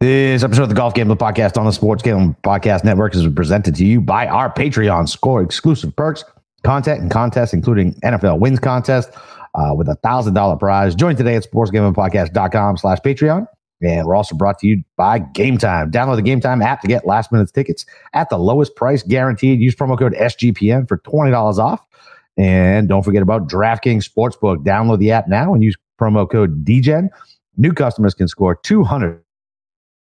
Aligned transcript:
This 0.00 0.44
episode 0.44 0.62
of 0.62 0.68
the 0.68 0.76
Golf 0.76 0.94
Gambling 0.94 1.18
Podcast 1.18 1.58
on 1.58 1.66
the 1.66 1.72
Sports 1.72 2.04
Gambling 2.04 2.36
Podcast 2.44 2.84
Network 2.84 3.16
is 3.16 3.26
presented 3.34 3.74
to 3.74 3.84
you 3.84 4.00
by 4.00 4.28
our 4.28 4.48
Patreon. 4.48 5.08
Score 5.08 5.42
exclusive 5.42 5.96
perks, 5.96 6.22
content, 6.62 7.00
and 7.00 7.10
contests, 7.10 7.52
including 7.52 7.94
NFL 7.94 8.38
wins 8.38 8.60
contest 8.60 9.10
uh, 9.56 9.74
with 9.74 9.88
a 9.88 9.96
thousand 9.96 10.34
dollar 10.34 10.54
prize. 10.54 10.94
Join 10.94 11.16
today 11.16 11.34
at 11.34 11.50
sportsgamblingpodcast.com 11.50 12.76
slash 12.76 12.98
Patreon. 12.98 13.48
And 13.82 14.06
we're 14.06 14.14
also 14.14 14.36
brought 14.36 14.60
to 14.60 14.68
you 14.68 14.84
by 14.96 15.18
Game 15.18 15.58
Time. 15.58 15.90
Download 15.90 16.14
the 16.14 16.22
Game 16.22 16.40
Time 16.40 16.62
app 16.62 16.80
to 16.82 16.86
get 16.86 17.04
last 17.04 17.32
minute 17.32 17.52
tickets 17.52 17.84
at 18.12 18.30
the 18.30 18.38
lowest 18.38 18.76
price 18.76 19.02
guaranteed. 19.02 19.58
Use 19.58 19.74
promo 19.74 19.98
code 19.98 20.14
SGPN 20.14 20.86
for 20.86 20.98
$20 20.98 21.58
off. 21.58 21.84
And 22.36 22.88
don't 22.88 23.02
forget 23.02 23.22
about 23.22 23.48
DraftKings 23.48 24.08
Sportsbook. 24.08 24.64
Download 24.64 25.00
the 25.00 25.10
app 25.10 25.26
now 25.26 25.54
and 25.54 25.64
use 25.64 25.74
promo 26.00 26.30
code 26.30 26.64
DGEN. 26.64 27.08
New 27.56 27.72
customers 27.72 28.14
can 28.14 28.28
score 28.28 28.54
200 28.54 29.24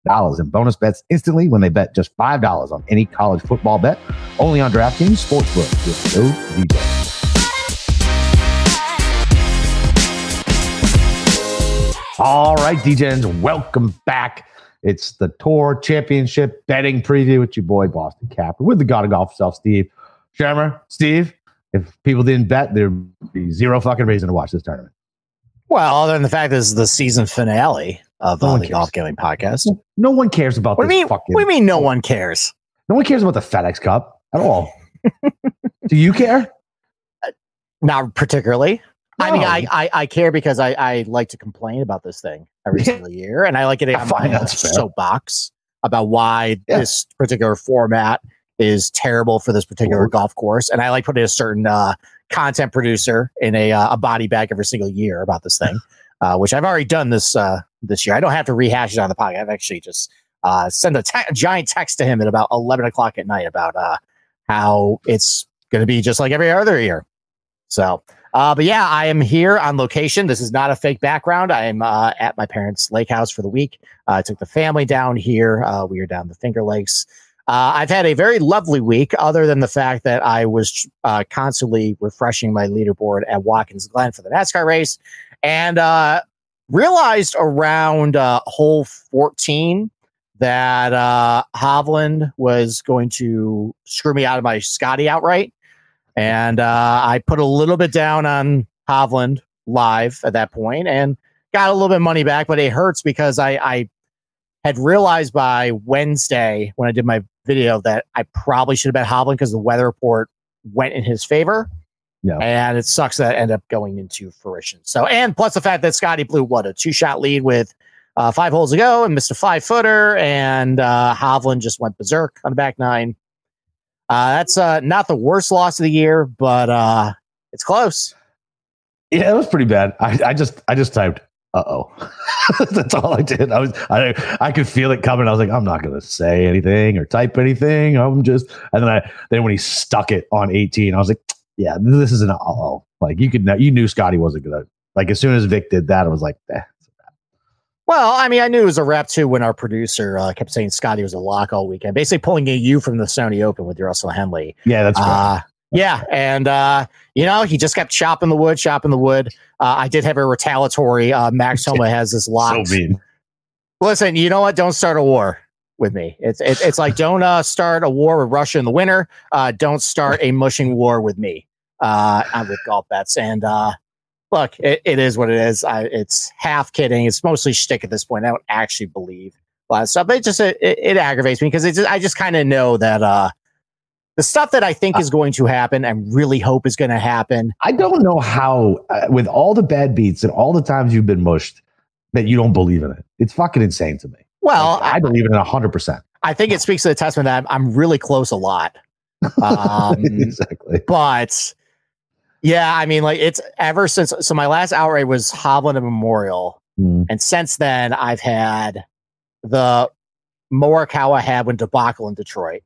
dollars 0.07 0.39
in 0.39 0.49
bonus 0.49 0.75
bets 0.75 1.03
instantly 1.09 1.49
when 1.49 1.61
they 1.61 1.69
bet 1.69 1.93
just 1.93 2.15
five 2.15 2.41
dollars 2.41 2.71
on 2.71 2.83
any 2.87 3.05
college 3.05 3.41
football 3.41 3.77
bet. 3.77 3.99
Only 4.39 4.61
on 4.61 4.71
DraftKings 4.71 5.25
Sportsbook 5.25 5.69
with 5.85 6.15
no 6.15 6.23
DJ. 6.63 7.07
All 12.19 12.55
right, 12.55 12.77
DJs, 12.79 13.41
welcome 13.41 13.93
back. 14.05 14.47
It's 14.81 15.11
the 15.13 15.27
Tour 15.39 15.79
Championship 15.83 16.65
betting 16.65 17.01
preview 17.01 17.39
with 17.39 17.55
your 17.55 17.63
boy 17.63 17.87
Boston 17.87 18.27
Capper 18.29 18.63
with 18.63 18.79
the 18.79 18.85
God 18.85 19.05
of 19.05 19.11
Golf 19.11 19.35
self, 19.35 19.55
Steve 19.55 19.89
Schirmer. 20.31 20.81
Steve, 20.87 21.33
if 21.73 21.95
people 22.03 22.23
didn't 22.23 22.47
bet, 22.47 22.73
there'd 22.73 23.33
be 23.33 23.51
zero 23.51 23.79
fucking 23.79 24.05
reason 24.05 24.27
to 24.27 24.33
watch 24.33 24.51
this 24.51 24.63
tournament. 24.63 24.93
Well, 25.69 25.95
other 25.95 26.13
than 26.13 26.21
the 26.21 26.29
fact 26.29 26.51
this 26.51 26.67
is 26.67 26.75
the 26.75 26.87
season 26.87 27.25
finale 27.25 28.01
of 28.19 28.41
No 28.41 28.49
uh, 28.49 28.57
the. 28.57 28.67
Golf 28.67 28.91
Gambling 28.91 29.15
Podcast. 29.15 29.67
No 29.97 30.11
one 30.11 30.29
cares 30.29 30.57
about 30.57 30.77
What 30.77 30.83
do 30.85 30.87
this 30.89 30.95
you 30.95 30.99
mean? 31.01 31.07
fucking. 31.07 31.33
What 31.33 31.41
do 31.41 31.45
you 31.45 31.59
mean? 31.59 31.65
No 31.65 31.79
one 31.79 32.01
cares? 32.01 32.53
No 32.89 32.95
one 32.95 33.05
cares 33.05 33.21
about 33.21 33.33
the 33.33 33.39
FedEx 33.41 33.81
Cup 33.81 34.21
at 34.33 34.41
all. 34.41 34.71
Do 35.87 35.95
you 35.95 36.13
care? 36.13 36.51
Not 37.81 38.15
particularly. 38.15 38.81
I 39.19 39.31
mean, 39.31 39.43
I, 39.43 39.65
I 39.71 39.89
I 39.93 40.05
care 40.05 40.31
because 40.31 40.59
I 40.59 40.73
I 40.73 41.05
like 41.07 41.29
to 41.29 41.37
complain 41.37 41.81
about 41.81 42.03
this 42.03 42.21
thing 42.21 42.47
every 42.67 42.83
single 42.83 43.09
year, 43.09 43.43
and 43.43 43.57
I 43.57 43.65
like 43.65 43.81
on 43.81 43.87
find 44.07 44.33
my 44.33 44.45
soapbox 44.45 45.51
about 45.83 46.05
why 46.09 46.59
Yeah. 46.67 46.79
this 46.79 47.05
particular 47.17 47.55
format 47.55 48.21
is 48.59 48.89
terrible 48.91 49.39
for 49.39 49.53
this 49.53 49.65
particular 49.65 50.03
Cool. 50.03 50.09
golf 50.19 50.35
course, 50.35 50.69
and 50.69 50.81
I 50.81 50.89
like 50.91 51.05
putting 51.05 51.23
a 51.23 51.27
certain 51.27 51.65
uh, 51.67 51.93
content 52.29 52.73
producer 52.73 53.31
in 53.41 53.55
a 53.55 53.71
uh, 53.71 53.93
a 53.93 53.97
body 53.97 54.27
bag 54.27 54.49
every 54.51 54.65
single 54.65 54.89
year 54.89 55.21
about 55.21 55.43
this 55.43 55.57
thing, 55.57 55.79
uh, 56.21 56.37
which 56.37 56.53
I've 56.53 56.63
already 56.63 56.85
done 56.85 57.09
this 57.09 57.35
uh, 57.35 57.61
this 57.81 58.05
year. 58.05 58.15
I 58.15 58.19
don't 58.19 58.31
have 58.31 58.45
to 58.45 58.53
rehash 58.53 58.93
it 58.93 58.99
on 58.99 59.09
the 59.09 59.15
podcast. 59.15 59.41
I've 59.41 59.49
actually 59.49 59.79
just 59.79 60.11
uh, 60.43 60.69
send 60.69 60.97
a, 60.97 61.03
te- 61.03 61.33
giant 61.33 61.67
text 61.67 61.97
to 61.99 62.05
him 62.05 62.21
at 62.21 62.27
about 62.27 62.47
eleven 62.51 62.85
o'clock 62.85 63.17
at 63.17 63.27
night 63.27 63.47
about 63.47 63.75
uh, 63.75 63.97
how 64.47 64.99
it's 65.05 65.45
going 65.71 65.81
to 65.81 65.87
be 65.87 66.01
just 66.01 66.19
like 66.19 66.31
every 66.31 66.51
other 66.51 66.79
year. 66.79 67.05
So, 67.69 68.01
uh, 68.33 68.55
but 68.55 68.65
yeah, 68.65 68.87
I 68.87 69.07
am 69.07 69.19
here 69.19 69.57
on 69.57 69.77
location. 69.77 70.27
This 70.27 70.39
is 70.39 70.51
not 70.51 70.71
a 70.71 70.75
fake 70.75 70.99
background. 71.01 71.51
I 71.51 71.65
am 71.65 71.81
at 71.81 72.37
my 72.37 72.45
parents' 72.45 72.89
lake 72.91 73.09
house 73.09 73.29
for 73.29 73.41
the 73.41 73.49
week. 73.49 73.79
I 74.07 74.21
took 74.21 74.39
the 74.39 74.45
family 74.45 74.85
down 74.85 75.17
here. 75.17 75.65
We 75.89 75.99
are 75.99 76.05
down 76.05 76.29
the 76.29 76.35
Finger 76.35 76.63
Lakes. 76.63 77.05
Uh, 77.49 77.71
I've 77.75 77.89
had 77.89 78.05
a 78.05 78.13
very 78.13 78.39
lovely 78.39 78.81
week, 78.81 79.13
other 79.19 79.47
than 79.47 79.61
the 79.61 79.69
fact 79.69 80.03
that 80.03 80.21
I 80.21 80.45
was 80.45 80.85
uh, 81.05 81.23
constantly 81.29 81.95
refreshing 82.01 82.51
my 82.51 82.67
leaderboard 82.67 83.21
at 83.29 83.43
Watkins 83.43 83.87
Glen 83.87 84.11
for 84.11 84.21
the 84.21 84.29
NASCAR 84.29 84.65
race, 84.65 84.99
and 85.43 85.77
uh, 85.77 86.21
realized 86.69 87.35
around 87.37 88.15
uh, 88.15 88.41
hole 88.45 88.85
14 88.85 89.89
that 90.39 90.93
uh, 90.93 91.43
Hovland 91.55 92.31
was 92.37 92.81
going 92.81 93.09
to 93.09 93.73
screw 93.85 94.13
me 94.13 94.25
out 94.25 94.37
of 94.37 94.43
my 94.43 94.59
Scotty 94.59 95.09
outright. 95.09 95.53
And 96.15 96.59
uh, 96.59 97.01
I 97.03 97.21
put 97.25 97.39
a 97.39 97.45
little 97.45 97.77
bit 97.77 97.91
down 97.91 98.25
on 98.25 98.67
Hovland 98.89 99.39
live 99.65 100.19
at 100.23 100.33
that 100.33 100.51
point 100.51 100.87
and 100.87 101.17
got 101.53 101.69
a 101.69 101.73
little 101.73 101.89
bit 101.89 101.97
of 101.97 102.01
money 102.01 102.23
back, 102.23 102.47
but 102.47 102.59
it 102.59 102.71
hurts 102.71 103.01
because 103.01 103.39
I, 103.39 103.51
I 103.51 103.89
had 104.63 104.77
realized 104.77 105.33
by 105.33 105.71
Wednesday 105.85 106.73
when 106.75 106.89
I 106.89 106.91
did 106.91 107.05
my 107.05 107.23
video 107.45 107.81
that 107.81 108.05
I 108.15 108.23
probably 108.33 108.75
should 108.75 108.89
have 108.89 108.93
bet 108.93 109.07
Hovland 109.07 109.33
because 109.33 109.51
the 109.51 109.57
weather 109.57 109.85
report 109.85 110.29
went 110.73 110.93
in 110.93 111.03
his 111.03 111.23
favor. 111.23 111.69
Yeah. 112.27 112.37
And 112.39 112.77
it 112.77 112.85
sucks 112.85 113.17
that 113.17 113.35
end 113.35 113.51
up 113.51 113.65
going 113.69 113.97
into 113.97 114.31
fruition. 114.31 114.79
So, 114.83 115.05
and 115.05 115.35
plus 115.35 115.53
the 115.53 115.61
fact 115.61 115.81
that 115.83 115.95
Scotty 115.95 116.23
blew 116.23 116.43
what 116.43 116.65
a 116.65 116.73
two 116.73 116.91
shot 116.91 117.21
lead 117.21 117.43
with 117.43 117.73
uh, 118.17 118.31
five 118.31 118.51
holes 118.51 118.73
ago 118.73 119.05
and 119.05 119.15
missed 119.15 119.31
a 119.31 119.35
five 119.35 119.63
footer, 119.63 120.17
and 120.17 120.79
uh, 120.79 121.15
Hovland 121.17 121.59
just 121.59 121.79
went 121.79 121.97
berserk 121.97 122.39
on 122.43 122.51
the 122.51 122.55
back 122.55 122.77
nine. 122.77 123.15
Uh, 124.09 124.35
that's 124.35 124.57
uh, 124.57 124.81
not 124.81 125.07
the 125.07 125.15
worst 125.15 125.51
loss 125.51 125.79
of 125.79 125.83
the 125.83 125.91
year, 125.91 126.25
but 126.25 126.69
uh, 126.69 127.13
it's 127.53 127.63
close. 127.63 128.13
Yeah, 129.11 129.31
it 129.31 129.35
was 129.35 129.47
pretty 129.47 129.65
bad. 129.65 129.95
I, 130.01 130.19
I 130.25 130.33
just 130.33 130.61
I 130.67 130.75
just 130.75 130.93
typed 130.93 131.21
uh 131.53 131.63
oh. 131.65 132.09
That's 132.71 132.93
all 132.93 133.13
I 133.13 133.21
did. 133.21 133.51
I 133.51 133.59
was 133.59 133.73
I 133.89 134.37
I 134.41 134.51
could 134.51 134.67
feel 134.67 134.91
it 134.91 135.01
coming. 135.01 135.27
I 135.27 135.31
was 135.31 135.39
like, 135.39 135.49
I'm 135.49 135.63
not 135.63 135.81
gonna 135.81 136.01
say 136.01 136.45
anything 136.45 136.97
or 136.97 137.05
type 137.05 137.37
anything. 137.37 137.97
I'm 137.97 138.23
just 138.23 138.49
and 138.73 138.83
then 138.83 138.89
I 138.89 139.11
then 139.29 139.43
when 139.43 139.51
he 139.51 139.57
stuck 139.57 140.11
it 140.11 140.27
on 140.31 140.51
18, 140.51 140.93
I 140.93 140.97
was 140.97 141.07
like, 141.07 141.21
yeah, 141.57 141.77
this 141.81 142.11
is 142.11 142.21
an 142.21 142.31
oh. 142.31 142.83
Like 143.01 143.19
you 143.19 143.29
could 143.29 143.45
know 143.45 143.55
you 143.55 143.71
knew 143.71 143.87
Scotty 143.87 144.17
wasn't 144.17 144.45
gonna 144.45 144.63
like 144.95 145.11
as 145.11 145.19
soon 145.19 145.35
as 145.35 145.45
Vic 145.45 145.69
did 145.69 145.87
that, 145.87 146.05
I 146.05 146.09
was 146.09 146.21
like, 146.21 146.37
eh. 146.51 146.61
Well, 147.85 148.13
I 148.13 148.27
mean, 148.27 148.41
I 148.41 148.47
knew 148.47 148.61
it 148.61 148.65
was 148.65 148.77
a 148.77 148.83
wrap 148.83 149.07
too 149.07 149.27
when 149.27 149.41
our 149.41 149.53
producer 149.53 150.17
uh, 150.17 150.33
kept 150.33 150.51
saying 150.51 150.71
Scotty 150.71 151.03
was 151.03 151.13
a 151.13 151.19
lock 151.19 151.53
all 151.53 151.67
weekend, 151.67 151.93
basically 151.95 152.17
pulling 152.17 152.47
a 152.47 152.55
you 152.55 152.81
from 152.81 152.97
the 152.97 153.05
Sony 153.05 153.43
Open 153.43 153.65
with 153.65 153.79
Russell 153.79 154.09
Henley. 154.09 154.55
Yeah, 154.65 154.83
that's 154.83 154.99
right. 154.99 155.37
Uh, 155.37 155.41
yeah, 155.71 156.03
and 156.11 156.47
uh, 156.47 156.85
you 157.15 157.25
know 157.25 157.43
he 157.43 157.57
just 157.57 157.75
kept 157.75 157.91
chopping 157.91 158.29
the 158.29 158.35
wood, 158.35 158.57
chopping 158.57 158.91
the 158.91 158.97
wood. 158.97 159.27
Uh, 159.59 159.75
I 159.77 159.87
did 159.87 160.03
have 160.03 160.17
a 160.17 160.25
retaliatory. 160.25 161.13
Uh, 161.13 161.31
Max 161.31 161.65
Homa 161.67 161.89
has 161.89 162.11
this 162.11 162.27
lock. 162.27 162.67
so 162.67 162.75
mean. 162.75 163.01
Listen, 163.79 164.15
you 164.15 164.29
know 164.29 164.41
what? 164.41 164.55
Don't 164.55 164.73
start 164.73 164.97
a 164.97 165.03
war 165.03 165.39
with 165.77 165.93
me. 165.93 166.17
It's 166.19 166.41
it's, 166.41 166.61
it's 166.61 166.77
like 166.77 166.95
don't 166.97 167.23
uh, 167.23 167.43
start 167.43 167.83
a 167.83 167.89
war 167.89 168.23
with 168.23 168.33
Russia 168.33 168.59
in 168.59 168.65
the 168.65 168.71
winter. 168.71 169.07
Uh, 169.31 169.51
don't 169.51 169.81
start 169.81 170.19
a 170.21 170.31
mushing 170.31 170.75
war 170.75 170.99
with 171.01 171.17
me 171.17 171.46
uh, 171.79 172.45
with 172.49 172.59
golf 172.65 172.87
bets. 172.89 173.17
And 173.17 173.43
uh, 173.43 173.73
look, 174.31 174.59
it, 174.59 174.81
it 174.85 174.99
is 174.99 175.17
what 175.17 175.29
it 175.29 175.37
is. 175.37 175.63
I, 175.63 175.83
it's 175.83 176.31
half 176.37 176.71
kidding. 176.73 177.05
It's 177.05 177.23
mostly 177.23 177.53
shtick 177.53 177.83
at 177.83 177.89
this 177.89 178.03
point. 178.03 178.25
I 178.25 178.29
don't 178.29 178.43
actually 178.49 178.87
believe 178.87 179.33
a 179.69 179.73
lot 179.73 179.83
of 179.83 179.89
stuff. 179.89 180.07
But 180.07 180.17
it 180.17 180.23
just 180.23 180.39
it, 180.39 180.57
it 180.61 180.97
aggravates 180.97 181.41
me 181.41 181.47
because 181.47 181.65
it 181.65 181.75
just, 181.75 181.89
I 181.89 181.99
just 181.99 182.17
kind 182.17 182.35
of 182.35 182.47
know 182.47 182.77
that 182.77 183.01
uh, 183.01 183.29
the 184.15 184.23
stuff 184.23 184.51
that 184.51 184.63
I 184.63 184.73
think 184.73 184.97
is 184.99 185.09
going 185.09 185.31
to 185.33 185.45
happen 185.45 185.85
and 185.85 186.13
really 186.13 186.39
hope 186.39 186.65
is 186.65 186.75
going 186.75 186.89
to 186.89 186.99
happen. 186.99 187.53
I 187.63 187.71
don't 187.71 188.01
know 188.01 188.19
how, 188.19 188.83
uh, 188.89 189.07
with 189.09 189.27
all 189.27 189.53
the 189.53 189.63
bad 189.63 189.93
beats 189.93 190.23
and 190.23 190.31
all 190.31 190.53
the 190.53 190.61
times 190.61 190.93
you've 190.93 191.05
been 191.05 191.23
mushed, 191.23 191.61
that 192.13 192.27
you 192.27 192.35
don't 192.35 192.53
believe 192.53 192.83
in 192.83 192.91
it. 192.91 193.05
It's 193.19 193.33
fucking 193.33 193.61
insane 193.61 193.97
to 193.99 194.07
me. 194.07 194.17
Well, 194.41 194.79
Like, 194.79 194.95
I 194.95 194.99
believe 194.99 195.25
in 195.25 195.33
it 195.33 195.45
hundred 195.45 195.73
percent. 195.73 196.03
I 196.23 196.33
think 196.33 196.51
it 196.51 196.61
speaks 196.61 196.81
to 196.83 196.89
the 196.89 196.95
testament 196.95 197.25
that 197.25 197.37
I'm, 197.37 197.47
I'm 197.49 197.73
really 197.73 197.97
close 197.97 198.31
a 198.31 198.35
lot. 198.35 198.75
Um, 199.41 200.05
exactly. 200.05 200.79
but 200.87 201.53
yeah, 202.41 202.75
I 202.75 202.85
mean, 202.85 203.03
like 203.03 203.19
it's 203.19 203.41
ever 203.57 203.87
since. 203.87 204.13
So 204.21 204.33
my 204.33 204.47
last 204.47 204.71
outright 204.73 205.07
was 205.07 205.31
Hovland 205.31 205.75
and 205.77 205.85
Memorial, 205.85 206.61
Mm. 206.79 207.05
and 207.09 207.19
since 207.21 207.57
then 207.57 207.91
I've 207.93 208.19
had 208.19 208.85
the 209.43 209.89
Morikawa 210.53 211.19
Hadwin 211.21 211.55
debacle 211.55 212.07
in 212.07 212.13
Detroit, 212.13 212.61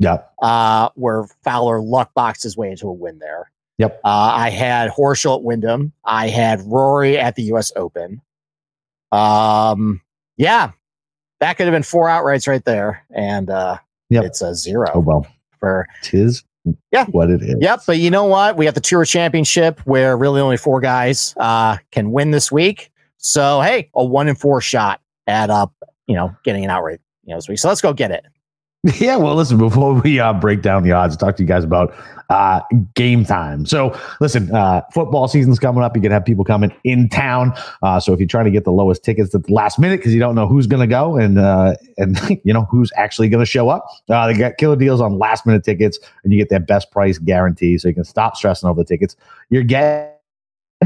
Yep. 0.00 0.32
uh, 0.42 0.90
where 0.96 1.24
Fowler 1.44 1.80
luck 1.80 2.12
boxed 2.14 2.42
his 2.42 2.56
way 2.58 2.70
into 2.70 2.88
a 2.88 2.92
win 2.92 3.18
there. 3.20 3.50
Yep. 3.78 4.00
Uh, 4.04 4.08
I 4.34 4.50
had 4.50 4.90
Horschel 4.90 5.36
at 5.38 5.42
Wyndham. 5.42 5.92
I 6.04 6.28
had 6.28 6.60
Rory 6.62 7.18
at 7.18 7.34
the 7.36 7.42
U.S. 7.44 7.72
Open. 7.74 8.20
Um, 9.12 10.00
yeah, 10.36 10.72
that 11.40 11.56
could 11.56 11.66
have 11.66 11.72
been 11.74 11.82
four 11.82 12.06
outrights 12.08 12.46
right 12.46 12.64
there, 12.64 13.04
and 13.10 13.48
uh, 13.50 13.78
Yep. 14.10 14.24
it's 14.24 14.42
a 14.42 14.54
zero 14.54 14.90
Oh 14.94 15.00
well, 15.00 15.26
for 15.58 15.86
tis 16.02 16.44
Yeah. 16.90 17.06
what 17.06 17.30
it 17.30 17.42
is. 17.42 17.56
Yep, 17.60 17.82
but 17.86 17.98
you 17.98 18.10
know 18.10 18.24
what? 18.24 18.56
We 18.56 18.64
got 18.64 18.74
the 18.74 18.80
Tour 18.80 19.04
Championship 19.04 19.80
where 19.80 20.16
really 20.16 20.40
only 20.40 20.56
four 20.56 20.80
guys 20.80 21.34
uh, 21.36 21.76
can 21.90 22.10
win 22.12 22.30
this 22.30 22.50
week. 22.50 22.90
So 23.18 23.60
hey, 23.60 23.90
a 23.94 24.04
one 24.04 24.28
in 24.28 24.34
four 24.34 24.60
shot 24.60 25.00
at 25.26 25.50
up, 25.50 25.72
you 26.06 26.14
know, 26.14 26.34
getting 26.44 26.64
an 26.64 26.70
outright, 26.70 27.00
you 27.24 27.30
know, 27.32 27.38
this 27.38 27.48
week. 27.48 27.58
So 27.58 27.68
let's 27.68 27.80
go 27.80 27.92
get 27.92 28.10
it. 28.10 28.24
Yeah, 29.00 29.16
well, 29.16 29.34
listen, 29.34 29.56
before 29.56 29.94
we 29.94 30.20
uh, 30.20 30.34
break 30.34 30.60
down 30.60 30.82
the 30.82 30.92
odds, 30.92 31.16
talk 31.16 31.36
to 31.36 31.42
you 31.42 31.46
guys 31.46 31.64
about 31.64 31.94
uh, 32.28 32.60
game 32.94 33.24
time. 33.24 33.64
So, 33.64 33.98
listen, 34.20 34.54
uh, 34.54 34.82
football 34.92 35.26
season's 35.26 35.58
coming 35.58 35.82
up. 35.82 35.94
Going 35.94 36.02
to 36.02 36.10
have 36.10 36.24
people 36.24 36.44
coming 36.44 36.74
in 36.84 37.08
town. 37.08 37.54
Uh, 37.82 37.98
so, 37.98 38.12
if 38.12 38.20
you're 38.20 38.28
trying 38.28 38.44
to 38.44 38.50
get 38.50 38.64
the 38.64 38.72
lowest 38.72 39.02
tickets 39.02 39.34
at 39.34 39.44
the 39.44 39.52
last 39.54 39.78
minute 39.78 40.00
because 40.00 40.12
you 40.12 40.20
don't 40.20 40.34
know 40.34 40.46
who's 40.46 40.66
going 40.66 40.82
to 40.82 40.86
go 40.86 41.16
and, 41.16 41.38
uh, 41.38 41.74
and 41.96 42.18
you 42.44 42.52
know, 42.52 42.64
who's 42.64 42.92
actually 42.96 43.30
going 43.30 43.40
to 43.40 43.46
show 43.46 43.70
up, 43.70 43.86
uh, 44.10 44.26
they 44.26 44.34
got 44.34 44.58
killer 44.58 44.76
deals 44.76 45.00
on 45.00 45.18
last 45.18 45.46
minute 45.46 45.64
tickets 45.64 45.98
and 46.22 46.34
you 46.34 46.38
get 46.38 46.50
that 46.50 46.66
best 46.66 46.90
price 46.90 47.16
guarantee. 47.16 47.78
So, 47.78 47.88
you 47.88 47.94
can 47.94 48.04
stop 48.04 48.36
stressing 48.36 48.68
over 48.68 48.82
the 48.82 48.86
tickets. 48.86 49.16
You're 49.48 49.62
getting 49.62 50.10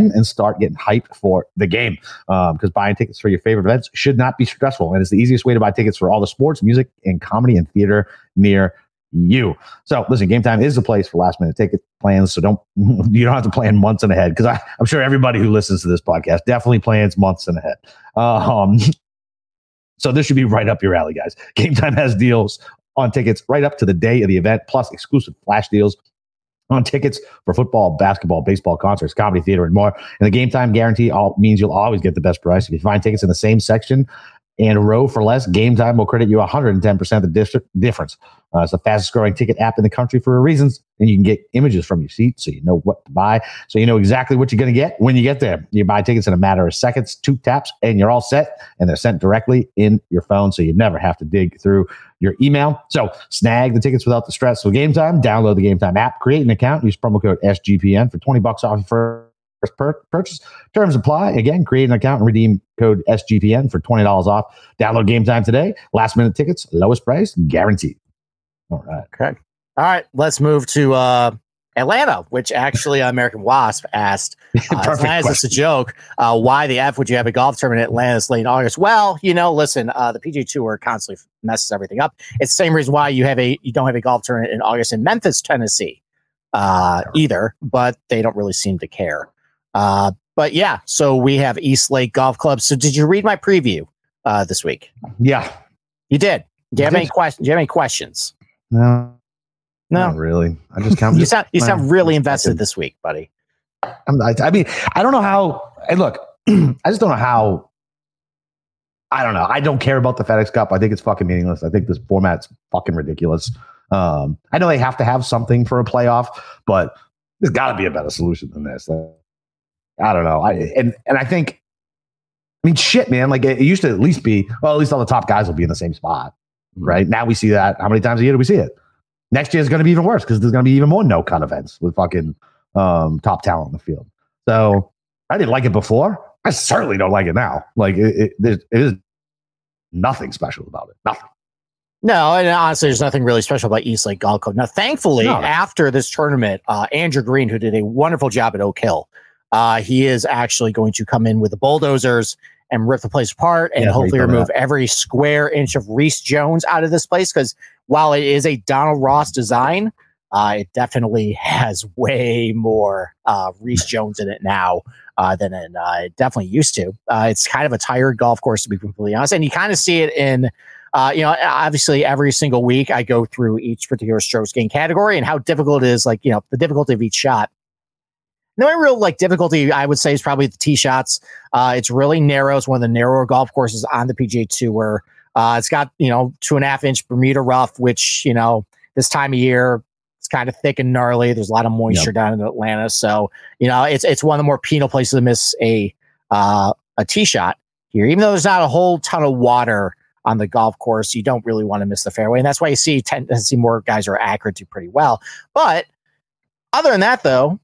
and 0.06 0.26
start 0.26 0.58
getting 0.58 0.76
hyped 0.76 1.14
for 1.14 1.46
the 1.56 1.66
game. 1.66 1.98
Because 2.26 2.64
um, 2.64 2.72
buying 2.74 2.96
tickets 2.96 3.18
for 3.18 3.28
your 3.28 3.40
favorite 3.40 3.64
events 3.64 3.90
should 3.94 4.16
not 4.16 4.38
be 4.38 4.44
stressful, 4.44 4.92
and 4.92 5.00
it's 5.00 5.10
the 5.10 5.18
easiest 5.18 5.44
way 5.44 5.54
to 5.54 5.60
buy 5.60 5.70
tickets 5.70 5.96
for 5.96 6.10
all 6.10 6.20
the 6.20 6.26
sports, 6.26 6.62
music, 6.62 6.88
and 7.04 7.20
comedy 7.20 7.56
and 7.56 7.70
theater 7.72 8.08
near 8.36 8.74
you. 9.12 9.56
So 9.84 10.04
listen, 10.08 10.28
game 10.28 10.42
time 10.42 10.62
is 10.62 10.74
the 10.74 10.82
place 10.82 11.08
for 11.08 11.18
last 11.18 11.40
minute 11.40 11.56
ticket 11.56 11.82
plans. 12.00 12.32
So 12.32 12.40
don't 12.40 12.60
you 12.76 13.24
don't 13.24 13.34
have 13.34 13.44
to 13.44 13.50
plan 13.50 13.76
months 13.76 14.02
in 14.02 14.10
ahead 14.10 14.34
because 14.34 14.46
I'm 14.78 14.86
sure 14.86 15.02
everybody 15.02 15.38
who 15.38 15.50
listens 15.50 15.82
to 15.82 15.88
this 15.88 16.00
podcast 16.00 16.40
definitely 16.46 16.80
plans 16.80 17.16
months 17.16 17.48
in 17.48 17.56
ahead. 17.56 17.76
Um, 18.16 18.78
so 19.98 20.12
this 20.12 20.26
should 20.26 20.36
be 20.36 20.44
right 20.44 20.68
up 20.68 20.82
your 20.82 20.94
alley, 20.94 21.14
guys. 21.14 21.36
Game 21.54 21.74
time 21.74 21.94
has 21.94 22.14
deals 22.14 22.58
on 22.96 23.12
tickets 23.12 23.42
right 23.48 23.64
up 23.64 23.78
to 23.78 23.86
the 23.86 23.94
day 23.94 24.22
of 24.22 24.28
the 24.28 24.36
event, 24.36 24.62
plus 24.68 24.92
exclusive 24.92 25.34
flash 25.44 25.68
deals 25.68 25.96
on 26.70 26.84
tickets 26.84 27.20
for 27.44 27.54
football, 27.54 27.96
basketball, 27.98 28.42
baseball, 28.42 28.76
concerts, 28.76 29.14
comedy, 29.14 29.42
theater, 29.42 29.64
and 29.64 29.74
more. 29.74 29.94
And 30.20 30.26
the 30.26 30.30
game 30.30 30.50
time 30.50 30.72
guarantee 30.72 31.10
all 31.10 31.34
means 31.38 31.60
you'll 31.60 31.72
always 31.72 32.00
get 32.00 32.14
the 32.14 32.20
best 32.20 32.42
price. 32.42 32.66
If 32.66 32.72
you 32.72 32.78
find 32.80 33.02
tickets 33.02 33.22
in 33.22 33.28
the 33.28 33.34
same 33.34 33.60
section 33.60 34.06
and 34.58 34.86
row 34.86 35.06
for 35.06 35.22
less, 35.22 35.46
Game 35.46 35.76
Time 35.76 35.96
will 35.96 36.06
credit 36.06 36.28
you 36.28 36.38
110% 36.38 37.16
of 37.16 37.22
the 37.22 37.28
district 37.28 37.68
difference. 37.78 38.16
Uh, 38.54 38.60
it's 38.60 38.72
the 38.72 38.78
fastest 38.78 39.12
growing 39.12 39.34
ticket 39.34 39.58
app 39.58 39.78
in 39.78 39.84
the 39.84 39.90
country 39.90 40.18
for 40.18 40.36
a 40.36 40.40
reason. 40.40 40.70
And 40.98 41.08
you 41.08 41.16
can 41.16 41.22
get 41.22 41.40
images 41.52 41.86
from 41.86 42.00
your 42.00 42.08
seat 42.08 42.40
so 42.40 42.50
you 42.50 42.62
know 42.64 42.78
what 42.80 43.04
to 43.04 43.12
buy. 43.12 43.40
So 43.68 43.78
you 43.78 43.86
know 43.86 43.98
exactly 43.98 44.36
what 44.36 44.50
you're 44.50 44.58
going 44.58 44.72
to 44.72 44.78
get 44.78 44.96
when 44.98 45.16
you 45.16 45.22
get 45.22 45.40
there. 45.40 45.68
You 45.70 45.84
buy 45.84 46.02
tickets 46.02 46.26
in 46.26 46.32
a 46.32 46.38
matter 46.38 46.66
of 46.66 46.74
seconds, 46.74 47.14
two 47.14 47.36
taps, 47.36 47.72
and 47.82 47.98
you're 47.98 48.10
all 48.10 48.20
set. 48.20 48.58
And 48.80 48.88
they're 48.88 48.96
sent 48.96 49.20
directly 49.20 49.68
in 49.76 50.00
your 50.10 50.22
phone. 50.22 50.50
So 50.50 50.62
you 50.62 50.72
never 50.72 50.98
have 50.98 51.16
to 51.18 51.24
dig 51.24 51.60
through 51.60 51.86
your 52.20 52.34
email. 52.40 52.82
So 52.90 53.10
snag 53.30 53.74
the 53.74 53.80
tickets 53.80 54.04
without 54.04 54.26
the 54.26 54.32
stress. 54.32 54.62
So 54.62 54.70
game 54.70 54.92
time, 54.92 55.20
download 55.20 55.56
the 55.56 55.62
game 55.62 55.78
time 55.78 55.96
app, 55.96 56.20
create 56.20 56.42
an 56.42 56.50
account, 56.50 56.84
use 56.84 56.96
promo 56.96 57.20
code 57.20 57.38
SGPN 57.42 58.10
for 58.10 58.18
20 58.18 58.40
bucks 58.40 58.64
off 58.64 58.78
your 58.90 59.28
first 59.60 59.76
per- 59.76 60.00
purchase. 60.10 60.40
Terms 60.74 60.94
apply. 60.94 61.32
Again, 61.32 61.64
create 61.64 61.84
an 61.84 61.92
account 61.92 62.20
and 62.20 62.26
redeem 62.26 62.60
code 62.78 63.02
SGPN 63.08 63.70
for 63.70 63.80
$20 63.80 64.04
off. 64.26 64.44
Download 64.80 65.06
game 65.06 65.24
time 65.24 65.44
today. 65.44 65.74
Last 65.92 66.16
minute 66.16 66.34
tickets, 66.34 66.66
lowest 66.72 67.04
price, 67.04 67.34
guaranteed. 67.46 67.96
All 68.70 68.84
right. 68.86 69.04
Okay. 69.14 69.38
All 69.76 69.84
right. 69.84 70.04
Let's 70.12 70.40
move 70.40 70.66
to 70.66 70.94
uh, 70.94 71.30
Atlanta, 71.78 72.26
which 72.30 72.52
actually 72.52 73.00
American 73.00 73.42
Wasp 73.42 73.84
asked, 73.92 74.36
uh, 74.70 74.96
as 75.06 75.28
it's 75.28 75.44
a 75.44 75.48
joke, 75.48 75.94
uh, 76.18 76.38
why 76.38 76.66
the 76.66 76.78
F 76.78 76.98
would 76.98 77.08
you 77.08 77.16
have 77.16 77.26
a 77.26 77.32
golf 77.32 77.56
tournament 77.56 77.84
in 77.84 77.90
Atlanta 77.90 78.14
this 78.14 78.30
late 78.30 78.40
in 78.40 78.46
August? 78.46 78.78
Well, 78.78 79.18
you 79.22 79.32
know, 79.32 79.52
listen, 79.52 79.90
uh, 79.94 80.12
the 80.12 80.20
PGA 80.20 80.46
Tour 80.46 80.78
constantly 80.78 81.22
messes 81.42 81.70
everything 81.72 82.00
up. 82.00 82.14
It's 82.40 82.52
the 82.52 82.56
same 82.56 82.74
reason 82.74 82.92
why 82.92 83.08
you 83.08 83.24
have 83.24 83.38
a 83.38 83.58
you 83.62 83.72
don't 83.72 83.86
have 83.86 83.96
a 83.96 84.00
golf 84.00 84.22
tournament 84.22 84.52
in 84.52 84.60
August 84.62 84.92
in 84.92 85.02
Memphis, 85.02 85.40
Tennessee, 85.40 86.02
uh, 86.52 87.02
either, 87.14 87.54
but 87.62 87.98
they 88.08 88.22
don't 88.22 88.36
really 88.36 88.52
seem 88.52 88.78
to 88.78 88.88
care. 88.88 89.28
Uh, 89.74 90.12
but 90.34 90.52
yeah, 90.52 90.80
so 90.84 91.16
we 91.16 91.36
have 91.36 91.58
East 91.58 91.90
Lake 91.90 92.12
Golf 92.12 92.38
Club. 92.38 92.60
So 92.60 92.76
did 92.76 92.94
you 92.94 93.06
read 93.06 93.24
my 93.24 93.36
preview 93.36 93.86
uh, 94.24 94.44
this 94.44 94.64
week? 94.64 94.90
Yeah, 95.18 95.50
you 96.08 96.18
did. 96.18 96.44
Do 96.74 96.82
you 96.82 96.84
have 96.84 96.94
any 96.94 97.06
questions? 97.06 97.44
Do 97.44 97.48
you 97.48 97.52
have 97.52 97.58
any 97.58 97.66
questions? 97.66 98.34
No, 98.70 99.17
no, 99.90 100.08
not 100.08 100.16
really. 100.16 100.56
I 100.74 100.80
just 100.80 100.98
count. 100.98 101.16
you 101.18 101.26
sound 101.26 101.46
you 101.52 101.60
sound 101.60 101.90
really 101.90 102.14
invested 102.14 102.58
this 102.58 102.76
week, 102.76 102.96
buddy. 103.02 103.30
I, 103.82 104.34
I 104.40 104.50
mean, 104.50 104.66
I 104.92 105.02
don't 105.02 105.12
know 105.12 105.22
how. 105.22 105.72
And 105.88 105.98
look, 105.98 106.18
I 106.48 106.74
just 106.86 107.00
don't 107.00 107.10
know 107.10 107.16
how. 107.16 107.70
I 109.10 109.22
don't 109.22 109.32
know. 109.32 109.46
I 109.48 109.60
don't 109.60 109.78
care 109.78 109.96
about 109.96 110.18
the 110.18 110.24
FedEx 110.24 110.52
Cup. 110.52 110.70
I 110.70 110.78
think 110.78 110.92
it's 110.92 111.00
fucking 111.00 111.26
meaningless. 111.26 111.62
I 111.62 111.70
think 111.70 111.86
this 111.86 111.98
format's 112.08 112.48
fucking 112.70 112.94
ridiculous. 112.94 113.50
Um, 113.90 114.36
I 114.52 114.58
know 114.58 114.68
they 114.68 114.76
have 114.76 114.98
to 114.98 115.04
have 115.04 115.24
something 115.24 115.64
for 115.64 115.80
a 115.80 115.84
playoff, 115.84 116.26
but 116.66 116.94
there's 117.40 117.50
got 117.50 117.72
to 117.72 117.78
be 117.78 117.86
a 117.86 117.90
better 117.90 118.10
solution 118.10 118.50
than 118.50 118.64
this. 118.64 118.86
I 120.00 120.12
don't 120.12 120.24
know. 120.24 120.42
I 120.42 120.52
and 120.76 120.94
and 121.06 121.18
I 121.18 121.24
think. 121.24 121.62
I 122.64 122.66
mean, 122.66 122.74
shit, 122.74 123.08
man. 123.08 123.30
Like 123.30 123.44
it, 123.44 123.60
it 123.60 123.64
used 123.64 123.82
to 123.82 123.88
at 123.88 124.00
least 124.00 124.22
be. 124.22 124.48
Well, 124.62 124.72
at 124.74 124.78
least 124.78 124.92
all 124.92 124.98
the 124.98 125.06
top 125.06 125.28
guys 125.28 125.46
will 125.46 125.54
be 125.54 125.62
in 125.62 125.68
the 125.68 125.76
same 125.76 125.94
spot. 125.94 126.34
Mm-hmm. 126.78 126.84
right? 126.84 127.08
Now 127.08 127.24
we 127.24 127.34
see 127.34 127.48
that. 127.50 127.80
How 127.80 127.88
many 127.88 128.00
times 128.00 128.20
a 128.20 128.24
year 128.24 128.32
do 128.32 128.38
we 128.38 128.44
see 128.44 128.54
it? 128.54 128.72
Next 129.30 129.52
year 129.52 129.60
is 129.60 129.68
going 129.68 129.80
to 129.80 129.84
be 129.84 129.90
even 129.90 130.04
worse 130.04 130.24
because 130.24 130.40
there's 130.40 130.52
going 130.52 130.64
to 130.64 130.68
be 130.68 130.74
even 130.74 130.88
more 130.88 131.04
no 131.04 131.22
cut 131.22 131.42
events 131.42 131.80
with 131.80 131.94
fucking 131.94 132.34
um, 132.74 133.20
top 133.20 133.42
talent 133.42 133.68
in 133.68 133.72
the 133.72 133.78
field. 133.78 134.06
So 134.48 134.90
I 135.30 135.36
didn't 135.36 135.50
like 135.50 135.64
it 135.64 135.72
before. 135.72 136.24
I 136.44 136.50
certainly 136.50 136.96
don't 136.96 137.10
like 137.10 137.26
it 137.26 137.34
now. 137.34 137.64
Like 137.76 137.96
it, 137.96 138.32
it, 138.38 138.64
it 138.70 138.80
is 138.80 138.94
nothing 139.92 140.32
special 140.32 140.66
about 140.66 140.88
it. 140.90 140.96
Nothing. 141.04 141.28
No, 142.00 142.34
and 142.34 142.46
honestly, 142.48 142.88
there's 142.88 143.00
nothing 143.00 143.24
really 143.24 143.42
special 143.42 143.66
about 143.66 143.82
East 143.82 144.06
Lake 144.06 144.20
Golf 144.20 144.42
Club. 144.42 144.54
Now, 144.54 144.66
thankfully, 144.66 145.24
no. 145.24 145.34
after 145.42 145.90
this 145.90 146.08
tournament, 146.08 146.62
uh, 146.68 146.86
Andrew 146.92 147.22
Green, 147.22 147.48
who 147.48 147.58
did 147.58 147.74
a 147.74 147.84
wonderful 147.84 148.28
job 148.28 148.54
at 148.54 148.60
Oak 148.60 148.78
Hill, 148.78 149.08
uh, 149.50 149.80
he 149.80 150.06
is 150.06 150.24
actually 150.24 150.72
going 150.72 150.92
to 150.92 151.04
come 151.04 151.26
in 151.26 151.40
with 151.40 151.50
the 151.50 151.56
bulldozers 151.56 152.36
and 152.70 152.88
rip 152.88 153.00
the 153.00 153.08
place 153.08 153.32
apart 153.32 153.72
and 153.74 153.86
yeah, 153.86 153.92
hopefully 153.92 154.20
remove 154.20 154.48
every 154.50 154.86
square 154.86 155.48
inch 155.48 155.74
of 155.74 155.88
Rees 155.88 156.20
Jones 156.20 156.64
out 156.66 156.84
of 156.84 156.90
this 156.90 157.06
place. 157.06 157.32
Because 157.32 157.56
while 157.88 158.12
it 158.12 158.22
is 158.22 158.46
a 158.46 158.56
Donald 158.56 159.02
Ross 159.02 159.32
design, 159.32 159.92
uh, 160.30 160.56
it 160.60 160.68
definitely 160.72 161.32
has 161.40 161.84
way 161.96 162.52
more 162.54 163.14
uh, 163.26 163.52
Rees 163.60 163.84
Jones 163.84 164.20
in 164.20 164.28
it 164.30 164.42
now 164.42 164.82
uh, 165.16 165.34
than 165.34 165.52
it, 165.52 165.72
uh, 165.74 166.04
it, 166.04 166.16
definitely 166.16 166.50
used 166.50 166.74
to. 166.76 166.92
Uh, 167.08 167.26
it's 167.30 167.48
kind 167.48 167.66
of 167.66 167.72
a 167.72 167.78
tired 167.78 168.18
golf 168.18 168.40
course, 168.40 168.62
to 168.62 168.68
be 168.68 168.78
completely 168.78 169.14
honest. 169.14 169.32
And 169.32 169.42
you 169.42 169.50
kind 169.50 169.72
of 169.72 169.78
see 169.78 170.00
it 170.00 170.14
in, 170.14 170.50
uh, 170.92 171.12
you 171.14 171.22
know, 171.22 171.34
obviously 171.42 172.04
every 172.04 172.30
single 172.30 172.62
week 172.62 172.90
I 172.90 173.02
go 173.02 173.24
through 173.24 173.58
each 173.58 173.88
particular 173.88 174.20
strokes 174.20 174.52
gain 174.52 174.68
category 174.68 175.16
and 175.16 175.26
how 175.26 175.38
difficult 175.38 175.82
it 175.82 175.88
is, 175.88 176.06
like, 176.06 176.20
you 176.22 176.30
know, 176.30 176.44
the 176.50 176.56
difficulty 176.56 176.92
of 176.92 177.02
each 177.02 177.14
shot. 177.14 177.50
The 178.58 178.64
only 178.66 178.82
real 178.82 178.98
like 178.98 179.18
difficulty 179.18 179.70
I 179.70 179.86
would 179.86 180.00
say 180.00 180.12
is 180.12 180.20
probably 180.20 180.48
the 180.48 180.56
tee 180.56 180.74
shots. 180.74 181.20
It's 181.54 181.90
really 181.90 182.20
narrow. 182.20 182.56
It's 182.56 182.66
one 182.66 182.78
of 182.78 182.80
the 182.80 182.88
narrower 182.88 183.24
golf 183.24 183.52
courses 183.52 183.84
on 183.92 184.08
the 184.08 184.14
PGA 184.14 184.48
Tour. 184.48 185.04
Uh, 185.34 185.56
it's 185.58 185.68
got 185.68 185.90
you 185.98 186.08
know 186.08 186.32
two 186.40 186.56
and 186.56 186.64
a 186.64 186.68
half 186.68 186.84
inch 186.84 187.06
Bermuda 187.08 187.40
rough, 187.40 187.78
which 187.78 188.22
you 188.24 188.34
know 188.34 188.66
this 188.94 189.08
time 189.08 189.32
of 189.32 189.38
year 189.38 189.82
it's 190.18 190.28
kind 190.28 190.48
of 190.48 190.56
thick 190.56 190.78
and 190.78 190.92
gnarly. 190.92 191.32
There's 191.32 191.48
a 191.48 191.52
lot 191.52 191.66
of 191.66 191.72
moisture 191.72 192.10
yep. 192.10 192.14
down 192.14 192.32
in 192.34 192.40
Atlanta, 192.40 192.90
so 192.90 193.30
you 193.58 193.68
know 193.68 193.84
it's 193.84 194.04
it's 194.04 194.22
one 194.22 194.38
of 194.38 194.44
the 194.44 194.46
more 194.46 194.58
penal 194.58 194.88
places 194.88 195.16
to 195.16 195.20
miss 195.20 195.54
a 195.60 195.94
uh, 196.30 196.72
a 196.96 197.04
tee 197.04 197.24
shot 197.24 197.58
here. 197.88 198.06
Even 198.06 198.18
though 198.18 198.30
there's 198.30 198.44
not 198.44 198.62
a 198.62 198.68
whole 198.68 198.98
ton 198.98 199.22
of 199.22 199.34
water 199.34 199.94
on 200.24 200.38
the 200.38 200.46
golf 200.46 200.78
course, 200.78 201.14
you 201.14 201.22
don't 201.22 201.44
really 201.46 201.64
want 201.64 201.80
to 201.80 201.86
miss 201.86 202.04
the 202.04 202.10
fairway, 202.10 202.38
and 202.38 202.46
that's 202.46 202.60
why 202.60 202.68
you 202.68 202.76
see 202.76 203.00
tend 203.00 203.28
to 203.28 203.36
see 203.36 203.56
more 203.56 203.80
guys 203.82 204.06
are 204.08 204.18
accurate 204.18 204.56
to 204.56 204.66
pretty 204.66 204.88
well. 204.88 205.22
But 205.54 205.86
other 206.72 206.90
than 206.90 207.00
that, 207.00 207.22
though, 207.22 207.58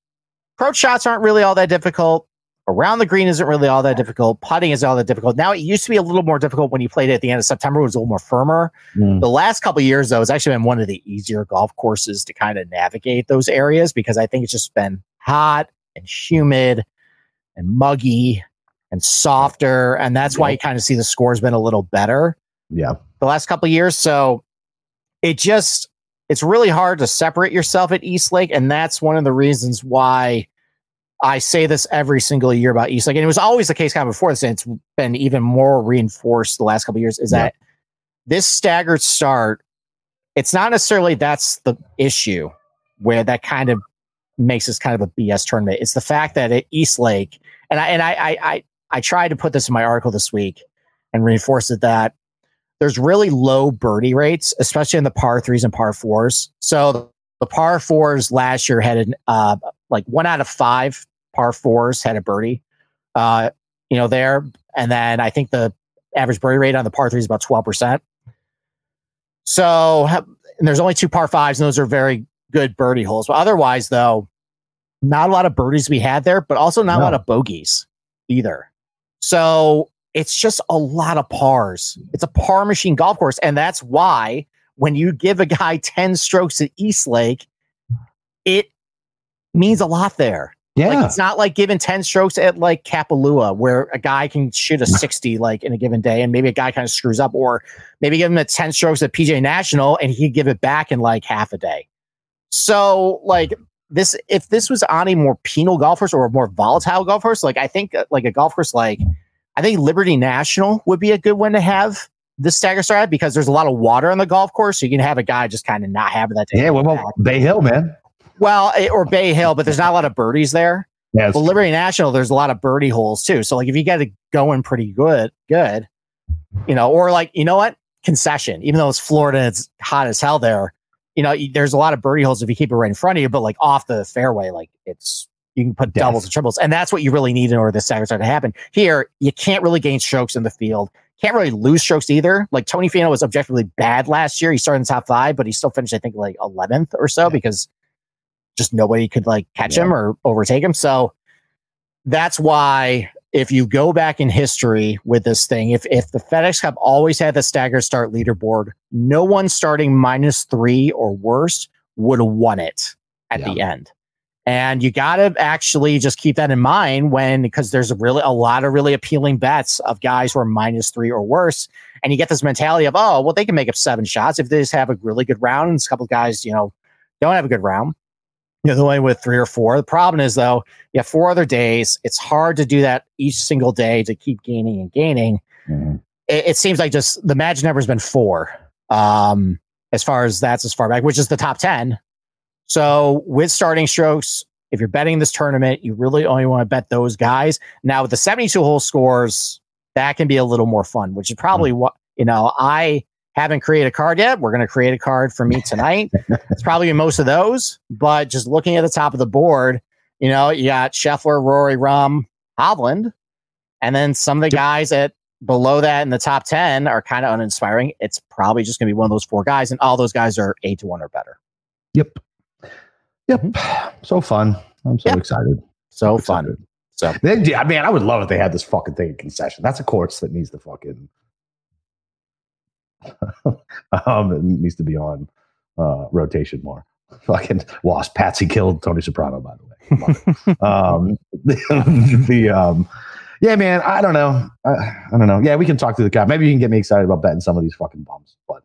approach 0.56 0.76
shots 0.76 1.06
aren't 1.06 1.22
really 1.22 1.42
all 1.42 1.54
that 1.56 1.68
difficult. 1.68 2.26
Around 2.66 2.98
the 2.98 3.06
green 3.06 3.28
isn't 3.28 3.46
really 3.46 3.68
all 3.68 3.82
that 3.82 3.96
difficult. 3.96 4.40
Putting 4.40 4.70
is 4.70 4.82
all 4.82 4.96
that 4.96 5.06
difficult. 5.06 5.36
Now 5.36 5.52
it 5.52 5.58
used 5.58 5.84
to 5.84 5.90
be 5.90 5.96
a 5.96 6.02
little 6.02 6.22
more 6.22 6.38
difficult 6.38 6.72
when 6.72 6.80
you 6.80 6.88
played 6.88 7.10
it 7.10 7.12
at 7.12 7.20
the 7.20 7.30
end 7.30 7.38
of 7.38 7.44
September. 7.44 7.80
It 7.80 7.82
was 7.82 7.94
a 7.94 7.98
little 7.98 8.08
more 8.08 8.18
firmer. 8.18 8.72
Mm. 8.96 9.20
The 9.20 9.28
last 9.28 9.60
couple 9.60 9.82
years, 9.82 10.08
though, 10.08 10.22
it's 10.22 10.30
actually 10.30 10.54
been 10.54 10.62
one 10.62 10.80
of 10.80 10.86
the 10.86 11.02
easier 11.04 11.44
golf 11.44 11.76
courses 11.76 12.24
to 12.24 12.32
kind 12.32 12.58
of 12.58 12.70
navigate 12.70 13.28
those 13.28 13.50
areas 13.50 13.92
because 13.92 14.16
I 14.16 14.26
think 14.26 14.44
it's 14.44 14.52
just 14.52 14.72
been 14.72 15.02
hot 15.18 15.68
and 15.94 16.08
humid 16.08 16.84
and 17.54 17.68
muggy 17.68 18.42
and 18.90 19.02
softer, 19.02 19.96
and 19.96 20.16
that's 20.16 20.38
why 20.38 20.50
you 20.50 20.58
kind 20.58 20.76
of 20.76 20.82
see 20.82 20.94
the 20.94 21.04
score's 21.04 21.40
been 21.40 21.52
a 21.52 21.58
little 21.58 21.82
better. 21.82 22.36
Yeah, 22.70 22.94
the 23.20 23.26
last 23.26 23.46
couple 23.46 23.68
years. 23.68 23.98
So 23.98 24.42
it 25.20 25.36
just 25.36 25.88
it's 26.28 26.42
really 26.42 26.68
hard 26.68 26.98
to 27.00 27.06
separate 27.06 27.52
yourself 27.52 27.92
at 27.92 28.02
East 28.04 28.32
Lake, 28.32 28.50
and 28.52 28.70
that's 28.70 29.02
one 29.02 29.16
of 29.16 29.24
the 29.24 29.32
reasons 29.32 29.84
why 29.84 30.46
I 31.22 31.38
say 31.38 31.66
this 31.66 31.86
every 31.90 32.20
single 32.20 32.52
year 32.52 32.70
about 32.70 32.90
East 32.90 33.06
Lake. 33.06 33.16
And 33.16 33.24
it 33.24 33.26
was 33.26 33.38
always 33.38 33.68
the 33.68 33.74
case 33.74 33.92
kind 33.92 34.06
of 34.08 34.12
before 34.12 34.32
this, 34.32 34.42
and 34.42 34.52
it's 34.52 34.66
been 34.96 35.14
even 35.14 35.42
more 35.42 35.82
reinforced 35.82 36.58
the 36.58 36.64
last 36.64 36.84
couple 36.84 37.00
years. 37.00 37.18
Is 37.18 37.32
yeah. 37.32 37.44
that 37.44 37.54
this 38.26 38.46
staggered 38.46 39.02
start? 39.02 39.64
It's 40.36 40.52
not 40.52 40.70
necessarily 40.70 41.14
that's 41.14 41.60
the 41.60 41.76
issue 41.98 42.50
where 42.98 43.24
that 43.24 43.42
kind 43.42 43.70
of 43.70 43.80
makes 44.36 44.66
this 44.66 44.78
kind 44.78 44.94
of 44.94 45.00
a 45.00 45.06
BS 45.20 45.46
tournament. 45.46 45.78
It's 45.80 45.94
the 45.94 46.00
fact 46.00 46.34
that 46.34 46.50
at 46.52 46.64
East 46.70 46.98
Lake, 46.98 47.40
and 47.70 47.78
I 47.80 47.88
and 47.88 48.02
I 48.02 48.12
I 48.12 48.36
I, 48.42 48.64
I 48.90 49.00
tried 49.00 49.28
to 49.28 49.36
put 49.36 49.52
this 49.52 49.68
in 49.68 49.72
my 49.72 49.84
article 49.84 50.10
this 50.10 50.32
week 50.32 50.62
and 51.12 51.24
reinforce 51.24 51.70
it 51.70 51.80
that 51.80 52.14
there's 52.80 52.98
really 52.98 53.30
low 53.30 53.70
birdie 53.70 54.14
rates, 54.14 54.52
especially 54.58 54.98
in 54.98 55.04
the 55.04 55.10
par 55.10 55.40
threes 55.40 55.64
and 55.64 55.72
par 55.72 55.92
fours. 55.92 56.50
So 56.60 57.10
the 57.40 57.46
par 57.46 57.78
fours 57.80 58.32
last 58.32 58.68
year 58.68 58.80
had 58.80 58.98
an, 58.98 59.14
uh, 59.26 59.56
like 59.90 60.04
one 60.06 60.26
out 60.26 60.40
of 60.40 60.48
five 60.48 61.06
par 61.34 61.52
fours 61.52 62.02
had 62.02 62.16
a 62.16 62.20
birdie, 62.20 62.62
uh, 63.14 63.50
you 63.90 63.96
know, 63.96 64.08
there. 64.08 64.44
And 64.76 64.90
then 64.90 65.20
I 65.20 65.30
think 65.30 65.50
the 65.50 65.72
average 66.16 66.40
birdie 66.40 66.58
rate 66.58 66.74
on 66.74 66.84
the 66.84 66.90
par 66.90 67.10
three 67.10 67.18
is 67.18 67.26
about 67.26 67.42
12%. 67.42 68.00
So 69.44 70.06
and 70.58 70.66
there's 70.66 70.80
only 70.80 70.94
two 70.94 71.08
par 71.08 71.28
fives, 71.28 71.60
and 71.60 71.66
those 71.66 71.78
are 71.78 71.86
very 71.86 72.24
good 72.52 72.76
birdie 72.76 73.02
holes. 73.02 73.26
But 73.26 73.34
otherwise, 73.34 73.88
though, 73.88 74.28
not 75.02 75.28
a 75.28 75.32
lot 75.32 75.46
of 75.46 75.54
birdies 75.54 75.90
we 75.90 75.98
had 75.98 76.24
there, 76.24 76.40
but 76.40 76.56
also 76.56 76.82
not 76.82 76.98
no. 76.98 77.02
a 77.02 77.04
lot 77.04 77.14
of 77.14 77.26
bogeys 77.26 77.86
either. 78.28 78.70
So 79.20 79.90
it's 80.14 80.36
just 80.36 80.60
a 80.70 80.78
lot 80.78 81.18
of 81.18 81.28
pars. 81.28 81.98
It's 82.12 82.22
a 82.22 82.28
par 82.28 82.64
machine 82.64 82.94
golf 82.94 83.18
course. 83.18 83.38
And 83.38 83.56
that's 83.56 83.82
why 83.82 84.46
when 84.76 84.94
you 84.94 85.12
give 85.12 85.40
a 85.40 85.46
guy 85.46 85.76
10 85.82 86.16
strokes 86.16 86.60
at 86.60 86.70
East 86.76 87.06
Lake, 87.06 87.46
it 88.44 88.70
means 89.54 89.80
a 89.80 89.86
lot 89.86 90.16
there. 90.16 90.54
Yeah. 90.76 90.88
Like 90.88 91.06
it's 91.06 91.18
not 91.18 91.38
like 91.38 91.54
giving 91.54 91.78
10 91.78 92.02
strokes 92.02 92.36
at 92.36 92.58
like 92.58 92.82
Kapalua 92.82 93.56
where 93.56 93.88
a 93.92 93.98
guy 93.98 94.26
can 94.26 94.50
shoot 94.50 94.80
a 94.80 94.86
60 94.86 95.38
like 95.38 95.62
in 95.62 95.72
a 95.72 95.78
given 95.78 96.00
day 96.00 96.20
and 96.20 96.32
maybe 96.32 96.48
a 96.48 96.52
guy 96.52 96.72
kind 96.72 96.84
of 96.84 96.90
screws 96.90 97.20
up 97.20 97.32
or 97.32 97.62
maybe 98.00 98.16
give 98.16 98.30
him 98.32 98.38
a 98.38 98.44
10 98.44 98.72
strokes 98.72 99.00
at 99.00 99.12
PGA 99.12 99.40
National 99.40 99.96
and 100.02 100.10
he 100.10 100.26
could 100.26 100.34
give 100.34 100.48
it 100.48 100.60
back 100.60 100.90
in 100.90 100.98
like 100.98 101.24
half 101.24 101.52
a 101.52 101.58
day. 101.58 101.86
So 102.50 103.20
like 103.22 103.54
this 103.88 104.16
if 104.26 104.48
this 104.48 104.68
was 104.68 104.82
on 104.84 105.06
a 105.06 105.14
more 105.14 105.36
penal 105.44 105.78
golf 105.78 106.00
course 106.00 106.12
or 106.12 106.24
a 106.24 106.30
more 106.30 106.48
volatile 106.48 107.04
golf 107.04 107.22
course, 107.22 107.44
like 107.44 107.56
I 107.56 107.68
think 107.68 107.94
uh, 107.94 108.04
like 108.10 108.24
a 108.24 108.32
golf 108.32 108.56
course 108.56 108.74
like 108.74 108.98
I 109.56 109.62
think 109.62 109.78
Liberty 109.78 110.16
National 110.16 110.82
would 110.86 110.98
be 110.98 111.12
a 111.12 111.18
good 111.18 111.34
one 111.34 111.52
to 111.52 111.60
have 111.60 112.08
this 112.36 112.56
stagger 112.56 112.82
start 112.82 113.10
because 113.10 113.32
there's 113.32 113.46
a 113.46 113.52
lot 113.52 113.68
of 113.68 113.78
water 113.78 114.10
on 114.10 114.18
the 114.18 114.26
golf 114.26 114.52
course. 114.52 114.80
So 114.80 114.86
you 114.86 114.90
can 114.90 114.98
have 114.98 115.18
a 115.18 115.22
guy 115.22 115.46
just 115.46 115.64
kind 115.64 115.84
of 115.84 115.90
not 115.90 116.10
have 116.10 116.30
that. 116.30 116.48
Day. 116.48 116.62
Yeah, 116.62 116.70
well, 116.70 116.82
well 116.82 117.12
Bay 117.22 117.38
Hill, 117.38 117.62
man. 117.62 117.96
Well, 118.38 118.72
eh, 118.76 118.88
or 118.88 119.04
Bay 119.04 119.32
Hill, 119.34 119.54
but 119.54 119.64
there's 119.64 119.78
not 119.78 119.90
a 119.90 119.92
lot 119.92 120.04
of 120.04 120.14
birdies 120.14 120.52
there. 120.52 120.88
Yeah, 121.12 121.30
well, 121.32 121.44
Liberty 121.44 121.70
National, 121.70 122.10
there's 122.10 122.30
a 122.30 122.34
lot 122.34 122.50
of 122.50 122.60
birdie 122.60 122.88
holes 122.88 123.22
too. 123.22 123.42
So 123.44 123.56
like 123.56 123.68
if 123.68 123.76
you 123.76 123.84
get 123.84 124.00
it 124.00 124.12
going 124.32 124.62
pretty 124.64 124.92
good, 124.92 125.30
good, 125.48 125.86
you 126.66 126.74
know, 126.74 126.90
or 126.90 127.12
like 127.12 127.30
you 127.34 127.44
know 127.44 127.56
what, 127.56 127.76
concession. 128.04 128.62
Even 128.64 128.78
though 128.78 128.88
it's 128.88 128.98
Florida, 128.98 129.46
it's 129.46 129.68
hot 129.80 130.06
as 130.08 130.20
hell 130.20 130.38
there. 130.40 130.74
You 131.14 131.22
know, 131.22 131.36
there's 131.52 131.72
a 131.72 131.76
lot 131.78 131.92
of 131.94 132.02
birdie 132.02 132.24
holes 132.24 132.42
if 132.42 132.48
you 132.50 132.56
keep 132.56 132.72
it 132.72 132.74
right 132.76 132.88
in 132.88 132.94
front 132.94 133.18
of 133.18 133.22
you, 133.22 133.28
but 133.28 133.40
like 133.40 133.56
off 133.60 133.86
the 133.86 134.04
fairway, 134.04 134.50
like 134.50 134.70
it's 134.86 135.28
you 135.54 135.62
can 135.64 135.74
put 135.74 135.90
Yes. 135.94 136.02
doubles 136.02 136.24
and 136.24 136.32
triples, 136.32 136.58
and 136.58 136.72
that's 136.72 136.92
what 136.92 137.04
you 137.04 137.12
really 137.12 137.32
need 137.32 137.52
in 137.52 137.58
order 137.58 137.70
this 137.70 137.86
start 137.86 138.08
to 138.08 138.24
happen. 138.24 138.52
Here, 138.72 139.08
you 139.20 139.30
can't 139.30 139.62
really 139.62 139.78
gain 139.78 140.00
strokes 140.00 140.34
in 140.34 140.42
the 140.42 140.50
field. 140.50 140.90
Can't 141.22 141.36
really 141.36 141.52
lose 141.52 141.80
strokes 141.82 142.10
either. 142.10 142.48
Like 142.50 142.66
Tony 142.66 142.90
Finau 142.90 143.08
was 143.08 143.22
objectively 143.22 143.62
bad 143.62 144.08
last 144.08 144.42
year. 144.42 144.50
He 144.50 144.58
started 144.58 144.78
in 144.78 144.82
the 144.82 144.86
top 144.88 145.06
five, 145.06 145.36
but 145.36 145.46
he 145.46 145.52
still 145.52 145.70
finished, 145.70 145.94
I 145.94 145.98
think, 145.98 146.16
like 146.16 146.36
11th 146.40 146.92
or 146.98 147.06
so 147.06 147.30
because 147.30 147.68
just 148.56 148.72
nobody 148.72 149.08
could 149.08 149.26
like 149.26 149.46
catch 149.54 149.76
him 149.76 149.92
or 149.92 150.16
overtake 150.24 150.62
him. 150.62 150.74
So 150.74 151.12
that's 152.04 152.38
why 152.38 153.10
if 153.32 153.50
you 153.50 153.66
go 153.66 153.92
back 153.92 154.20
in 154.20 154.30
history 154.30 154.98
with 155.04 155.24
this 155.24 155.46
thing, 155.46 155.70
if 155.70 155.84
if 155.90 156.12
the 156.12 156.20
FedEx 156.20 156.62
Cup 156.62 156.74
always 156.78 157.18
had 157.18 157.34
the 157.34 157.42
stagger 157.42 157.80
start 157.80 158.12
leaderboard, 158.12 158.70
no 158.92 159.24
one 159.24 159.48
starting 159.48 159.96
minus 159.96 160.44
three 160.44 160.90
or 160.92 161.16
worse 161.16 161.68
would 161.96 162.20
have 162.20 162.28
won 162.28 162.58
it 162.60 162.94
at 163.30 163.44
the 163.44 163.60
end. 163.60 163.90
And 164.46 164.82
you 164.82 164.90
got 164.90 165.16
to 165.16 165.34
actually 165.38 165.98
just 165.98 166.18
keep 166.18 166.36
that 166.36 166.50
in 166.50 166.60
mind 166.60 167.12
when, 167.12 167.40
because 167.40 167.70
there's 167.70 167.92
really 167.94 168.20
a 168.22 168.30
lot 168.30 168.62
of 168.62 168.74
really 168.74 168.92
appealing 168.92 169.38
bets 169.38 169.80
of 169.80 170.00
guys 170.02 170.34
who 170.34 170.40
are 170.40 170.44
minus 170.44 170.90
three 170.90 171.10
or 171.10 171.22
worse. 171.22 171.66
And 172.02 172.12
you 172.12 172.18
get 172.18 172.28
this 172.28 172.42
mentality 172.42 172.84
of, 172.84 172.94
oh, 172.94 173.22
well, 173.22 173.32
they 173.32 173.46
can 173.46 173.54
make 173.54 173.70
up 173.70 173.74
seven 173.74 174.04
shots 174.04 174.38
if 174.38 174.50
they 174.50 174.60
just 174.60 174.72
have 174.72 174.90
a 174.90 174.98
really 175.00 175.24
good 175.24 175.40
round. 175.40 175.70
And 175.70 175.78
a 175.78 175.88
couple 175.88 176.04
of 176.04 176.10
guys, 176.10 176.44
you 176.44 176.52
know, 176.52 176.74
don't 177.22 177.34
have 177.34 177.46
a 177.46 177.48
good 177.48 177.62
round. 177.62 177.94
You 178.64 178.70
know, 178.70 178.76
the 178.76 178.82
only 178.82 179.00
with 179.00 179.22
three 179.22 179.36
or 179.36 179.46
four. 179.46 179.76
The 179.76 179.82
problem 179.82 180.20
is 180.20 180.34
though, 180.34 180.64
you 180.92 180.98
have 180.98 181.06
four 181.06 181.30
other 181.30 181.44
days. 181.44 181.98
It's 182.02 182.18
hard 182.18 182.56
to 182.56 182.64
do 182.64 182.80
that 182.80 183.04
each 183.18 183.36
single 183.36 183.72
day 183.72 184.02
to 184.04 184.14
keep 184.14 184.42
gaining 184.42 184.80
and 184.80 184.90
gaining. 184.90 185.40
Mhm. 185.68 186.00
It, 186.28 186.46
it 186.46 186.56
seems 186.56 186.78
like 186.78 186.90
just 186.90 187.24
the 187.26 187.34
magic 187.34 187.62
number 187.62 187.78
has 187.78 187.86
been 187.86 187.98
four. 187.98 188.50
Um, 188.88 189.60
as 189.92 190.02
far 190.02 190.24
as 190.24 190.40
that's 190.40 190.64
as 190.64 190.74
far 190.74 190.88
back, 190.88 191.04
which 191.04 191.18
is 191.18 191.28
the 191.28 191.36
top 191.36 191.58
10. 191.58 191.98
So 192.66 193.22
with 193.26 193.50
starting 193.50 193.86
strokes, 193.86 194.44
if 194.72 194.80
you're 194.80 194.88
betting 194.88 195.18
this 195.20 195.30
tournament, 195.30 195.84
you 195.84 195.94
really 195.94 196.26
only 196.26 196.46
want 196.46 196.62
to 196.62 196.64
bet 196.66 196.88
those 196.88 197.16
guys. 197.16 197.60
Now 197.84 198.02
with 198.02 198.10
the 198.10 198.16
72 198.16 198.60
hole 198.62 198.80
scores, 198.80 199.60
that 199.94 200.16
can 200.16 200.26
be 200.26 200.36
a 200.36 200.44
little 200.44 200.66
more 200.66 200.82
fun, 200.84 201.14
which 201.14 201.30
is 201.30 201.36
probably 201.36 201.70
what, 201.72 201.94
you 202.16 202.24
know, 202.24 202.52
I 202.58 203.04
haven't 203.34 203.60
created 203.60 203.86
a 203.88 203.90
card 203.90 204.18
yet. 204.18 204.40
We're 204.40 204.50
going 204.50 204.60
to 204.60 204.66
create 204.68 204.94
a 204.94 204.98
card 204.98 205.32
for 205.32 205.44
me 205.44 205.60
tonight. 205.62 206.10
it's 206.50 206.62
probably 206.62 206.92
most 206.92 207.18
of 207.18 207.26
those, 207.26 207.78
but 207.90 208.28
just 208.28 208.46
looking 208.46 208.76
at 208.76 208.82
the 208.82 208.88
top 208.88 209.12
of 209.12 209.18
the 209.18 209.26
board, 209.26 209.80
you 210.20 210.28
know, 210.28 210.50
you 210.50 210.64
got 210.64 210.92
Scheffler, 210.92 211.42
Rory, 211.42 211.76
Rahm, 211.76 212.26
Hovland, 212.58 213.12
and 213.82 213.94
then 213.94 214.14
some 214.14 214.38
of 214.38 214.42
the 214.50 214.54
guys 214.54 214.92
at 214.92 215.12
below 215.44 215.80
that 215.80 216.02
in 216.02 216.10
the 216.10 216.18
top 216.18 216.44
10 216.44 216.86
are 216.86 217.02
kind 217.02 217.26
of 217.26 217.34
uninspiring. 217.34 217.92
It's 218.00 218.18
probably 218.30 218.62
just 218.62 218.78
going 218.78 218.86
to 218.86 218.90
be 218.94 218.96
one 218.96 219.04
of 219.06 219.10
those 219.10 219.24
four 219.24 219.42
guys, 219.44 219.70
and 219.70 219.80
all 219.80 219.96
those 219.96 220.12
guys 220.12 220.38
are 220.38 220.54
eight 220.62 220.78
to 220.78 220.86
one 220.86 221.02
or 221.02 221.08
better. 221.08 221.38
Yep. 221.94 222.08
Yep. 223.28 223.42
Mm-hmm. 223.42 223.96
So 224.04 224.20
fun. 224.20 224.56
I'm 224.84 224.98
so 224.98 225.10
Yep. 225.10 225.18
excited. 225.18 225.62
So 225.90 226.16
So 226.16 226.18
fun. 226.18 226.44
excited. 226.44 226.66
So 226.92 227.12
They, 227.22 227.54
I 227.54 227.64
mean, 227.64 227.78
I 227.78 227.90
would 227.90 228.02
love 228.02 228.22
if 228.22 228.28
they 228.28 228.38
had 228.38 228.52
this 228.52 228.62
fucking 228.62 228.94
thing 228.94 229.08
in 229.10 229.16
concession. 229.16 229.62
That's 229.62 229.80
a 229.80 229.84
course 229.84 230.20
that 230.20 230.30
needs 230.32 230.50
to 230.50 230.58
fucking 230.58 231.08
um 234.06 234.32
it 234.32 234.42
needs 234.42 234.74
to 234.76 234.82
be 234.82 234.96
on 234.96 235.28
uh 235.78 236.06
rotation 236.12 236.60
more. 236.62 236.84
Fucking 237.26 237.62
lost. 237.84 238.14
Patsy 238.14 238.46
killed 238.46 238.82
Tony 238.82 239.00
Soprano, 239.02 239.40
by 239.40 239.54
the 239.56 239.64
way. 239.64 240.56
um 240.60 241.16
the, 241.44 242.24
the 242.28 242.50
um 242.50 242.88
yeah, 243.40 243.56
man, 243.56 243.82
I 243.84 244.00
don't 244.00 244.14
know. 244.14 244.48
I, 244.64 244.70
I 244.70 245.10
don't 245.18 245.26
know. 245.26 245.38
Yeah, 245.40 245.56
we 245.56 245.66
can 245.66 245.76
talk 245.76 245.96
to 245.96 246.02
the 246.02 246.08
cap. 246.08 246.28
Maybe 246.28 246.46
you 246.46 246.52
can 246.52 246.60
get 246.60 246.70
me 246.70 246.78
excited 246.78 247.04
about 247.04 247.20
betting 247.20 247.40
some 247.42 247.56
of 247.58 247.62
these 247.62 247.74
fucking 247.74 248.02
bums, 248.04 248.36
but 248.48 248.62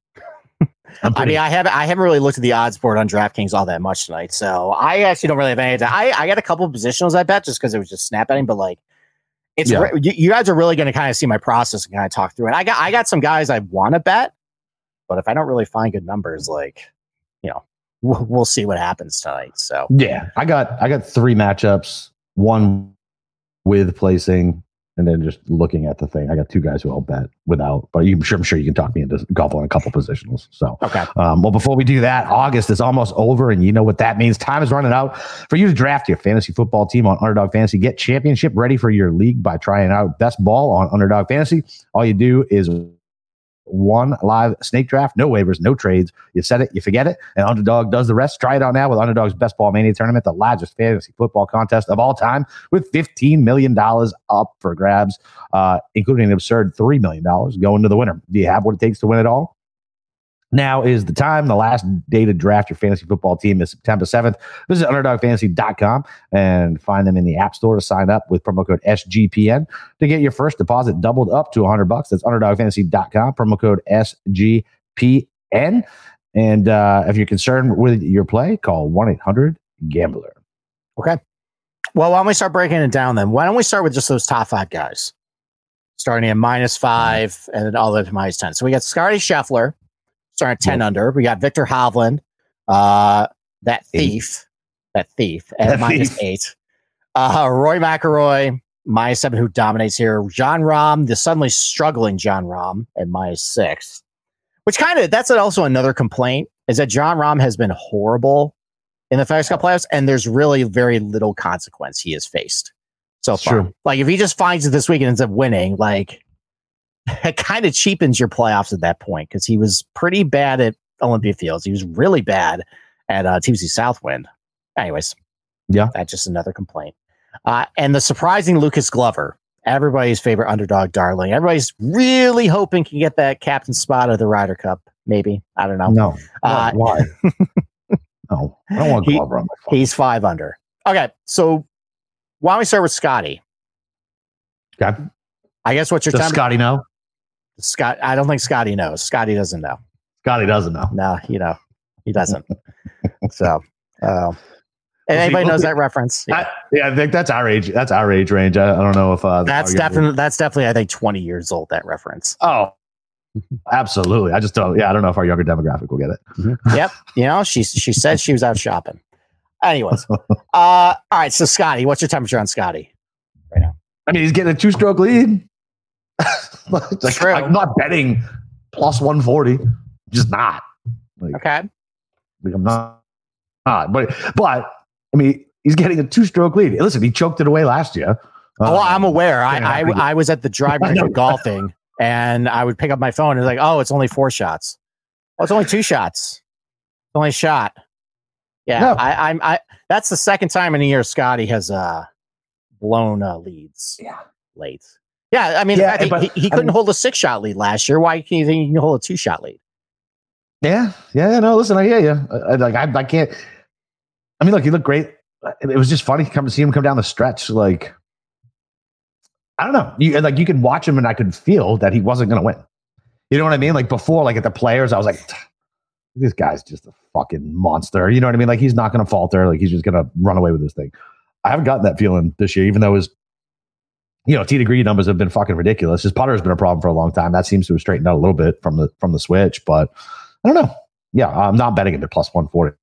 I'm 0.62 0.68
I 1.04 1.10
pretty- 1.10 1.32
mean, 1.32 1.38
I 1.40 1.50
haven't 1.50 1.76
I 1.76 1.86
haven't 1.86 2.04
really 2.04 2.20
looked 2.20 2.38
at 2.38 2.42
the 2.42 2.54
odds 2.54 2.78
board 2.78 2.98
on 2.98 3.08
DraftKings 3.10 3.54
all 3.54 3.66
that 3.66 3.82
much 3.82 4.06
tonight, 4.06 4.32
so 4.32 4.72
I 4.72 5.00
actually 5.00 5.28
don't 5.28 5.38
really 5.38 5.50
have 5.50 5.60
any. 5.60 5.84
I 5.84 6.12
I 6.18 6.28
got 6.28 6.38
a 6.38 6.42
couple 6.42 6.66
of 6.66 6.72
positionals 6.72 7.16
I 7.16 7.24
bet 7.24 7.44
just 7.44 7.60
because 7.60 7.74
it 7.74 7.80
was 7.80 7.90
just 7.90 8.08
snap 8.08 8.28
betting, 8.30 8.46
but 8.46 8.56
like. 8.58 8.80
It's 9.60 9.72
Yeah. 9.72 9.80
re- 9.80 10.00
you, 10.02 10.12
you 10.16 10.30
guys 10.30 10.48
are 10.50 10.56
really 10.56 10.76
going 10.76 10.88
to 10.88 10.94
kind 10.94 11.10
of 11.10 11.16
see 11.16 11.26
my 11.26 11.38
process 11.38 11.86
and 11.86 11.94
kind 11.94 12.06
of 12.06 12.12
talk 12.12 12.36
through 12.36 12.48
it. 12.50 12.54
I 12.56 12.64
got 12.64 12.78
I 12.82 12.92
got 12.92 13.08
some 13.08 13.20
guys 13.20 13.50
I 13.50 13.60
want 13.60 13.94
to 13.94 14.00
bet, 14.00 14.34
but 15.08 15.18
if 15.18 15.28
I 15.28 15.34
don't 15.34 15.48
really 15.48 15.66
find 15.66 15.92
good 15.92 16.06
numbers, 16.06 16.48
like 16.48 16.82
you 17.44 17.50
know, 17.50 17.64
we'll, 18.02 18.26
we'll 18.30 18.46
see 18.46 18.66
what 18.66 18.78
happens 18.78 19.20
tonight. 19.22 19.58
So 19.58 19.88
Yeah, 19.90 20.30
I 20.36 20.46
got 20.46 20.82
I 20.82 20.90
got 20.90 21.06
three 21.06 21.36
matchups, 21.36 22.10
one 22.36 22.94
with 23.66 23.96
placing, 23.96 24.64
and 25.00 25.08
then 25.08 25.24
just 25.24 25.40
looking 25.48 25.86
at 25.86 25.98
the 25.98 26.08
thing. 26.08 26.30
I 26.30 26.36
got 26.36 26.50
two 26.50 26.60
guys 26.60 26.84
who 26.84 26.92
I'll 26.92 27.00
bet 27.00 27.30
without, 27.46 27.88
but 27.94 28.00
you, 28.00 28.18
I'm 28.18 28.22
sure 28.22 28.36
I'm 28.36 28.44
sure 28.44 28.60
you 28.60 28.66
can 28.66 28.74
talk 28.74 28.94
me 28.94 29.02
into 29.02 29.26
golf 29.32 29.56
on 29.56 29.64
a 29.64 29.68
couple 29.70 29.94
positionals. 29.94 30.50
So, 30.52 30.78
okay, 30.82 31.06
um, 31.16 31.42
well, 31.42 31.52
before 31.52 31.78
we 31.78 31.86
do 31.86 32.02
that, 32.02 32.28
August 32.28 32.70
is 32.70 32.82
almost 32.82 33.14
over, 33.16 33.50
and 33.50 33.64
you 33.64 33.72
know 33.72 33.82
what 33.82 33.98
that 34.00 34.18
means. 34.18 34.38
Time 34.38 34.62
is 34.62 34.72
running 34.72 34.92
out 34.92 35.18
for 35.50 35.56
you 35.56 35.68
to 35.68 35.74
draft 35.74 36.10
your 36.10 36.18
fantasy 36.18 36.52
football 36.52 36.86
team 36.86 37.08
on 37.08 37.18
Underdog 37.22 37.54
Fantasy. 37.54 37.78
Get 37.78 37.98
championship 37.98 38.52
ready 38.56 38.76
for 38.76 38.90
your 38.90 39.14
league 39.14 39.42
by 39.42 39.56
trying 39.56 39.90
out 39.90 40.20
best 40.20 40.44
ball 40.44 40.72
on 40.72 40.90
Underdog 40.92 41.30
Fantasy. 41.30 41.64
All 41.94 42.06
you 42.06 42.14
do 42.14 42.46
is 42.50 42.70
one 43.70 44.16
live 44.24 44.56
snake 44.62 44.88
draft, 44.88 45.16
no 45.16 45.30
waivers, 45.30 45.60
no 45.60 45.76
trades. 45.76 46.12
You 46.34 46.42
set 46.42 46.62
it, 46.62 46.70
you 46.74 46.82
forget 46.82 47.08
it, 47.08 47.18
and 47.36 47.46
Underdog 47.46 47.92
does 47.92 48.08
the 48.08 48.16
rest. 48.16 48.40
Try 48.40 48.56
it 48.56 48.62
out 48.62 48.74
now 48.74 48.90
with 48.90 49.00
Underdog's 49.00 49.34
Best 49.34 49.58
Ball 49.58 49.72
Mania 49.72 49.94
Tournament, 49.94 50.26
the 50.26 50.34
largest 50.34 50.76
fantasy 50.78 51.14
football 51.18 51.46
contest 51.46 51.90
of 51.90 52.00
all 52.00 52.14
time, 52.14 52.46
with 52.72 52.92
$15 52.92 53.42
million 53.42 53.78
up 53.78 54.56
for 54.60 54.76
grabs, 54.76 55.20
uh, 55.54 55.80
including 55.96 56.26
an 56.26 56.32
absurd 56.32 56.76
$3 56.76 57.00
million 57.00 57.24
going 57.24 57.84
to 57.84 57.90
the 57.90 57.98
winner. 57.98 58.22
Do 58.32 58.40
you 58.40 58.48
have 58.48 58.66
what 58.66 58.76
it 58.76 58.80
takes 58.80 59.00
to 59.00 59.08
win 59.08 59.20
it 59.20 59.26
all? 59.26 59.59
Now 60.52 60.82
is 60.82 61.06
the 61.06 61.14
time. 61.14 61.48
The 61.48 61.56
last 61.56 61.86
day 62.10 62.26
to 62.26 62.34
draft 62.34 62.70
your 62.70 62.78
fantasy 62.78 63.06
football 63.06 63.38
team 63.38 63.62
is 63.62 63.72
September 63.72 64.06
7th. 64.06 64.34
Visit 64.68 64.90
UnderdogFantasy.com 64.90 66.04
and 66.32 66.82
find 66.82 67.06
them 67.06 67.18
in 67.18 67.26
the 67.26 67.38
App 67.38 67.54
Store 67.54 67.76
to 67.76 67.82
sign 67.82 68.10
up 68.10 68.26
with 68.30 68.44
promo 68.44 68.66
code 68.66 68.80
SGPN 68.88 69.68
to 70.00 70.08
get 70.08 70.22
your 70.22 70.32
first 70.32 70.58
deposit 70.58 71.00
doubled 71.02 71.30
up 71.30 71.52
to 71.52 71.62
100 71.62 71.86
bucks. 71.86 72.10
That's 72.10 72.24
UnderdogFantasy.com, 72.24 73.34
promo 73.34 73.60
code 73.60 73.82
SGPN. 73.92 75.84
And 76.36 76.68
uh, 76.68 77.04
if 77.08 77.18
you're 77.18 77.26
concerned 77.26 77.78
with 77.78 78.02
your 78.02 78.26
play, 78.26 78.58
call 78.58 78.90
1 78.90 79.10
800 79.10 79.56
Gambler. 79.88 80.34
okay. 80.98 81.18
Well, 81.96 82.12
why 82.12 82.20
don't 82.20 82.28
we 82.28 82.34
start 82.36 82.54
breaking 82.54 82.78
it 82.78 82.92
down 82.92 83.16
then? 83.16 83.32
Why 83.32 83.46
don't 83.46 83.56
we 83.56 83.64
start 83.64 83.84
with 83.84 83.94
just 83.94 84.10
those 84.10 84.28
top 84.28 84.48
five 84.48 84.70
guys, 84.70 85.12
starting 85.98 86.30
at 86.30 86.38
minus 86.38 86.78
five 86.78 87.50
and 87.52 87.66
then 87.66 87.76
all 87.76 87.92
the 87.92 88.00
way 88.00 88.04
to 88.06 88.14
minus 88.14 88.38
ten. 88.38 88.54
So 88.54 88.64
we 88.64 88.72
got 88.72 88.84
Scotty 88.84 89.18
Scheffler 89.18 89.74
starting 90.40 90.58
ten 90.62 90.80
Yep. 90.80 90.88
under. 90.88 91.12
We 91.12 91.24
got 91.24 91.40
Victor 91.42 91.66
Hovland, 91.66 92.20
uh, 92.68 93.28
that 93.64 93.84
Eight. 93.94 94.00
thief, 94.12 94.46
that 94.96 95.10
thief 95.12 95.52
at 95.60 95.68
That 95.70 95.80
minus 95.80 96.10
thief. 96.10 96.20
eight. 96.22 96.56
Uh, 97.16 97.48
Rory 97.52 97.80
McIlroy 97.80 98.60
minus 98.86 99.20
seven, 99.20 99.38
who 99.38 99.48
dominates 99.50 99.98
here. 99.98 100.24
Jon 100.32 100.62
Rahm, 100.62 101.08
the 101.08 101.16
suddenly 101.16 101.50
struggling 101.50 102.18
Jon 102.18 102.46
Rahm 102.46 102.86
at 102.98 103.08
minus 103.10 103.42
six, 103.42 104.02
which 104.64 104.78
kind 104.78 104.98
of 104.98 105.12
that's 105.12 105.30
also 105.30 105.66
another 105.66 105.94
complaint 105.94 106.48
is 106.68 106.78
that 106.78 106.88
Jon 106.88 107.18
Rahm 107.18 107.42
has 107.42 107.58
been 107.58 107.72
horrible 107.76 108.56
in 109.12 109.18
the 109.20 109.26
FedEx 109.26 109.50
Cup 109.50 109.62
playoffs, 109.62 109.86
and 109.92 110.08
there's 110.08 110.28
really 110.28 110.64
very 110.64 111.00
little 111.00 111.34
consequence 111.34 112.00
he 112.00 112.12
has 112.14 112.26
faced 112.26 112.72
so 113.22 113.34
It's 113.34 113.44
far. 113.44 113.54
true. 113.64 113.74
Like 113.84 114.00
if 114.00 114.08
he 114.08 114.16
just 114.18 114.38
finds 114.38 114.66
it 114.66 114.70
this 114.70 114.88
week 114.88 115.02
and 115.02 115.10
ends 115.10 115.20
up 115.20 115.32
winning, 115.32 115.76
like 115.78 116.24
it 117.24 117.38
kind 117.38 117.66
of 117.66 117.74
cheapens 117.74 118.20
your 118.20 118.30
playoffs 118.30 118.74
at 118.74 118.82
that 118.82 119.00
point 119.00 119.30
because 119.30 119.46
he 119.46 119.58
was 119.58 119.84
pretty 119.96 120.24
bad 120.24 120.62
at 120.62 120.76
Olympia 121.02 121.34
Fields. 121.34 121.64
He 121.66 121.72
was 121.72 121.84
really 121.86 122.22
bad 122.22 122.64
at 123.10 123.26
uh, 123.26 123.40
TPC 123.40 123.68
Southwind. 123.70 124.28
Anyways, 124.78 125.16
Yeah. 125.70 125.88
that's 125.94 126.12
just 126.12 126.28
another 126.28 126.54
complaint. 126.54 126.96
Uh, 127.46 127.66
and 127.78 127.96
the 127.96 128.02
surprising 128.02 128.60
Lucas 128.60 128.90
Glover, 128.90 129.38
everybody's 129.66 130.20
favorite 130.20 130.50
underdog 130.50 130.92
darling. 130.92 131.32
Everybody's 131.34 131.74
really 131.80 132.48
hoping 132.48 132.84
can 132.84 133.00
get 133.00 133.16
that 133.18 133.40
captain 133.40 133.74
spot 133.74 134.10
of 134.10 134.20
the 134.20 134.28
Ryder 134.28 134.56
Cup. 134.56 134.82
Maybe 135.08 135.42
I 135.58 135.68
don't 135.68 135.78
know. 135.78 135.90
No. 135.90 136.18
Uh, 136.44 136.72
Why? 136.74 137.02
no. 138.32 138.58
I 138.70 138.76
don't 138.76 138.90
want 138.92 139.06
he- 139.06 139.14
Glover 139.18 139.40
on 139.40 139.46
my 139.46 139.56
phone. 139.66 139.78
He's 139.80 139.94
five 139.94 140.24
under. 140.24 140.58
Okay, 140.88 141.10
so 141.26 141.66
why 142.40 142.54
don't 142.54 142.60
we 142.60 142.66
start 142.66 142.84
with 142.84 142.92
Scotty? 142.92 143.42
Okay. 144.82 144.98
I 145.66 145.74
guess 145.74 145.92
what's 145.92 146.06
your 146.06 146.12
Does 146.12 146.22
time? 146.22 146.30
Scotty 146.30 146.58
know? 146.58 146.84
Scott, 147.60 147.98
I 148.02 148.16
don't 148.16 148.28
think 148.28 148.42
Scotty 148.42 148.76
knows. 148.76 149.04
Scotty 149.04 149.36
doesn't 149.36 149.62
know. 149.62 149.78
Scotty 150.24 150.46
doesn't 150.46 150.74
know. 150.74 150.90
No, 150.94 151.18
you 151.28 151.40
know, 151.40 151.56
he 152.06 152.12
doesn't. 152.12 152.46
so, 153.32 153.62
uh, 154.02 154.32
and 155.10 155.18
anybody 155.18 155.48
knows 155.48 155.64
that 155.64 155.76
reference? 155.76 156.24
Yeah. 156.28 156.38
I, 156.38 156.48
yeah, 156.72 156.88
I 156.90 156.96
think 156.96 157.12
that's 157.12 157.32
our 157.32 157.50
age. 157.50 157.70
That's 157.70 157.92
our 157.92 158.12
age 158.12 158.30
range. 158.30 158.58
I, 158.58 158.72
I 158.74 158.78
don't 158.78 158.96
know 158.96 159.14
if 159.14 159.26
uh, 159.26 159.44
that's 159.44 159.74
definitely 159.74 160.16
that's 160.16 160.38
definitely 160.38 160.68
I 160.68 160.74
think 160.74 160.90
twenty 160.90 161.20
years 161.20 161.52
old. 161.52 161.70
That 161.70 161.84
reference. 161.84 162.38
Oh, 162.42 162.74
absolutely. 163.72 164.34
I 164.34 164.40
just 164.40 164.54
don't. 164.54 164.78
Yeah, 164.78 164.90
I 164.90 164.94
don't 164.94 165.02
know 165.02 165.10
if 165.10 165.18
our 165.18 165.26
younger 165.26 165.44
demographic 165.44 165.90
will 165.90 165.98
get 165.98 166.12
it. 166.12 166.60
yep. 166.76 166.92
You 167.16 167.24
know, 167.24 167.44
she 167.44 167.64
she 167.64 167.92
said 167.92 168.20
she 168.20 168.34
was 168.34 168.44
out 168.44 168.58
shopping. 168.58 169.00
Anyways, 169.64 170.06
uh, 170.10 170.18
all 170.54 170.96
right. 171.12 171.34
So 171.34 171.46
Scotty, 171.46 171.88
what's 171.88 172.02
your 172.02 172.08
temperature 172.08 172.38
on 172.38 172.46
Scotty? 172.46 172.94
Right 173.52 173.62
now? 173.62 173.76
I 174.08 174.12
mean, 174.12 174.24
he's 174.24 174.32
getting 174.32 174.52
a 174.52 174.56
two-stroke 174.56 175.00
lead. 175.00 175.49
like, 176.70 177.14
True. 177.16 177.32
I'm 177.34 177.52
not 177.52 177.70
betting 177.78 178.22
plus 178.72 179.02
one 179.02 179.22
forty. 179.22 179.58
Just 180.10 180.30
not. 180.30 180.64
Like, 181.20 181.36
Okay. 181.36 181.70
like, 182.44 182.54
I'm 182.54 182.64
not. 182.64 183.02
Not. 183.66 183.92
But 183.92 184.14
but 184.36 184.72
I 185.14 185.18
mean, 185.18 185.46
he's 185.64 185.76
getting 185.76 186.00
a 186.00 186.04
two-stroke 186.04 186.56
lead. 186.56 186.74
Listen, 186.74 187.02
he 187.02 187.12
choked 187.12 187.40
it 187.42 187.48
away 187.48 187.64
last 187.66 187.96
year. 187.96 188.20
Oh, 188.60 188.76
Uh, 188.76 188.80
I'm 188.82 189.04
aware. 189.04 189.44
I, 189.44 189.60
yeah, 189.60 189.70
I. 189.98 190.10
I 190.12 190.14
was 190.14 190.30
at 190.30 190.42
the 190.42 190.50
drive 190.50 190.82
I 190.84 190.94
know. 190.94 191.04
range 191.04 191.14
golfing, 191.16 191.74
and 192.00 192.50
I 192.50 192.64
would 192.66 192.78
pick 192.78 192.92
up 192.92 193.00
my 193.00 193.12
phone 193.12 193.32
and 193.32 193.40
it's 193.40 193.46
like, 193.46 193.60
oh, 193.62 193.80
it's 193.80 193.92
only 193.92 194.08
four 194.08 194.30
shots. 194.32 194.78
Oh, 195.40 195.44
it's 195.44 195.52
only 195.52 195.66
two 195.66 195.82
shots. 195.82 196.34
It's 196.34 197.16
only 197.16 197.30
a 197.30 197.34
shot. 197.34 197.76
Yeah, 198.66 198.82
No. 198.82 198.94
I, 198.94 199.30
I'm. 199.30 199.40
I 199.42 199.60
that's 199.88 200.10
the 200.10 200.18
second 200.18 200.50
time 200.50 200.76
in 200.76 200.82
a 200.82 200.86
year 200.86 201.04
Scotty 201.04 201.46
has 201.48 201.72
uh 201.72 202.06
blown 202.80 203.24
uh, 203.24 203.38
leads 203.38 203.98
Yeah. 204.02 204.20
late. 204.56 204.86
Yeah, 205.32 205.60
I 205.60 205.64
mean, 205.64 205.80
Yeah, 205.80 205.94
I 205.94 205.98
think 205.98 206.10
but, 206.10 206.24
he, 206.24 206.30
he 206.42 206.50
couldn't 206.50 206.68
mean- 206.68 206.74
hold 206.74 206.90
a 206.90 206.94
six 206.94 207.18
shot 207.18 207.42
lead 207.42 207.56
last 207.56 207.88
year. 207.88 208.00
Why 208.00 208.22
can 208.22 208.38
you 208.38 208.46
think 208.46 208.68
he 208.68 208.74
can 208.74 208.82
hold 208.82 209.00
a 209.00 209.04
two 209.04 209.16
shot 209.16 209.44
lead? 209.44 209.60
Yeah, 210.62 210.92
yeah, 211.14 211.40
no. 211.40 211.56
Listen, 211.56 211.78
I 211.78 211.84
hear 211.86 212.00
you. 212.00 212.28
I, 212.32 212.54
I- 212.54 212.56
like, 212.56 212.76
I, 212.76 212.92
I 213.00 213.04
can't. 213.04 213.30
I 214.40 214.46
mean, 214.46 214.54
look, 214.54 214.64
he 214.64 214.72
looked 214.72 214.86
great. 214.86 215.12
It 215.62 215.78
was 215.78 215.90
just 215.90 216.04
funny 216.04 216.26
to 216.26 216.30
come 216.30 216.46
to 216.46 216.52
see 216.52 216.62
him 216.62 216.72
come 216.72 216.84
down 216.84 216.98
the 216.98 217.04
stretch. 217.04 217.50
Like, 217.50 217.94
I 219.58 219.64
don't 219.66 219.74
know. 219.74 219.94
You 220.00 220.20
like 220.22 220.38
you 220.38 220.46
could 220.46 220.62
watch 220.62 220.88
him, 220.88 220.98
and 220.98 221.06
I 221.08 221.14
could 221.14 221.34
feel 221.36 221.78
that 221.78 221.94
he 221.94 222.02
wasn't 222.02 222.30
going 222.30 222.42
to 222.42 222.46
win. 222.46 222.56
You 223.30 223.38
know 223.38 223.44
what 223.44 223.54
I 223.54 223.58
mean? 223.58 223.74
Like 223.74 223.88
before, 223.90 224.24
like 224.24 224.36
at 224.38 224.44
the 224.44 224.50
players, 224.52 224.92
I 224.92 224.98
was 224.98 225.06
like, 225.06 225.20
this 226.16 226.34
guy's 226.34 226.64
just 226.64 226.88
a 226.88 226.92
fucking 227.14 227.54
monster. 227.54 228.10
You 228.10 228.20
know 228.20 228.28
what 228.28 228.36
I 228.36 228.38
mean? 228.38 228.48
Like 228.48 228.60
he's 228.60 228.74
not 228.74 228.92
going 228.92 229.06
to 229.06 229.10
falter. 229.10 229.48
Like 229.48 229.60
he's 229.60 229.70
just 229.72 229.84
going 229.86 229.94
to 229.94 230.10
run 230.22 230.38
away 230.38 230.52
with 230.52 230.62
this 230.62 230.74
thing. 230.74 230.92
I 231.46 231.50
haven't 231.50 231.66
gotten 231.66 231.84
that 231.84 232.00
feeling 232.00 232.34
this 232.40 232.56
year, 232.56 232.66
even 232.66 232.82
though 232.82 232.96
his, 232.96 233.10
you 234.30 234.36
know, 234.36 234.44
T 234.44 234.60
degree 234.60 234.84
numbers 234.84 235.08
have 235.08 235.18
been 235.18 235.30
fucking 235.30 235.56
ridiculous. 235.56 236.04
His 236.04 236.12
putter 236.12 236.34
has 236.34 236.42
been 236.42 236.52
a 236.52 236.56
problem 236.56 236.82
for 236.82 236.88
a 236.88 236.94
long 236.94 237.12
time. 237.12 237.32
That 237.32 237.48
seems 237.48 237.66
to 237.66 237.74
have 237.74 237.82
straightened 237.82 238.08
out 238.08 238.14
a 238.14 238.20
little 238.20 238.36
bit 238.36 238.62
from 238.62 238.76
the 238.78 238.88
from 239.00 239.12
the 239.12 239.18
switch, 239.20 239.66
but 239.66 239.90
I 240.44 240.50
don't 240.50 240.56
know. 240.64 240.72
Yeah, 241.14 241.30
I'm 241.30 241.56
not 241.56 241.76
betting 241.76 241.96
him 241.96 242.04
at 242.04 242.12
plus 242.12 242.32
one 242.32 242.48
forty, 242.50 242.76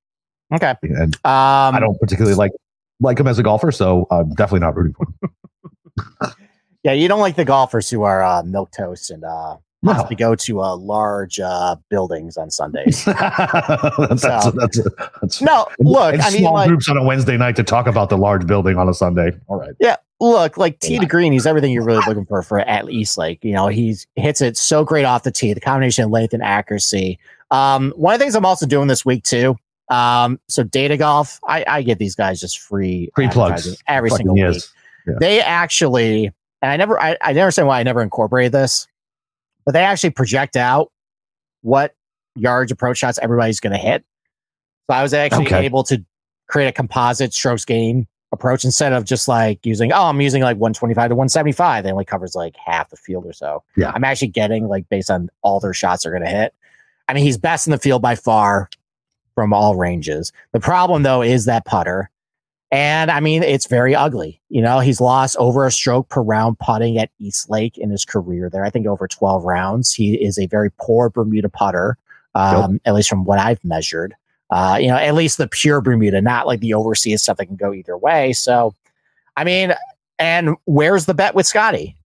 Okay. 0.53 0.75
and 0.83 1.15
Um, 1.25 1.75
I 1.75 1.79
don't 1.79 1.97
particularly 2.01 2.35
like 2.35 2.51
like 2.99 3.21
him 3.21 3.29
as 3.29 3.39
a 3.39 3.45
golfer, 3.45 3.71
so 3.71 4.09
I'm 4.11 4.31
definitely 4.31 4.61
not 4.67 4.75
rooting 4.77 4.95
for 4.95 5.07
him. 5.07 6.33
Yeah, 6.83 6.93
you 6.93 7.09
don't 7.09 7.19
like 7.21 7.35
the 7.35 7.45
golfers 7.45 7.91
who 7.91 8.03
are 8.05 8.23
uh, 8.23 8.45
milk 8.45 8.71
toast 8.71 9.11
and 9.11 9.25
uh, 9.25 9.57
No, 9.83 9.93
have 9.93 10.09
to 10.09 10.15
go 10.15 10.37
to 10.37 10.61
uh, 10.63 10.77
large 10.77 11.41
uh, 11.41 11.75
buildings 11.91 12.37
on 12.37 12.49
Sundays. 12.51 13.05
that's, 13.05 14.23
So- 14.23 14.53
that's, 14.55 14.81
that's, 15.21 15.43
no, 15.43 15.67
look, 15.81 16.15
I 16.15 16.31
mean, 16.31 16.41
small 16.43 16.53
like, 16.55 16.69
groups 16.69 16.89
on 16.89 16.97
a 16.97 17.03
Wednesday 17.03 17.37
night 17.37 17.57
to 17.57 17.65
talk 17.65 17.89
about 17.89 18.09
the 18.09 18.17
large 18.17 18.47
building 18.47 18.79
on 18.79 18.89
a 18.89 18.95
Sunday. 18.95 19.33
All 19.49 19.59
right. 19.59 19.75
Yeah, 19.81 19.97
look, 20.21 20.57
like 20.57 20.79
T 20.81 20.95
Yeah. 20.95 21.01
to 21.01 21.07
green, 21.07 21.33
he's 21.33 21.47
everything 21.47 21.73
you're 21.73 21.85
really 21.85 22.01
looking 22.07 22.27
for 22.27 22.43
for 22.43 22.61
at 22.61 22.85
least 22.87 23.19
like 23.19 23.43
You 23.45 23.53
know, 23.53 23.69
he 23.69 23.97
hits 24.17 24.41
it 24.41 24.57
so 24.57 24.85
great 24.85 25.05
off 25.05 25.23
the 25.23 25.31
tee, 25.31 25.53
the 25.53 25.61
combination 25.61 26.05
of 26.05 26.11
length 26.11 26.33
and 26.35 26.43
accuracy. 26.43 27.19
Um, 27.51 27.93
one 27.97 28.15
of 28.15 28.19
the 28.19 28.25
things 28.25 28.35
I'm 28.35 28.45
also 28.47 28.67
doing 28.67 28.89
this 28.89 29.05
week 29.05 29.23
too. 29.25 29.57
Um, 29.89 30.41
so 30.49 30.65
data 30.65 30.97
golf, 30.97 31.39
I, 31.47 31.65
I 31.69 31.83
give 31.83 31.99
these 31.99 32.17
guys 32.17 32.41
just 32.41 32.59
free 32.59 33.09
Free 33.15 33.29
plugs. 33.29 33.77
every 33.87 34.11
Fucking 34.11 34.27
single 34.27 34.49
week. 34.51 34.63
Yeah. 35.07 35.15
They 35.21 35.41
actually, 35.41 36.33
and 36.61 36.73
I 36.73 36.77
never, 36.77 37.01
I, 37.01 37.17
I 37.21 37.33
never 37.33 37.43
understand 37.45 37.69
why 37.69 37.79
I 37.79 37.85
never 37.85 38.03
incorporated 38.03 38.51
this, 38.51 38.89
but 39.65 39.73
they 39.73 39.83
actually 39.85 40.11
project 40.11 40.57
out 40.57 40.91
what 41.63 41.95
yards 42.35 42.73
approach 42.73 42.99
shots 42.99 43.21
everybody's 43.23 43.61
going 43.61 43.73
to 43.75 43.79
hit. 43.79 44.05
So 44.91 44.97
I 44.97 45.03
was 45.05 45.15
actually 45.15 45.47
Okay. 45.47 45.65
able 45.65 45.85
to 45.85 46.05
create 46.49 46.67
a 46.67 46.73
composite 46.73 47.33
strokes 47.33 47.65
gain 47.65 48.09
approach 48.37 48.65
instead 48.65 48.93
of 48.93 49.05
just 49.05 49.29
like 49.29 49.65
using, 49.65 49.93
oh, 49.93 50.05
I'm 50.05 50.21
using 50.21 50.43
like 50.43 50.57
125 50.57 51.11
to 51.11 51.15
175. 51.15 51.85
That 51.85 51.93
only 51.93 52.05
covers 52.05 52.35
like 52.35 52.55
half 52.57 52.91
the 52.91 52.97
field 52.97 53.27
or 53.27 53.33
so. 53.33 53.63
Yeah. 53.77 53.93
I'm 53.95 54.05
actually 54.05 54.29
getting 54.29 54.69
like 54.69 54.89
based 54.89 55.11
on 55.11 55.29
all 55.43 55.61
their 55.61 55.75
shots 55.75 56.05
they're 56.05 56.13
going 56.13 56.25
to 56.25 56.29
hit. 56.29 56.55
I 57.09 57.15
mean, 57.15 57.25
he's 57.25 57.39
best 57.39 57.67
in 57.67 57.71
the 57.71 57.79
field 57.79 58.03
by 58.03 58.15
far 58.15 58.69
from 59.35 59.53
all 59.53 59.77
ranges. 59.77 60.33
The 60.53 60.61
problem 60.61 61.03
though 61.03 61.23
is 61.23 61.45
that 61.45 61.65
putter. 61.65 62.11
And 62.73 63.11
I 63.11 63.21
mean, 63.21 63.43
it's 63.43 63.67
very 63.67 63.95
ugly. 63.95 64.41
You 64.49 64.61
know, 64.61 64.81
he's 64.81 65.01
lost 65.01 65.37
over 65.39 65.67
a 65.67 65.71
stroke 65.71 66.09
per 66.09 66.21
round 66.21 66.59
putting 66.59 66.99
at 66.99 67.11
East 67.21 67.49
Lake 67.49 67.79
in 67.79 67.91
his 67.91 68.05
career 68.05 68.51
there. 68.51 68.65
I 68.65 68.71
think 68.71 68.87
over 68.87 69.07
12 69.07 69.45
rounds. 69.45 69.93
He 69.93 70.15
is 70.15 70.39
a 70.39 70.47
very 70.47 70.71
poor 70.81 71.09
Bermuda 71.09 71.49
putter, 71.49 71.97
um, 72.35 72.81
at 72.85 72.95
least 72.95 73.09
from 73.09 73.25
what 73.25 73.39
I've 73.39 73.65
measured. 73.65 74.17
Uh, 74.51 74.79
you 74.81 74.89
know, 74.89 74.97
at 74.97 75.15
least 75.15 75.39
the 75.39 75.49
pure 75.49 75.81
Bermuda, 75.81 76.21
not 76.21 76.47
like 76.47 76.61
the 76.61 76.75
overseas 76.75 77.23
stuff 77.23 77.37
that 77.39 77.47
can 77.47 77.57
go 77.57 77.73
either 77.73 77.97
way. 77.99 78.33
So, 78.33 78.75
I 79.37 79.45
mean, 79.45 79.75
and 80.19 80.57
where's 80.67 81.07
the 81.07 81.15
bet 81.15 81.35
with 81.35 81.47
Scotty? 81.47 81.97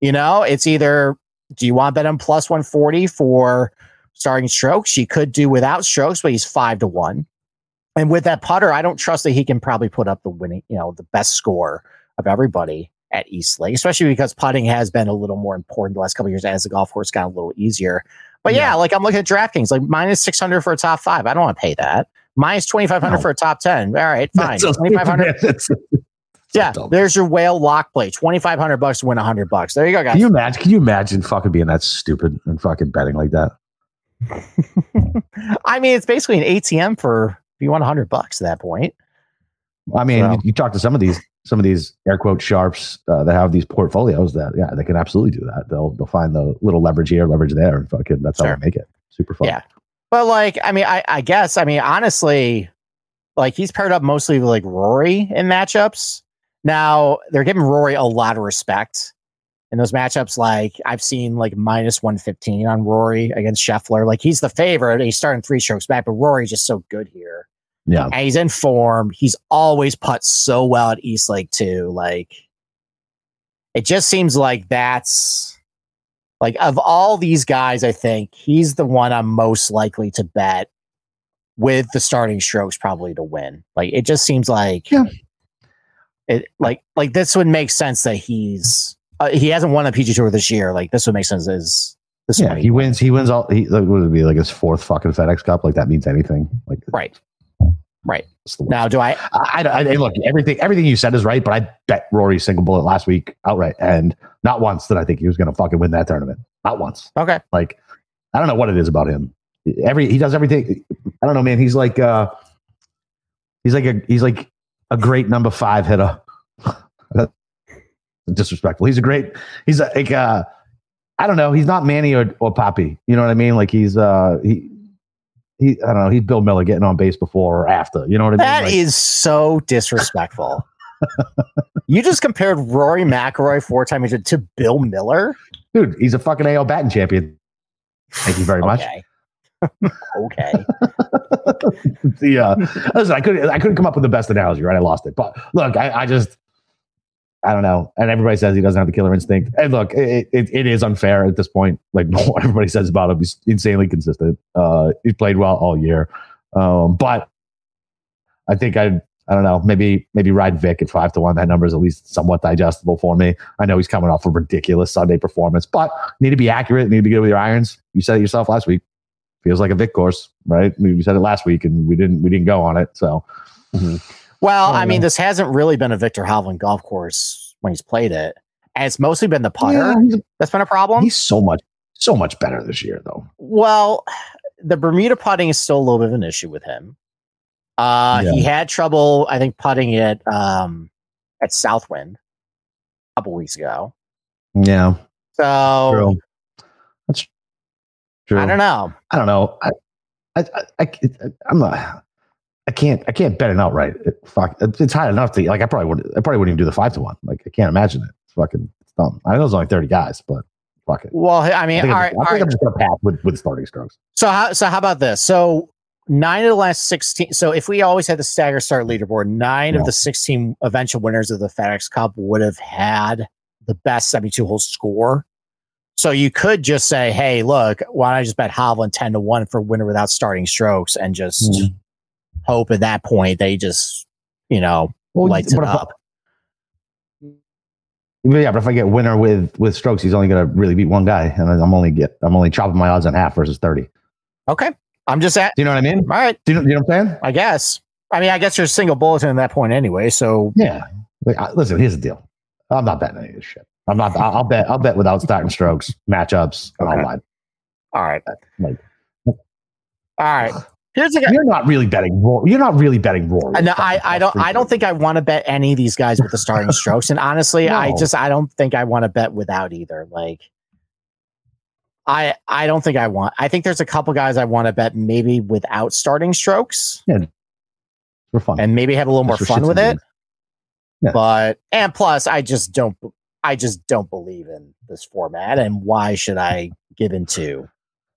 You 0.00 0.12
know, 0.12 0.42
it's 0.42 0.66
either 0.66 1.16
do 1.54 1.66
you 1.66 1.74
want 1.74 1.94
bet 1.94 2.06
him 2.06 2.18
plus 2.18 2.50
140 2.50 3.06
for 3.06 3.72
starting 4.12 4.48
strokes? 4.48 4.96
You 4.96 5.06
could 5.06 5.32
do 5.32 5.48
without 5.48 5.84
strokes, 5.84 6.20
but 6.20 6.32
he's 6.32 6.44
five 6.44 6.78
to 6.80 6.86
one. 6.86 7.26
And 7.96 8.10
with 8.10 8.24
that 8.24 8.42
putter, 8.42 8.72
I 8.72 8.82
don't 8.82 8.96
trust 8.96 9.24
that 9.24 9.30
he 9.30 9.44
can 9.44 9.58
probably 9.58 9.88
put 9.88 10.08
up 10.08 10.22
the 10.22 10.28
winning, 10.28 10.62
you 10.68 10.76
know, 10.76 10.92
the 10.92 11.02
best 11.04 11.32
score 11.32 11.82
of 12.18 12.26
everybody 12.26 12.90
at 13.12 13.26
East 13.28 13.58
Lake, 13.58 13.74
especially 13.74 14.06
because 14.06 14.34
putting 14.34 14.66
has 14.66 14.90
been 14.90 15.08
a 15.08 15.14
little 15.14 15.36
more 15.36 15.56
important 15.56 15.94
the 15.94 16.00
last 16.00 16.14
couple 16.14 16.30
years 16.30 16.44
as 16.44 16.62
the 16.62 16.68
golf 16.68 16.92
course 16.92 17.10
got 17.10 17.26
a 17.26 17.28
little 17.28 17.52
easier. 17.56 18.04
But 18.48 18.54
yeah, 18.54 18.70
Yeah. 18.70 18.74
like 18.76 18.94
I'm 18.94 19.02
looking 19.02 19.18
at 19.18 19.26
DraftKings, 19.26 19.70
like 19.70 19.82
minus 19.82 20.22
600 20.22 20.62
for 20.62 20.72
a 20.72 20.76
top 20.76 21.00
five. 21.00 21.26
I 21.26 21.34
don't 21.34 21.42
want 21.44 21.56
to 21.58 21.60
pay 21.60 21.74
that. 21.78 22.08
Minus 22.34 22.64
2,500 22.66 23.16
No. 23.16 23.20
for 23.20 23.28
a 23.30 23.34
top 23.34 23.60
10. 23.60 23.88
All 23.88 24.04
right, 24.04 24.30
fine. 24.34 24.58
That's 24.60 24.62
2,500. 24.62 25.36
That's 25.42 25.68
Yeah, 26.54 26.72
there's 26.90 27.14
your 27.14 27.26
whale 27.26 27.60
lock 27.60 27.92
play. 27.92 28.10
2,500 28.10 28.78
bucks 28.78 29.00
to 29.00 29.06
win 29.06 29.16
100 29.16 29.50
bucks. 29.50 29.74
There 29.74 29.84
you 29.84 29.92
go, 29.92 29.98
Can 29.98 30.06
guys. 30.14 30.16
you 30.20 30.26
imagine? 30.28 30.62
Can 30.62 30.70
you 30.70 30.78
imagine 30.78 31.20
fucking 31.20 31.52
being 31.52 31.66
that 31.66 31.82
stupid 31.82 32.40
and 32.46 32.58
fucking 32.58 32.90
betting 32.90 33.16
like 33.16 33.32
that? 33.32 33.52
I 35.66 35.78
mean, 35.78 35.94
it's 35.94 36.06
basically 36.06 36.38
an 36.38 36.44
ATM 36.56 36.98
for 36.98 37.38
if 37.56 37.60
you 37.62 37.70
want 37.70 37.82
100 37.82 38.08
bucks 38.08 38.40
at 38.40 38.44
that 38.46 38.60
point. 38.60 38.94
I 39.96 40.04
mean, 40.04 40.20
So- 40.24 40.32
you, 40.32 40.38
you 40.44 40.52
talk 40.52 40.72
to 40.72 40.78
some 40.78 40.94
of 40.94 41.00
these 41.00 41.20
some 41.44 41.58
of 41.58 41.62
these 41.64 41.94
air 42.06 42.18
quote 42.18 42.42
sharps 42.42 42.98
uh, 43.08 43.24
that 43.24 43.32
have 43.32 43.52
these 43.52 43.64
portfolios 43.64 44.34
that 44.34 44.52
yeah 44.56 44.74
they 44.76 44.84
can 44.84 44.96
absolutely 44.96 45.38
do 45.38 45.44
that. 45.46 45.64
They'll 45.70 45.90
they'll 45.90 46.06
find 46.06 46.34
the 46.34 46.54
little 46.60 46.82
leverage 46.82 47.08
here, 47.10 47.26
leverage 47.26 47.54
there, 47.54 47.76
and 47.78 47.88
fucking 47.90 48.22
that's 48.22 48.38
Sure. 48.38 48.48
how 48.48 48.56
they 48.56 48.66
make 48.66 48.76
it. 48.76 48.88
Super 49.10 49.34
fun. 49.34 49.48
Yeah. 49.48 49.62
But 50.10 50.26
like, 50.26 50.58
I 50.64 50.72
mean, 50.72 50.84
I, 50.86 51.02
I 51.06 51.20
guess, 51.20 51.56
I 51.58 51.64
mean, 51.64 51.80
honestly, 51.80 52.70
like 53.36 53.54
he's 53.54 53.70
paired 53.72 53.92
up 53.92 54.02
mostly 54.02 54.38
with 54.38 54.48
like 54.48 54.64
Rory 54.64 55.30
in 55.34 55.46
matchups. 55.46 56.22
Now 56.64 57.18
they're 57.30 57.44
giving 57.44 57.62
Rory 57.62 57.94
a 57.94 58.02
lot 58.04 58.36
of 58.36 58.42
respect 58.42 59.12
in 59.70 59.78
those 59.78 59.92
matchups. 59.92 60.36
Like 60.38 60.74
I've 60.86 61.02
seen 61.02 61.36
like 61.36 61.56
minus 61.56 62.02
115 62.02 62.66
on 62.66 62.84
Rory 62.84 63.30
against 63.30 63.62
Scheffler. 63.62 64.06
Like 64.06 64.20
he's 64.22 64.40
the 64.40 64.48
favorite. 64.50 65.00
He's 65.00 65.16
starting 65.16 65.42
three 65.42 65.60
strokes 65.60 65.86
back, 65.86 66.04
but 66.06 66.12
Rory's 66.12 66.50
just 66.50 66.66
so 66.66 66.84
good 66.90 67.08
here. 67.12 67.47
Yeah. 67.90 68.04
And 68.12 68.14
he's 68.16 68.36
in 68.36 68.48
form. 68.48 69.10
He's 69.14 69.34
always 69.50 69.94
put 69.96 70.22
so 70.24 70.64
well 70.64 70.90
at 70.90 71.02
East 71.02 71.28
Lake 71.28 71.50
too. 71.50 71.88
Like 71.90 72.32
it 73.74 73.84
just 73.84 74.08
seems 74.10 74.36
like 74.36 74.68
that's 74.68 75.56
like 76.40 76.56
of 76.60 76.78
all 76.78 77.16
these 77.16 77.44
guys, 77.44 77.82
I 77.82 77.92
think 77.92 78.34
he's 78.34 78.74
the 78.76 78.84
one 78.86 79.12
I'm 79.12 79.26
most 79.26 79.70
likely 79.70 80.10
to 80.12 80.24
bet 80.24 80.70
with 81.56 81.86
the 81.92 82.00
starting 82.00 82.40
strokes 82.40 82.76
probably 82.76 83.14
to 83.14 83.22
win. 83.22 83.64
Like 83.74 83.92
it 83.92 84.02
just 84.06 84.24
seems 84.24 84.48
like 84.48 84.90
Yeah. 84.90 85.04
it 86.28 86.46
like 86.58 86.82
like 86.94 87.12
this 87.14 87.34
would 87.34 87.46
make 87.46 87.70
sense 87.70 88.02
that 88.02 88.16
he's 88.16 88.96
uh, 89.20 89.30
he 89.30 89.48
hasn't 89.48 89.72
won 89.72 89.86
a 89.86 89.92
PGA 89.92 90.14
Tour 90.14 90.30
this 90.30 90.50
year. 90.50 90.72
Like 90.72 90.90
this 90.92 91.06
would 91.06 91.14
make 91.14 91.24
sense 91.24 91.48
as 91.48 91.96
this 92.28 92.38
Yeah, 92.38 92.54
he 92.56 92.70
wins. 92.70 92.98
He 92.98 93.10
wins 93.10 93.30
all. 93.30 93.48
He 93.50 93.66
like, 93.66 93.84
would 93.84 94.04
it 94.04 94.12
be 94.12 94.22
like 94.24 94.36
his 94.36 94.50
fourth 94.50 94.84
fucking 94.84 95.12
FedEx 95.12 95.42
Cup? 95.42 95.64
Like 95.64 95.74
that 95.74 95.88
means 95.88 96.06
anything? 96.06 96.48
Like 96.66 96.78
Right. 96.92 97.18
Right. 98.04 98.24
it's 98.44 98.56
the 98.56 98.64
worst. 98.64 98.70
Now, 98.70 98.88
do 98.88 99.00
I? 99.00 99.12
I, 99.32 99.62
I, 99.62 99.80
I 99.80 99.94
look 99.94 100.14
everything. 100.24 100.58
Everything 100.60 100.86
you 100.86 100.96
said 100.96 101.14
is 101.14 101.24
right, 101.24 101.42
but 101.42 101.52
I 101.52 101.68
bet 101.86 102.06
Rory 102.12 102.38
single 102.38 102.64
bullet 102.64 102.82
last 102.82 103.06
week 103.06 103.34
outright, 103.46 103.74
and 103.78 104.16
not 104.44 104.60
once 104.60 104.86
did 104.86 104.96
I 104.96 105.04
think 105.04 105.20
he 105.20 105.26
was 105.26 105.36
going 105.36 105.48
to 105.48 105.54
fucking 105.54 105.78
win 105.78 105.90
that 105.90 106.06
tournament. 106.06 106.38
Not 106.64 106.78
once. 106.78 107.10
Okay. 107.16 107.40
Like 107.52 107.78
I 108.34 108.38
don't 108.38 108.48
know 108.48 108.54
what 108.54 108.68
it 108.68 108.76
is 108.76 108.88
about 108.88 109.08
him. 109.08 109.34
Every 109.84 110.08
he 110.08 110.18
does 110.18 110.34
everything. 110.34 110.84
I 111.22 111.26
don't 111.26 111.34
know, 111.34 111.42
man. 111.42 111.58
He's 111.58 111.74
like 111.74 111.98
uh, 111.98 112.30
he's 113.64 113.74
like 113.74 113.84
a 113.84 114.00
he's 114.06 114.22
like 114.22 114.50
a 114.90 114.96
great 114.96 115.28
number 115.28 115.50
five 115.50 115.86
hitter. 115.86 116.20
Disrespectful. 118.32 118.86
He's 118.86 118.98
a 118.98 119.02
great. 119.02 119.32
He's 119.66 119.80
a, 119.80 119.90
like 119.94 120.12
uh, 120.12 120.44
I 121.18 121.26
don't 121.26 121.36
know. 121.36 121.52
He's 121.52 121.66
not 121.66 121.84
Manny 121.84 122.14
or, 122.14 122.34
or 122.40 122.52
Papi. 122.54 122.96
You 123.06 123.16
know 123.16 123.22
what 123.22 123.30
I 123.30 123.34
mean? 123.34 123.56
Like 123.56 123.70
he's 123.70 123.96
uh 123.96 124.38
he 124.42 124.70
he 125.58 125.80
I 125.82 125.92
don't 125.92 126.04
know. 126.04 126.10
He's 126.10 126.22
Bill 126.22 126.40
Mueller 126.40 126.64
getting 126.64 126.82
on 126.84 126.96
base 126.96 127.16
before 127.16 127.62
or 127.62 127.68
after. 127.68 128.06
You 128.08 128.18
know 128.18 128.24
what 128.24 128.30
I 128.30 128.36
mean? 128.36 128.38
That 128.38 128.64
Like, 128.64 128.74
is 128.74 128.94
so 128.96 129.60
disrespectful. 129.60 130.66
you 131.86 132.02
just 132.02 132.22
compared 132.22 132.58
Rory 132.58 133.02
McIlroy 133.04 133.62
four 133.62 133.84
times 133.84 134.12
to 134.22 134.38
Bill 134.56 134.80
Mueller. 134.80 135.34
dude. 135.74 135.94
He's 135.98 136.14
a 136.14 136.18
fucking 136.18 136.46
AL 136.46 136.64
batting 136.64 136.90
champion. 136.90 137.38
Thank 138.12 138.38
you 138.38 138.44
very 138.44 138.60
much. 138.62 138.80
Okay. 138.80 139.02
okay. 140.16 140.52
the 142.20 142.38
uh, 142.38 142.56
listen, 142.94 143.14
I 143.14 143.20
couldn't 143.20 143.48
I 143.50 143.58
couldn't 143.58 143.76
come 143.76 143.86
up 143.86 143.94
with 143.96 144.02
the 144.02 144.08
best 144.08 144.30
analogy, 144.30 144.62
right? 144.62 144.76
I 144.76 144.80
lost 144.80 145.06
it. 145.06 145.14
But 145.16 145.36
look, 145.54 145.76
I, 145.76 145.90
I 145.90 146.06
just 146.06 146.36
I 147.48 147.54
don't 147.54 147.62
know. 147.62 147.90
And 147.96 148.10
everybody 148.10 148.36
says 148.36 148.54
he 148.54 148.60
doesn't 148.60 148.78
have 148.78 148.86
the 148.86 148.92
killer 148.92 149.14
instinct. 149.14 149.54
And 149.56 149.72
look, 149.72 149.94
it, 149.94 150.28
it, 150.34 150.50
it 150.52 150.66
is 150.66 150.82
unfair 150.82 151.24
at 151.24 151.36
this 151.36 151.48
point. 151.48 151.80
Like 151.94 152.06
what 152.10 152.44
everybody 152.44 152.68
says 152.68 152.90
about 152.90 153.08
him, 153.08 153.18
he's 153.20 153.40
insanely 153.46 153.88
consistent. 153.88 154.38
Uh, 154.54 154.92
he's 155.02 155.14
played 155.14 155.38
well 155.38 155.56
all 155.56 155.74
year. 155.74 156.10
Um, 156.54 156.94
but 156.96 157.30
I 158.50 158.54
think 158.54 158.76
I 158.76 159.00
I 159.28 159.34
don't 159.34 159.44
know, 159.44 159.60
maybe 159.60 160.06
maybe 160.12 160.30
ride 160.30 160.60
Vic 160.60 160.82
at 160.82 160.90
five 160.90 161.10
to 161.14 161.22
one. 161.22 161.36
That 161.36 161.48
number 161.48 161.64
is 161.64 161.72
at 161.72 161.80
least 161.80 162.12
somewhat 162.12 162.42
digestible 162.42 162.98
for 162.98 163.16
me. 163.16 163.34
I 163.58 163.64
know 163.64 163.78
he's 163.78 163.88
coming 163.88 164.10
off 164.10 164.26
a 164.26 164.30
ridiculous 164.30 164.92
Sunday 164.92 165.16
performance, 165.16 165.64
but 165.64 165.90
need 166.20 166.30
to 166.30 166.36
be 166.36 166.50
accurate, 166.50 166.90
need 166.90 166.98
to 166.98 167.02
be 167.02 167.10
good 167.10 167.20
with 167.20 167.30
your 167.30 167.38
irons. 167.38 167.78
You 167.94 168.02
said 168.02 168.18
it 168.18 168.20
yourself 168.20 168.50
last 168.50 168.66
week. 168.66 168.82
Feels 169.42 169.58
like 169.60 169.70
a 169.70 169.74
Vic 169.74 169.94
course, 169.94 170.28
right? 170.46 170.78
We 170.78 171.00
said 171.02 171.16
it 171.16 171.20
last 171.20 171.46
week 171.46 171.64
and 171.64 171.86
we 171.86 171.96
didn't 171.96 172.22
we 172.22 172.28
didn't 172.28 172.44
go 172.46 172.60
on 172.60 172.76
it. 172.76 172.90
So 172.92 173.24
Well, 174.40 174.70
Oh, 174.70 174.74
I 174.74 174.84
mean, 174.86 175.00
this 175.00 175.16
hasn't 175.16 175.52
really 175.54 175.76
been 175.76 175.92
a 175.92 175.96
Victor 175.96 176.22
Hovland 176.24 176.58
golf 176.58 176.82
course 176.82 177.54
when 177.60 177.72
he's 177.72 177.82
played 177.82 178.12
it. 178.12 178.36
And 178.76 178.86
it's 178.86 178.98
mostly 179.00 179.26
been 179.28 179.42
the 179.42 179.50
putter 179.50 179.78
Yeah, 179.78 180.16
that's 180.38 180.52
been 180.52 180.60
a 180.60 180.66
problem. 180.66 181.02
he's 181.02 181.16
so 181.16 181.40
much 181.40 181.60
so 181.94 182.14
much 182.14 182.38
better 182.38 182.62
this 182.62 182.84
year 182.84 183.02
though. 183.04 183.26
Well, 183.38 184.04
the 184.62 184.76
Bermuda 184.76 185.16
putting 185.16 185.48
is 185.48 185.58
still 185.60 185.78
a 185.78 185.80
little 185.80 185.98
bit 185.98 186.08
of 186.08 186.14
an 186.14 186.22
issue 186.22 186.48
with 186.48 186.62
him. 186.62 186.96
Uh, 187.76 188.22
He 188.22 188.42
had 188.44 188.68
trouble, 188.68 189.26
I 189.28 189.38
think, 189.38 189.56
putting 189.56 189.90
it 189.92 190.20
um, 190.32 190.90
at 191.42 191.52
Southwind 191.52 192.16
a 192.16 193.20
couple 193.20 193.32
weeks 193.34 193.56
ago. 193.56 193.94
Yeah. 194.54 194.94
So 195.34 195.90
True. 195.92 196.18
That's 197.08 197.26
true. 198.28 198.38
I 198.38 198.46
don't 198.46 198.58
know. 198.58 198.92
I 199.10 199.16
don't 199.16 199.26
know. 199.26 199.58
I, 199.62 199.70
I, 200.36 200.40
I, 200.40 200.62
I 200.80 200.88
I'm 201.50 201.58
not. 201.58 202.04
I 202.68 202.70
can't. 202.70 203.02
I 203.08 203.12
can't 203.12 203.38
bet 203.38 203.50
it 203.50 203.58
outright. 203.58 203.94
It, 204.04 204.20
fuck. 204.26 204.56
It, 204.60 204.78
it's 204.80 204.92
high 204.92 205.08
enough 205.08 205.32
to 205.32 205.42
like. 205.42 205.62
I 205.62 205.66
probably 205.66 205.86
would. 205.88 206.06
I 206.16 206.20
probably 206.20 206.36
wouldn't 206.38 206.50
even 206.52 206.58
do 206.58 206.64
the 206.66 206.72
five 206.72 206.92
to 206.92 207.00
one. 207.00 207.16
Like 207.24 207.42
I 207.46 207.50
can't 207.50 207.68
imagine 207.70 208.02
it. 208.02 208.10
It's 208.26 208.34
fucking. 208.34 208.68
It's 208.82 208.92
dumb. 208.92 209.20
I 209.24 209.32
know 209.32 209.38
there's 209.40 209.54
only 209.54 209.66
thirty 209.66 209.86
guys, 209.88 210.22
but 210.28 210.44
fuck 210.86 211.04
it. 211.04 211.10
Well, 211.12 211.36
I 211.38 211.50
I 211.52 211.66
mean, 211.66 211.80
think, 211.80 211.94
all 211.94 212.00
I'm, 212.00 212.02
right, 212.02 212.12
just, 212.12 212.20
I 212.20 212.24
think 212.24 212.30
right. 212.30 212.42
I'm 212.42 212.50
just 212.50 212.62
gonna 212.62 212.76
pass 212.76 212.98
with 213.02 213.24
with 213.24 213.38
starting 213.38 213.64
strokes. 213.66 213.96
So 214.16 214.28
how 214.28 214.52
so 214.52 214.66
how 214.66 214.78
about 214.78 214.98
this? 214.98 215.20
So 215.22 215.70
nine 216.08 216.44
of 216.44 216.50
the 216.50 216.54
last 216.56 216.84
sixteen. 216.84 217.32
So 217.32 217.52
if 217.52 217.68
we 217.68 217.80
always 217.82 218.06
had 218.06 218.18
the 218.18 218.24
stagger 218.24 218.60
start 218.60 218.86
leaderboard, 218.86 219.26
nine 219.28 219.72
Yeah. 219.74 219.80
of 219.80 219.86
the 219.86 219.92
sixteen 219.92 220.54
eventual 220.62 221.00
winners 221.00 221.30
of 221.30 221.40
the 221.40 221.48
FedEx 221.48 221.90
Cup 221.90 222.12
would 222.16 222.42
have 222.42 222.58
had 222.58 223.26
the 223.66 223.74
best 223.74 224.10
seventy-two 224.10 224.46
hole 224.46 224.58
score. 224.58 225.24
So 225.96 226.10
you 226.12 226.30
could 226.30 226.62
just 226.62 226.86
say, 226.86 227.12
"Hey, 227.12 227.42
look, 227.42 227.82
why 227.90 228.10
don't 228.10 228.18
I 228.18 228.22
just 228.24 228.36
bet 228.36 228.50
Hovland 228.50 228.90
ten 228.92 229.12
to 229.14 229.20
one 229.20 229.46
for 229.46 229.60
winner 229.60 229.86
without 229.86 230.10
starting 230.10 230.46
strokes 230.46 230.94
and 230.96 231.14
just 231.14 231.50
Mhm. 231.50 231.74
Hope 232.48 232.70
at 232.70 232.80
that 232.80 233.04
point 233.04 233.38
they 233.38 233.56
just 233.56 234.06
you 234.48 234.60
know 234.60 234.92
Well, 235.14 235.28
lights 235.28 235.52
it 235.52 235.56
but 235.56 235.62
if 235.64 235.68
I- 235.68 235.74
up." 235.74 235.88
Yeah, 238.24 238.50
but 238.50 238.58
if 238.58 238.66
I 238.66 238.72
get 238.72 238.88
winner 238.88 239.16
with 239.16 239.56
with 239.58 239.76
strokes, 239.76 240.02
he's 240.02 240.12
only 240.12 240.26
gonna 240.28 240.44
really 240.46 240.74
beat 240.74 240.86
one 240.86 241.04
guy, 241.04 241.26
and 241.26 241.48
I'm 241.50 241.72
only 241.72 241.90
get 241.92 242.18
I'm 242.22 242.34
only 242.34 242.50
chopping 242.50 242.76
my 242.76 242.88
odds 242.88 243.06
in 243.06 243.14
half 243.14 243.34
versus 243.36 243.58
thirty. 243.58 243.88
Okay, 244.48 244.70
I'm 245.06 245.20
just 245.20 245.36
at 245.38 245.52
Do 245.56 245.62
you 245.62 245.64
know 245.64 245.70
what 245.72 245.78
I 245.78 245.80
mean? 245.82 245.98
all 246.00 246.04
right. 246.18 246.38
Do 246.44 246.52
you 246.52 246.58
know, 246.60 246.62
you 246.68 246.74
know 246.74 246.80
what 246.84 246.94
I'm 246.96 247.06
saying? 247.08 247.18
I 247.22 247.32
guess. 247.32 247.80
I 248.12 248.20
mean, 248.20 248.30
I 248.30 248.38
guess 248.38 248.58
you're 248.58 248.64
a 248.64 248.68
single 248.68 248.96
bulletin 248.96 249.28
at 249.30 249.36
that 249.36 249.52
point 249.52 249.72
anyway. 249.72 250.10
So 250.10 250.52
Yeah. 250.56 250.82
Like, 251.24 251.36
I, 251.38 251.52
listen, 251.52 251.78
here's 251.78 251.94
the 251.94 252.00
deal. 252.00 252.28
I'm 252.70 252.84
not 252.84 252.98
betting 253.00 253.18
any 253.18 253.28
of 253.30 253.34
this 253.36 253.44
shit. 253.44 253.66
I'm 253.88 253.96
not. 253.96 254.16
I'll, 254.16 254.38
I'll 254.38 254.44
bet. 254.44 254.68
I'll 254.68 254.78
bet 254.78 254.96
without 254.96 255.22
starting 255.22 255.48
strokes, 255.50 255.94
matchups, 256.10 256.72
and 256.80 256.88
Okay. 256.88 257.00
all 257.00 257.08
that. 257.08 257.22
all 257.92 258.02
right, 258.02 258.22
Like, 258.58 258.76
all 259.26 259.34
right. 260.18 260.52
Here's 260.98 261.12
the 261.12 261.20
guy. 261.20 261.32
you're 261.32 261.44
not 261.44 261.66
really 261.66 261.86
betting. 261.86 262.20
You're 262.44 262.58
not 262.58 262.74
really 262.74 262.98
betting 262.98 263.28
Rory. 263.28 263.54
Uh, 263.56 263.60
No, 263.60 263.74
I, 263.76 264.00
I 264.04 264.18
don't 264.18 264.36
I 264.36 264.52
don't 264.52 264.68
think 264.68 264.82
I 264.82 264.92
want 264.92 265.16
to 265.16 265.22
bet 265.22 265.44
any 265.46 265.72
of 265.72 265.76
these 265.76 265.94
guys 265.96 266.20
with 266.20 266.30
the 266.30 266.38
starting 266.38 266.72
strokes. 266.82 267.10
And 267.10 267.18
honestly, 267.18 267.68
I 267.68 267.92
just 267.96 268.14
I 268.14 268.28
don't 268.28 268.52
think 268.52 268.74
I 268.74 268.84
want 268.84 269.04
to 269.04 269.08
bet 269.08 269.32
without 269.32 269.72
either. 269.72 270.06
Like 270.10 270.40
I 272.06 272.34
I 272.46 272.66
don't 272.66 272.82
think 272.82 272.96
I 272.96 273.08
want 273.08 273.34
I 273.38 273.48
think 273.48 273.64
there's 273.64 273.80
a 273.80 273.86
couple 273.86 274.12
guys 274.14 274.36
I 274.36 274.44
want 274.44 274.66
to 274.66 274.72
bet 274.72 274.96
maybe 274.96 275.40
without 275.40 275.92
starting 275.92 276.32
strokes 276.32 277.02
Yeah, 277.06 277.26
for 278.32 278.40
fun. 278.40 278.58
and 278.60 278.74
maybe 278.74 278.94
have 278.94 279.06
a 279.08 279.10
little 279.10 279.24
more 279.24 279.36
fun 279.36 279.66
with 279.66 279.78
it. 279.78 279.98
Yeah. 281.00 281.12
But 281.12 281.60
and 281.70 281.94
plus 281.94 282.26
I 282.26 282.42
just 282.42 282.72
don't 282.72 282.96
I 283.44 283.56
just 283.56 283.86
don't 283.86 284.10
believe 284.10 284.46
in 284.48 284.74
this 284.88 285.04
format 285.04 285.58
and 285.58 285.82
why 285.82 286.14
should 286.16 286.38
I 286.38 286.70
give 286.96 287.12
into 287.12 287.68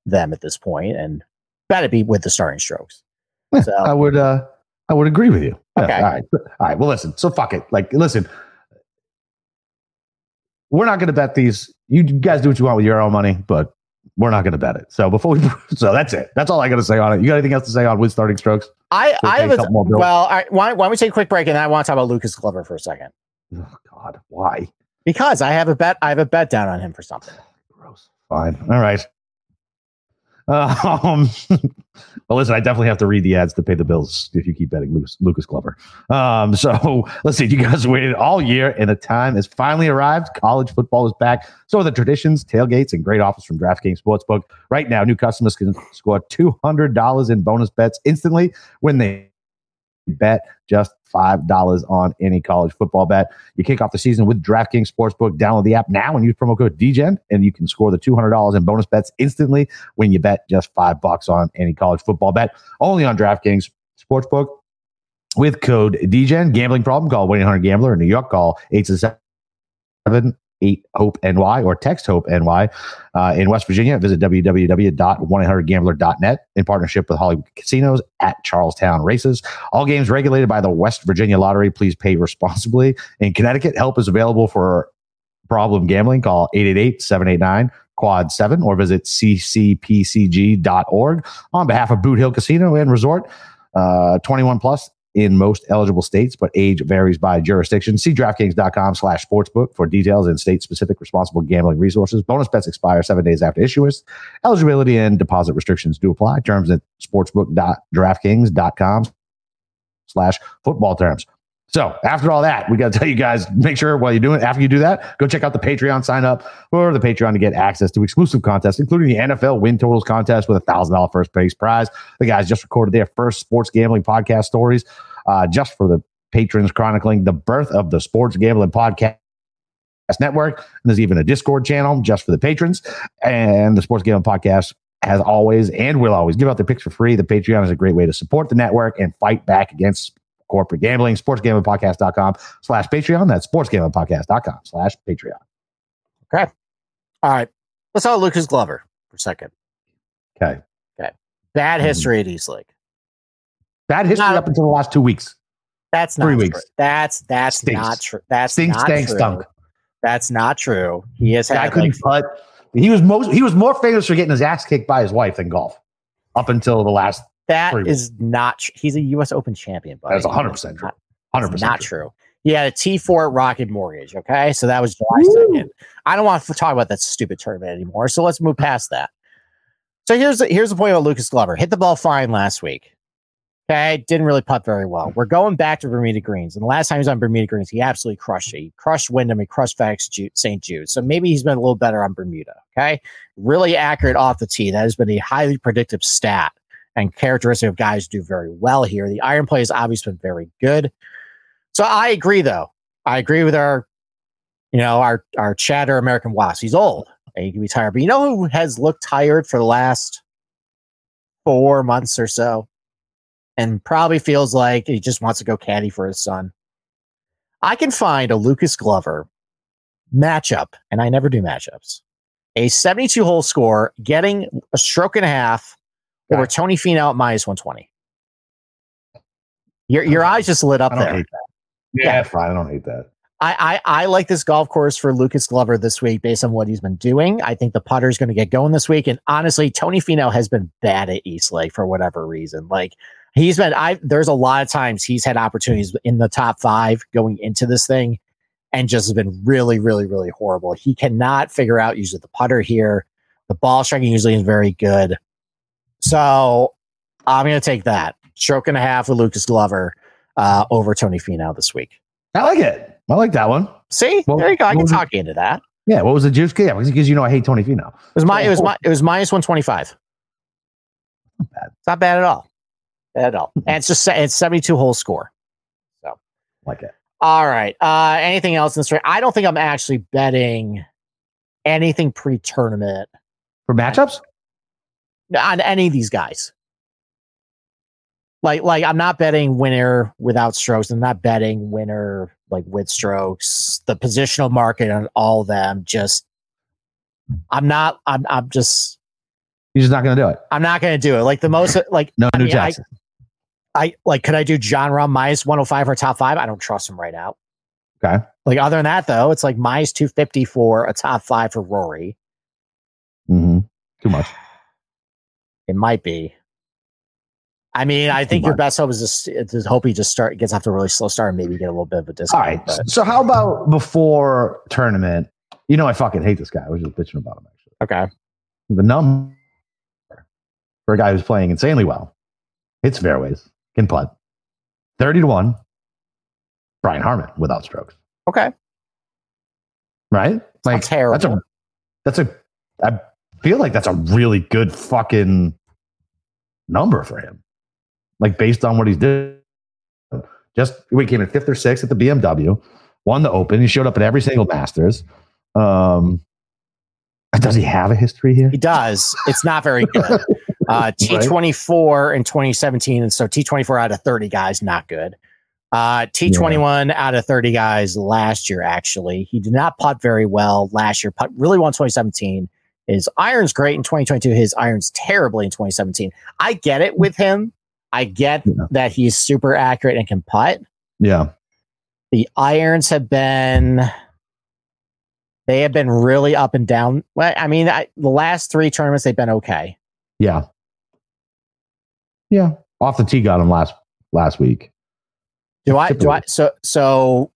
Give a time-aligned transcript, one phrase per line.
[0.05, 1.23] them at this point and
[1.71, 3.01] bet it be with the starting strokes.
[3.53, 4.17] Yeah, So I would.
[4.17, 4.45] uh
[4.89, 5.57] I would agree with you.
[5.77, 5.93] Yeah, Okay.
[5.93, 6.23] All right.
[6.33, 6.77] All right.
[6.77, 7.15] Well, listen.
[7.17, 7.63] So fuck it.
[7.71, 8.27] Like, listen.
[10.69, 11.73] We're not going to bet these.
[11.87, 13.73] You guys do what you want with your own money, but
[14.17, 14.91] we're not going to bet it.
[14.91, 15.41] So before we,
[15.75, 16.31] so that's it.
[16.35, 17.21] That's all I got to say on it.
[17.21, 18.67] You got anything else to say on with starting strokes?
[18.91, 21.09] I, I have a a, couple more, well, all right, why, why don't we take
[21.09, 23.11] a quick break and then I want to talk about Lucas Glover for a second
[23.55, 24.67] Oh God, why?
[25.05, 25.97] because I have a bet.
[26.01, 27.33] I have a bet down on him for something.
[27.71, 28.09] Gross.
[28.27, 28.57] Fine.
[28.69, 29.05] All right.
[30.47, 31.29] Um,
[32.27, 34.53] well, listen, I definitely have to read the ads to pay the bills if you
[34.53, 35.77] keep betting Lucas, Lucas Glover.
[36.09, 37.45] Um, so let's see.
[37.45, 40.29] You guys waited all year, and the time has finally arrived.
[40.35, 41.49] College football is back.
[41.67, 44.43] So are the traditions, tailgates, and great offers from DraftKings Sportsbook.
[44.69, 49.30] Right now, new customers can score two hundred dollars in bonus bets instantly when they
[50.07, 53.27] bet just $5 on any college football bet.
[53.55, 55.37] You kick off the season with DraftKings Sportsbook.
[55.37, 58.55] Download the app now and use promo code DGEN, and you can score the $200
[58.55, 62.51] in bonus bets instantly when you bet just five bucks on any college football bet.
[62.79, 64.47] Only on DraftKings Sportsbook
[65.35, 66.53] with code DGEN.
[66.53, 67.09] Gambling problem?
[67.09, 67.93] Call 1 800 Gambler.
[67.93, 72.69] In New York, call 877 8 Hope NY or text Hope NY.
[73.13, 79.41] Uh, in West Virginia, visit www.1800gambler.net in partnership with Hollywood Casinos at Charlestown Races.
[79.71, 81.69] All games regulated by the West Virginia Lottery.
[81.71, 82.95] Please pay responsibly.
[83.19, 84.87] In Connecticut, help is available for
[85.49, 86.21] problem gambling.
[86.21, 90.65] Call 888-789 quad 7 or visit ccpcg.org
[91.53, 93.29] on behalf of Boot Hill Casino and Resort.
[93.75, 97.97] Uh, 21 plus in most eligible states, but age varies by jurisdiction.
[97.97, 102.21] See DraftKings.com slash sportsbook for details and state-specific responsible gambling resources.
[102.21, 104.03] Bonus bets expire seven days after issuance.
[104.45, 106.39] Eligibility and deposit restrictions do apply.
[106.41, 109.03] Terms at sportsbook.draftkings.com
[110.07, 111.25] slash football terms.
[111.73, 114.41] So after all that, we got to tell you guys, make sure while you're doing
[114.41, 117.31] it, after you do that, go check out the Patreon, sign up for the Patreon
[117.31, 120.95] to get access to exclusive contests, including the NFL win totals contest with a thousand
[120.95, 121.87] dollar first place prize.
[122.19, 124.83] The guys just recorded their first sports gambling podcast stories
[125.27, 126.03] uh, just for the
[126.33, 129.17] patrons chronicling the birth of the Sports Gambling Podcast
[130.19, 130.57] Network.
[130.57, 132.81] And there's even a Discord channel just for the patrons.
[133.23, 136.89] And the Sports Gambling Podcast has always and will always give out their picks for
[136.89, 137.15] free.
[137.15, 140.17] The Patreon is a great way to support the network and fight back against
[140.51, 141.15] corporate gambling.
[141.15, 143.27] Sportsgamblingpodcast.com slash Patreon.
[143.27, 145.39] That's sportsgamblingpodcast.com slash Patreon.
[146.33, 146.51] Okay.
[147.23, 147.47] All right.
[147.95, 149.51] Let's talk Lucas Glover for a second.
[150.41, 150.61] Okay.
[150.99, 151.11] Okay.
[151.53, 151.85] Bad Mhm.
[151.85, 152.67] history at East Lake.
[153.87, 155.35] Bad history Not- up until the last two weeks.
[155.91, 156.43] That's not Three true.
[156.43, 156.63] weeks.
[156.77, 157.81] That's that's Stinks.
[157.81, 158.19] not true.
[158.29, 159.17] That's Stink, not stank, true.
[159.17, 159.43] stunk.
[160.03, 161.03] That's not true.
[161.15, 162.47] He has had couldn't like, putt.
[162.73, 165.35] He was most he was more famous for getting his ass kicked by his wife
[165.35, 165.77] than golf.
[166.35, 168.59] Up until the last that three is not.
[168.59, 169.31] Tr- he's a U.S.
[169.31, 169.97] Open champion.
[170.01, 170.15] Buddy.
[170.15, 170.87] That's 100% true.
[170.87, 170.95] Not-
[171.33, 172.11] hundred percent not true.
[172.43, 174.15] He had a T4 Rocket Mortgage.
[174.15, 174.51] Okay.
[174.53, 175.47] So that was July Woo.
[175.53, 175.69] 2nd.
[176.05, 178.07] I don't want to talk about that stupid tournament anymore.
[178.07, 179.11] So let's move past that.
[180.07, 181.55] So here's the, here's the point about Lucas Glover.
[181.55, 182.91] Hit the ball fine last week.
[183.69, 184.03] Okay.
[184.07, 185.13] Didn't really putt very well.
[185.15, 186.55] We're going back to Bermuda Greens.
[186.55, 188.57] And the last time he was on Bermuda Greens, he absolutely crushed it.
[188.59, 189.39] He crushed Wyndham.
[189.39, 190.61] He crushed FedEx Ju- St.
[190.63, 190.89] Jude.
[190.89, 192.55] So maybe he's been a little better on Bermuda.
[192.75, 192.99] Okay.
[193.37, 194.71] Really accurate off the tee.
[194.71, 196.51] That has been a highly predictive stat
[196.95, 199.07] and characteristic of guys do very well here.
[199.07, 200.91] The iron play has obviously been very good.
[201.73, 202.71] So I agree, though.
[203.05, 203.87] I agree with our,
[204.71, 206.61] you know, our our chatter American Wasp.
[206.61, 207.91] He's old and he can be tired.
[207.91, 210.21] But you know who has looked tired for the last
[211.43, 212.67] four months or so,
[213.57, 216.51] and probably feels like he just wants to go caddy for his son.
[217.61, 219.27] I can find a Lucas Glover
[220.13, 222.01] matchup, and I never do matchups.
[222.55, 225.77] A 72 hole score, getting a stroke and a half
[226.31, 226.49] over Okay.
[226.49, 227.89] Tony Finau at minus 120.
[229.87, 231.17] Your your eyes just lit up there.
[231.93, 232.23] Yeah, Yeah.
[232.23, 232.51] fine.
[232.51, 233.07] I don't hate that.
[233.41, 236.67] I, I I like this golf course for Lucas Glover this week based on what
[236.67, 237.41] he's been doing.
[237.41, 239.07] I think the putter is going to get going this week.
[239.07, 242.67] And honestly, Tony Finau has been bad at East Lake for whatever reason.
[242.67, 242.93] Like
[243.33, 247.01] he's been, I there's a lot of times he's had opportunities in the top five
[247.13, 248.19] going into this thing,
[248.71, 250.73] and just has been really, really, really horrible.
[250.73, 253.05] He cannot figure out usually the putter here.
[253.49, 255.17] The ball striking usually is very good.
[256.11, 256.73] So
[257.25, 259.93] I'm going to take that stroke and a half with Lucas Glover
[260.35, 261.91] uh, over Tony Finau this week.
[262.35, 262.99] I like it.
[263.09, 263.69] I like that one.
[263.89, 264.65] See, Well, there you go.
[264.65, 265.61] I can it- talk into that.
[265.87, 266.01] Yeah.
[266.01, 266.53] What was the juice?
[266.57, 267.87] Yeah, because you know I hate Tony Finau.
[267.87, 269.95] It was my, it was my, it was minus one twenty five.
[271.39, 271.67] Not bad.
[271.77, 272.47] It's not bad at all.
[273.15, 273.53] Bad at all.
[273.65, 275.31] And it's just it's seventy two whole score.
[276.03, 276.19] So
[276.65, 276.91] like it.
[277.21, 277.75] All right.
[277.81, 279.01] Uh, anything else in this race?
[279.05, 280.85] I don't think I'm actually betting
[281.65, 283.09] anything pre tournament
[283.65, 284.19] For matchups?
[285.37, 286.51] On any of these guys.
[288.43, 290.89] Like, like I'm not betting winner without strokes.
[290.89, 293.81] I'm not betting winner like with strokes.
[293.85, 295.83] The positional market on all of them.
[295.85, 296.25] Just,
[297.51, 297.99] I'm not.
[298.07, 298.25] I'm.
[298.29, 298.97] I'm just.
[299.73, 300.39] You're just not going to do it.
[300.51, 301.21] I'm not going to do it.
[301.21, 301.77] Like the most.
[301.91, 302.85] Like No I new mean, I- Jackson.
[303.75, 304.23] I like.
[304.23, 306.37] Could I do Jon Rahm minus 105 for top five?
[306.37, 307.37] I don't trust him right now.
[308.03, 308.25] Okay.
[308.47, 312.17] Like other than that, though, it's like minus 250 for a top five for Rory.
[313.27, 313.59] hmm
[314.01, 314.25] Too much.
[315.71, 316.35] It might be.
[317.73, 320.51] I mean, I think your best hope is just to hope he just start gets
[320.51, 322.45] off to a really slow start and maybe get a little bit of a discount.
[322.45, 322.65] right.
[322.65, 325.29] But, So how about before tournament?
[325.69, 326.63] You know I fucking hate this guy.
[326.65, 327.73] I was just bitching about him actually.
[327.81, 328.13] okay.
[328.69, 329.33] The number
[330.85, 332.13] for a guy who's playing insanely well.
[332.83, 334.13] Hits fairways, can putt.
[334.99, 335.55] 30 to 1.
[336.83, 337.95] Brian Harman without strokes.
[338.27, 338.51] Okay.
[340.11, 340.41] Right?
[340.65, 341.41] Like terrible.
[342.03, 342.35] That's a that's a
[342.83, 342.99] I
[343.43, 345.57] feel like that's a really good fucking
[346.71, 347.43] number for him.
[348.19, 349.37] Like based on what he's doing.
[350.55, 352.61] Just we came in fifth or sixth at the BMW,
[353.05, 353.61] won the open.
[353.61, 355.03] He showed up at every single Masters.
[355.55, 356.21] Um
[357.39, 358.49] does he have a history here?
[358.49, 359.15] he does.
[359.27, 360.21] It's not very good.
[360.69, 363.03] Uh, T24 in 2017.
[363.03, 365.15] And so T24 out of 30 guys, not good.
[365.73, 369.23] Uh, T21 out of 30 guys last year, actually.
[369.23, 371.11] He did not putt very well last year.
[371.11, 372.47] Putt really won 2017.
[372.87, 374.29] His iron's great in 2022.
[374.31, 376.11] His iron's terribly in 2017.
[376.39, 377.53] I get it with him.
[377.93, 378.65] I get Yeah.
[378.71, 380.61] that he's super accurate and can putt.
[380.99, 381.29] Yeah.
[382.11, 383.81] The irons have been
[385.47, 387.03] they have been really up and down.
[387.15, 389.77] Well, I mean, I, the last three tournaments they've been okay.
[390.19, 390.45] Yeah.
[392.29, 392.51] Yeah.
[392.79, 393.73] Off the tee got him last
[394.11, 394.71] last week.
[395.65, 397.31] Do I do I so so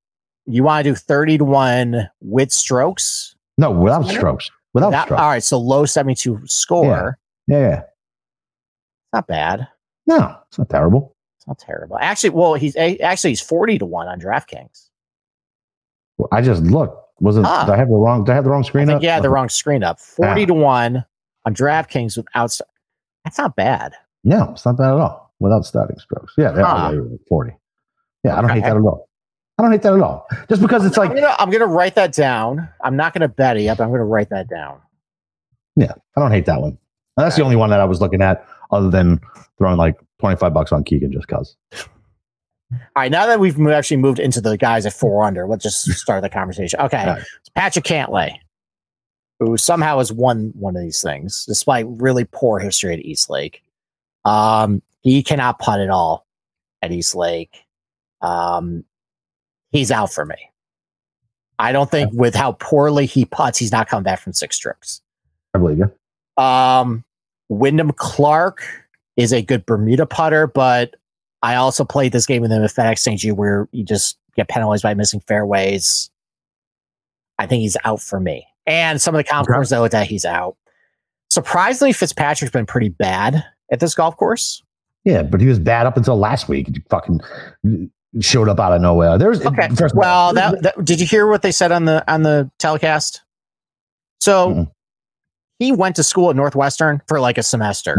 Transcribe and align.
you 0.46 0.64
want 0.64 0.84
to 0.84 0.92
do 0.92 0.96
30 0.96 1.40
to 1.40 1.44
1 1.46 2.10
with 2.22 2.52
strokes? 2.52 3.36
No, 3.58 3.72
without 3.72 4.06
strokes. 4.08 4.50
Without 4.76 4.92
That- 4.92 5.12
all 5.14 5.30
right, 5.30 5.42
so 5.42 5.58
low 5.58 5.86
72 5.86 6.42
score. 6.46 7.18
Yeah, 7.48 7.60
yeah. 7.60 7.82
Not 9.14 9.26
bad. 9.26 9.68
No, 10.06 10.36
it's 10.50 10.58
not 10.60 10.70
terrible. 10.70 11.16
It's 11.40 11.48
not 11.48 11.58
terrible. 11.58 11.98
Actually, 12.00 12.32
well, 12.32 12.56
he's 12.56 12.76
actually 12.76 13.32
he's 13.32 13.42
40 13.42 13.80
to 13.80 13.86
1 13.86 14.08
on 14.10 14.20
DraftKings. 14.20 14.90
Well, 16.18 16.28
I 16.32 16.42
just 16.42 16.62
looked. 16.64 17.02
Wasn't 17.22 17.46
Ah. 17.46 17.66
did 17.66 17.74
I 17.74 17.78
have 17.78 17.88
the 17.88 17.96
wrong 17.96 18.26
did 18.26 18.34
I 18.34 18.36
have 18.36 18.44
the 18.44 18.50
wrong 18.50 18.64
screen 18.66 18.90
up? 18.90 19.02
had 19.02 19.24
the 19.24 19.30
wrong 19.30 19.48
screen 19.48 19.82
up. 19.82 19.98
40 20.00 20.42
Yeah. 20.42 20.48
to 20.48 20.54
1 20.54 21.06
on 21.46 21.56
DraftKings 21.56 22.18
without 22.18 22.60
That's 23.24 23.38
not 23.38 23.56
bad. 23.56 23.94
No, 24.26 24.52
it's 24.52 24.66
not 24.66 24.76
bad 24.78 24.92
at 24.94 25.00
all. 25.00 25.34
Without 25.40 25.66
starting 25.66 25.98
strokes. 26.00 26.34
Yeah, 26.38 26.54
yeah, 26.56 26.64
Huh. 26.64 26.94
40. 27.30 27.56
Yeah, 28.26 28.38
I 28.38 28.42
don't 28.42 28.50
hate 28.52 28.64
that 28.64 28.76
at 28.76 28.82
all. 28.82 29.08
I 29.58 29.64
don't 29.64 29.72
hate 29.72 29.84
that 29.84 29.94
at 29.94 30.02
all. 30.02 30.28
Just 30.50 30.62
because 30.62 30.86
it's 30.86 30.98
like, 30.98 31.12
I'm 31.12 31.16
gonna, 31.16 31.36
I'm 31.40 31.50
gonna 31.50 31.66
write 31.66 31.96
that 31.96 32.14
down. 32.14 32.68
I'm 32.84 32.96
not 32.96 33.14
gonna 33.14 33.30
bet 33.30 33.58
it 33.58 33.66
but 33.78 33.84
I'm 33.84 33.92
gonna 33.92 34.04
write 34.06 34.30
that 34.30 34.50
down. 34.50 34.80
yeah, 35.76 35.94
I 36.16 36.20
don't 36.20 36.32
hate 36.32 36.46
that 36.46 36.62
one. 36.62 36.78
And 37.18 37.26
that's 37.26 37.38
the 37.38 37.44
only 37.44 37.56
one 37.56 37.70
that 37.70 37.80
I 37.80 37.86
was 37.86 38.02
looking 38.02 38.22
at, 38.22 38.46
other 38.72 38.90
than 38.90 39.22
throwing 39.58 39.78
like 39.78 39.96
twenty 40.20 40.36
five 40.36 40.54
bucks 40.54 40.72
on 40.74 40.84
Keegan 40.84 41.12
just 41.14 41.28
cause. 41.28 41.56
All 41.74 42.80
right, 42.98 43.12
now 43.12 43.26
that 43.28 43.40
we've 43.40 43.60
actually 43.68 43.98
moved 43.98 44.20
into 44.20 44.42
the 44.42 44.58
guys 44.58 44.86
at 44.86 44.94
four 44.94 45.24
under, 45.24 45.48
let's 45.48 45.64
just 45.64 45.84
start 45.92 46.22
the 46.24 46.30
conversation. 46.30 46.80
Okay, 46.82 47.06
right. 47.06 47.24
Patrick 47.56 47.86
Cantlay, 47.86 48.36
who 49.40 49.56
somehow 49.56 50.00
has 50.00 50.12
won 50.12 50.52
one 50.56 50.76
of 50.76 50.82
these 50.82 51.02
things 51.02 51.46
despite 51.46 51.86
really 51.88 52.26
poor 52.26 52.60
history 52.60 52.94
at 52.94 53.00
East 53.00 53.30
Lake. 53.30 53.62
Um, 54.26 54.82
he 55.02 55.24
cannot 55.24 55.60
putt 55.60 55.80
at 55.80 55.90
all 55.90 56.26
at 56.82 56.92
East 56.92 57.16
Lake. 57.16 57.64
Um, 58.22 58.84
he's 59.76 59.92
out 59.92 60.12
for 60.12 60.26
me. 60.26 60.36
I 61.60 61.72
don't 61.72 61.90
think 61.90 62.12
with 62.14 62.36
how 62.36 62.54
poorly 62.54 63.06
he 63.06 63.26
puts, 63.26 63.58
he's 63.58 63.72
not 63.72 63.88
coming 63.88 64.04
back 64.04 64.20
from 64.20 64.34
six 64.34 64.56
strokes. 64.58 65.02
I 65.54 65.60
believe 65.60 65.78
you. 65.80 66.44
Um, 66.44 67.04
Wyndham 67.50 67.92
Clark 67.92 68.64
is 69.16 69.32
a 69.32 69.42
good 69.42 69.66
Bermuda 69.66 70.06
putter, 70.06 70.48
but 70.48 70.96
I 71.42 71.56
also 71.56 71.86
played 71.86 72.12
this 72.12 72.26
game 72.26 72.42
with 72.42 72.52
him 72.52 72.62
at 72.64 72.72
FedEx 72.72 73.00
St. 73.00 73.20
Jude 73.20 73.38
where 73.38 73.70
you 73.72 73.84
just 73.86 74.18
get 74.36 74.50
penalized 74.50 74.84
by 74.84 74.94
missing 74.96 75.22
fairways. 75.22 76.10
I 77.40 77.46
think 77.48 77.62
he's 77.62 77.78
out 77.86 78.02
for 78.02 78.20
me. 78.20 78.46
And 78.66 79.02
some 79.02 79.16
of 79.16 79.24
the 79.24 79.34
Okay. 79.34 79.46
courses 79.46 79.72
I 79.72 79.80
looked 79.80 79.94
at, 79.94 80.08
he's 80.08 80.26
out. 80.26 80.58
Surprisingly, 81.30 81.94
Fitzpatrick's 81.94 82.52
been 82.52 82.66
pretty 82.66 82.90
bad 82.90 83.44
at 83.72 83.80
this 83.80 83.94
golf 83.96 84.18
course. 84.18 84.62
Yeah, 85.06 85.22
but 85.22 85.40
he 85.40 85.48
was 85.48 85.60
bad 85.60 85.86
up 85.86 85.96
until 85.98 86.18
last 86.18 86.50
week. 86.50 86.68
Fucking 86.90 87.22
showed 88.22 88.50
up 88.50 88.60
out 88.60 88.74
of 88.74 88.82
nowhere. 88.82 89.18
There's 89.18 89.46
Okay. 89.46 89.68
First 89.70 89.96
Well, 89.96 90.34
that, 90.34 90.62
that 90.62 90.86
did 90.86 91.00
you 91.00 91.06
hear 91.06 91.28
what 91.28 91.42
they 91.42 91.52
said 91.52 91.72
on 91.72 91.86
the 91.86 92.04
on 92.12 92.24
the 92.24 92.50
telecast? 92.60 93.22
So 94.20 94.50
Mm-mm. 94.50 94.72
he 95.60 95.72
went 95.72 95.96
to 95.98 96.04
school 96.04 96.30
at 96.30 96.36
Northwestern 96.36 97.02
for 97.08 97.20
like 97.20 97.38
a 97.38 97.44
semester, 97.44 97.98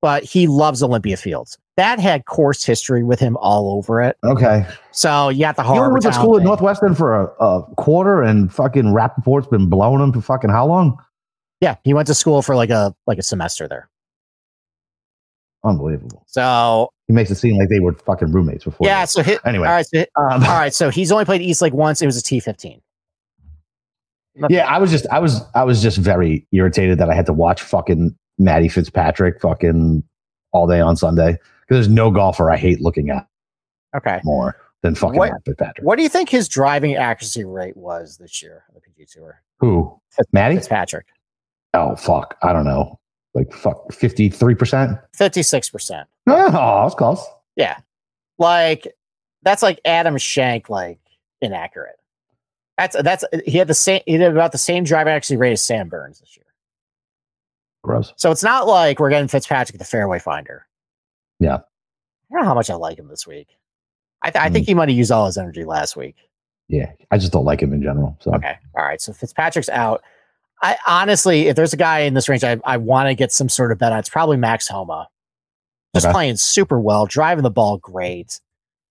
but 0.00 0.22
he 0.24 0.46
loves 0.46 0.82
Olympia 0.82 1.16
Fields. 1.16 1.58
That 1.76 1.98
had 1.98 2.24
course 2.24 2.64
history 2.64 3.02
with 3.04 3.20
him 3.20 3.36
all 3.36 3.76
over 3.76 4.00
it. 4.00 4.16
okay. 4.24 4.66
So 4.92 5.28
you 5.28 5.40
got 5.40 5.56
the 5.56 5.62
hard. 5.62 5.92
went 5.92 6.04
to 6.04 6.12
school 6.12 6.38
at 6.38 6.42
Northwestern 6.42 6.94
for 6.94 7.24
a, 7.24 7.44
a 7.44 7.62
quarter, 7.76 8.22
and 8.22 8.52
fucking 8.52 8.94
Rappaport's 8.94 9.46
been 9.48 9.68
blowing 9.68 10.02
him 10.02 10.12
for 10.12 10.22
fucking 10.22 10.48
how 10.50 10.66
long? 10.66 10.96
Yeah, 11.60 11.76
he 11.84 11.92
went 11.92 12.06
to 12.06 12.14
school 12.14 12.40
for 12.40 12.56
like 12.56 12.70
a 12.70 12.94
like 13.06 13.18
a 13.18 13.22
semester 13.22 13.68
there. 13.68 13.90
Unbelievable. 15.64 16.22
So 16.26 16.90
He 17.08 17.12
makes 17.14 17.30
it 17.30 17.36
seem 17.36 17.56
like 17.56 17.68
they 17.68 17.78
were 17.80 17.92
fucking 17.92 18.32
roommates 18.32 18.64
before. 18.64 18.86
yeah, 18.86 19.02
this. 19.02 19.12
so 19.12 19.22
hit, 19.22 19.40
Anyway. 19.44 19.66
all 19.68 19.74
right, 19.74 19.86
so 19.86 19.98
hit- 19.98 20.10
Um, 20.16 20.42
all 20.42 20.58
right, 20.58 20.74
so 20.74 20.90
he's 20.90 21.12
only 21.12 21.24
played 21.24 21.40
East 21.42 21.62
Lake 21.62 21.72
once. 21.72 22.02
It 22.02 22.06
was 22.06 22.16
a 22.18 22.22
T 22.22 22.40
fifteen. 22.40 22.80
yeah, 24.48 24.66
I 24.66 24.78
was 24.78 24.90
just, 24.90 25.06
I 25.08 25.18
was, 25.18 25.40
I 25.54 25.64
was 25.64 25.82
just 25.82 25.96
very 25.98 26.46
irritated 26.52 26.98
that 26.98 27.08
I 27.08 27.14
had 27.14 27.26
to 27.26 27.32
watch 27.32 27.62
fucking 27.62 28.16
Maddie 28.38 28.68
Fitzpatrick 28.68 29.40
fucking 29.40 30.02
all 30.52 30.66
day 30.66 30.80
on 30.80 30.96
Sunday 30.96 31.32
because 31.32 31.86
there's 31.86 31.88
no 31.88 32.10
golfer 32.10 32.50
I 32.50 32.56
hate 32.56 32.80
looking 32.80 33.08
at 33.10 33.26
Okay. 33.96 34.20
more 34.24 34.56
than 34.82 34.94
fucking 34.94 35.16
What- 35.18 35.30
Matt 35.32 35.42
Fitzpatrick. 35.46 35.86
What 35.86 35.96
do 35.96 36.02
you 36.02 36.08
think 36.10 36.28
his 36.28 36.48
driving 36.48 36.96
accuracy 36.96 37.44
rate 37.44 37.76
was 37.76 38.18
this 38.18 38.42
year 38.42 38.64
on 38.68 38.74
the 38.74 38.80
PG 38.80 39.06
Tour? 39.12 39.40
Who? 39.60 39.98
Matty? 40.32 40.56
Fitzpatrick, 40.56 41.06
Oh 41.72 41.94
fuck, 41.96 42.36
I 42.42 42.52
don't 42.52 42.64
know. 42.64 42.98
Like 43.36 43.52
fuck, 43.52 43.92
fifty 43.92 44.30
three 44.30 44.54
percent. 44.54 44.98
fifty 45.12 45.42
six 45.42 45.68
percent. 45.68 46.08
Ah, 46.26 46.80
oh, 46.80 46.82
that's 46.84 46.94
close. 46.94 47.22
Yeah, 47.54 47.76
like 48.38 48.96
that's 49.42 49.62
like 49.62 49.78
Adam 49.84 50.16
Schenk, 50.16 50.70
like 50.70 50.98
inaccurate. 51.42 52.00
That's 52.78 52.96
that's 53.02 53.24
he 53.44 53.58
had 53.58 53.68
the 53.68 53.74
same 53.74 54.00
he 54.06 54.14
had 54.14 54.32
about 54.32 54.52
the 54.52 54.58
same 54.58 54.84
driving 54.84 55.12
accuracy 55.12 55.36
rate 55.36 55.52
as 55.52 55.62
Sam 55.62 55.90
Burns 55.90 56.18
this 56.18 56.34
year. 56.34 56.46
Gross. 57.84 58.14
So 58.16 58.30
it's 58.30 58.42
not 58.42 58.66
like 58.66 58.98
we're 58.98 59.10
getting 59.10 59.28
Fitzpatrick 59.28 59.78
the 59.78 59.84
fairway 59.84 60.18
finder. 60.18 60.66
Yeah. 61.38 61.56
I 61.56 61.60
don't 62.32 62.42
know 62.42 62.48
how 62.48 62.54
much 62.54 62.70
I 62.70 62.74
like 62.74 62.98
him 62.98 63.08
this 63.08 63.26
week. 63.26 63.48
I, 64.22 64.30
th- 64.30 64.42
I 64.42 64.48
think 64.48 64.64
hmm. 64.64 64.70
he 64.70 64.74
might 64.74 64.88
have 64.88 64.96
used 64.96 65.12
all 65.12 65.26
his 65.26 65.36
energy 65.36 65.64
last 65.64 65.94
week. 65.94 66.16
Yeah, 66.68 66.90
I 67.12 67.18
just 67.18 67.32
don't 67.32 67.44
like 67.44 67.62
him 67.62 67.72
in 67.72 67.82
general. 67.82 68.16
So 68.20 68.34
Okay. 68.34 68.58
All 68.74 68.84
right. 68.84 69.00
So 69.00 69.12
Fitzpatrick's 69.12 69.68
out. 69.68 70.02
I 70.62 70.76
honestly, 70.86 71.48
if 71.48 71.56
there's 71.56 71.72
a 71.72 71.76
guy 71.76 72.00
in 72.00 72.14
this 72.14 72.28
range 72.28 72.42
I, 72.44 72.58
I 72.64 72.76
want 72.78 73.08
to 73.08 73.14
get 73.14 73.32
some 73.32 73.48
sort 73.48 73.72
of 73.72 73.78
bet 73.78 73.92
on, 73.92 73.98
it's 73.98 74.08
probably 74.08 74.36
Max 74.36 74.68
Homa. 74.68 75.08
Just 75.94 76.06
Okay. 76.06 76.12
playing 76.12 76.36
super 76.36 76.80
well, 76.80 77.06
driving 77.06 77.42
the 77.42 77.50
ball 77.50 77.78
great. 77.78 78.40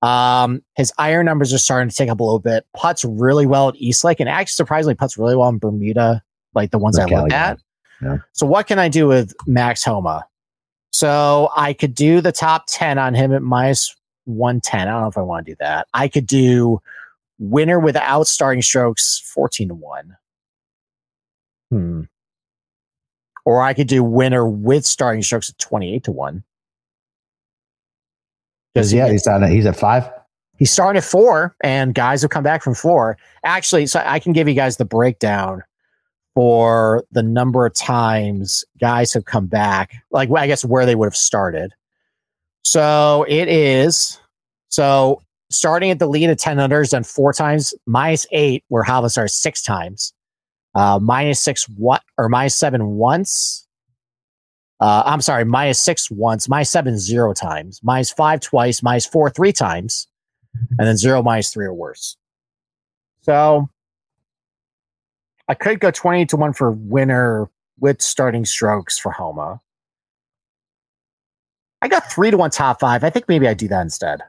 Um, 0.02 0.62
his 0.76 0.94
iron 0.98 1.26
numbers 1.26 1.54
are 1.54 1.58
starting 1.58 1.90
to 1.90 1.96
take 1.96 2.10
up 2.10 2.20
a 2.20 2.24
little 2.24 2.40
bit. 2.40 2.66
Putts 2.76 3.04
really 3.06 3.46
well 3.48 3.70
at 3.70 3.76
East 3.78 4.04
Lake, 4.04 4.20
and 4.20 4.30
actually 4.30 4.54
surprisingly 4.54 4.96
puts 4.96 5.18
really 5.18 5.36
well 5.36 5.50
in 5.50 5.58
Bermuda, 5.58 6.22
like 6.54 6.72
the 6.72 6.78
ones 6.78 6.98
I 7.00 7.06
looked 7.06 7.34
at. 7.34 7.60
Yeah. 8.02 8.18
So 8.34 8.46
what 8.46 8.68
can 8.68 8.78
I 8.78 8.90
do 8.90 9.08
with 9.08 9.34
Max 9.48 9.84
Homa? 9.84 10.26
So 10.92 11.50
I 11.56 11.74
could 11.74 11.96
do 11.96 12.22
the 12.22 12.32
top 12.32 12.66
10 12.68 12.98
on 12.98 13.14
him 13.16 13.34
at 13.34 13.42
minus 13.42 13.96
110. 14.26 14.88
I 14.88 14.92
don't 14.92 15.02
know 15.02 15.08
if 15.08 15.18
I 15.18 15.22
want 15.22 15.46
to 15.46 15.52
do 15.52 15.56
that. 15.60 15.88
I 15.94 16.08
could 16.08 16.26
do 16.28 16.80
winner 17.40 17.80
without 17.80 18.28
starting 18.28 18.62
strokes 18.62 19.20
14 19.34 19.70
to 19.70 19.76
1. 19.76 20.16
Hmm. 21.72 22.04
Or 23.46 23.62
I 23.62 23.74
could 23.74 23.88
do 23.88 24.04
winner 24.04 24.48
with 24.48 24.86
starting 24.86 25.22
strokes 25.22 25.50
at 25.50 25.58
28 25.60 26.04
to 26.06 26.12
1. 26.12 26.44
Because 28.74 28.92
yeah, 28.92 29.10
he's 29.10 29.26
at 29.26 29.42
he's 29.50 29.66
at 29.66 29.78
five. 29.78 30.10
He's 30.58 30.72
starting 30.72 30.98
at 30.98 31.04
four, 31.04 31.56
and 31.62 31.94
guys 31.94 32.22
have 32.22 32.32
come 32.32 32.44
back 32.44 32.62
from 32.62 32.74
four. 32.76 33.18
Actually, 33.44 33.88
so 33.88 34.02
I 34.06 34.20
can 34.20 34.34
give 34.34 34.48
you 34.48 34.54
guys 34.54 34.78
the 34.78 34.86
breakdown 34.86 35.64
for 36.34 37.06
the 37.12 37.24
number 37.24 37.66
of 37.66 37.74
times 37.74 38.66
guys 38.80 39.14
have 39.14 39.26
come 39.26 39.48
back, 39.48 39.94
like 40.12 40.30
I 40.36 40.48
guess 40.48 40.66
where 40.66 40.86
they 40.86 40.96
would 40.96 41.06
have 41.06 41.16
started. 41.16 41.74
So 42.64 43.26
it 43.30 43.48
is 43.48 44.20
so 44.70 45.22
starting 45.50 45.92
at 45.92 46.00
the 46.00 46.08
lead 46.08 46.30
at 46.30 46.40
10 46.40 46.58
unders 46.58 46.90
done 46.90 47.04
four 47.04 47.32
times, 47.32 47.74
minus 47.86 48.28
eight, 48.32 48.66
where 48.68 48.84
Hava 48.84 49.10
started 49.10 49.30
six 49.30 49.62
times, 49.64 50.14
uh, 50.76 51.00
minus 51.02 51.40
six 51.40 51.68
what 51.70 52.04
or 52.18 52.30
minus 52.30 52.56
seven 52.56 52.92
once. 52.92 53.68
Uh, 54.82 55.04
I'm 55.06 55.22
sorry, 55.22 55.46
minus 55.46 55.80
six 55.80 56.12
once, 56.12 56.50
minus 56.50 56.70
seven 56.70 57.00
zero 57.00 57.34
times, 57.34 57.80
minus 57.82 58.12
five 58.12 58.42
twice, 58.42 58.84
minus 58.84 59.06
four 59.06 59.30
three 59.30 59.54
times, 59.54 60.08
and 60.78 60.88
then 60.88 60.98
zero 60.98 61.24
minus 61.24 61.52
three 61.54 61.66
or 61.66 61.74
worse. 61.74 62.18
So 63.22 63.70
I 65.48 65.54
could 65.54 65.80
go 65.80 65.92
20 65.92 66.26
to 66.28 66.38
one 66.38 66.54
for 66.54 66.72
winner 66.72 67.50
with 67.80 68.02
starting 68.02 68.46
strokes 68.46 68.98
for 68.98 69.12
Homa. 69.12 69.62
I 71.82 71.88
got 71.88 72.12
three 72.12 72.32
to 72.32 72.38
one 72.38 72.50
top 72.50 72.80
five. 72.80 73.04
I 73.04 73.10
think 73.10 73.28
maybe 73.28 73.48
I 73.48 73.54
do 73.54 73.68
that 73.68 73.82
instead. 73.82 74.22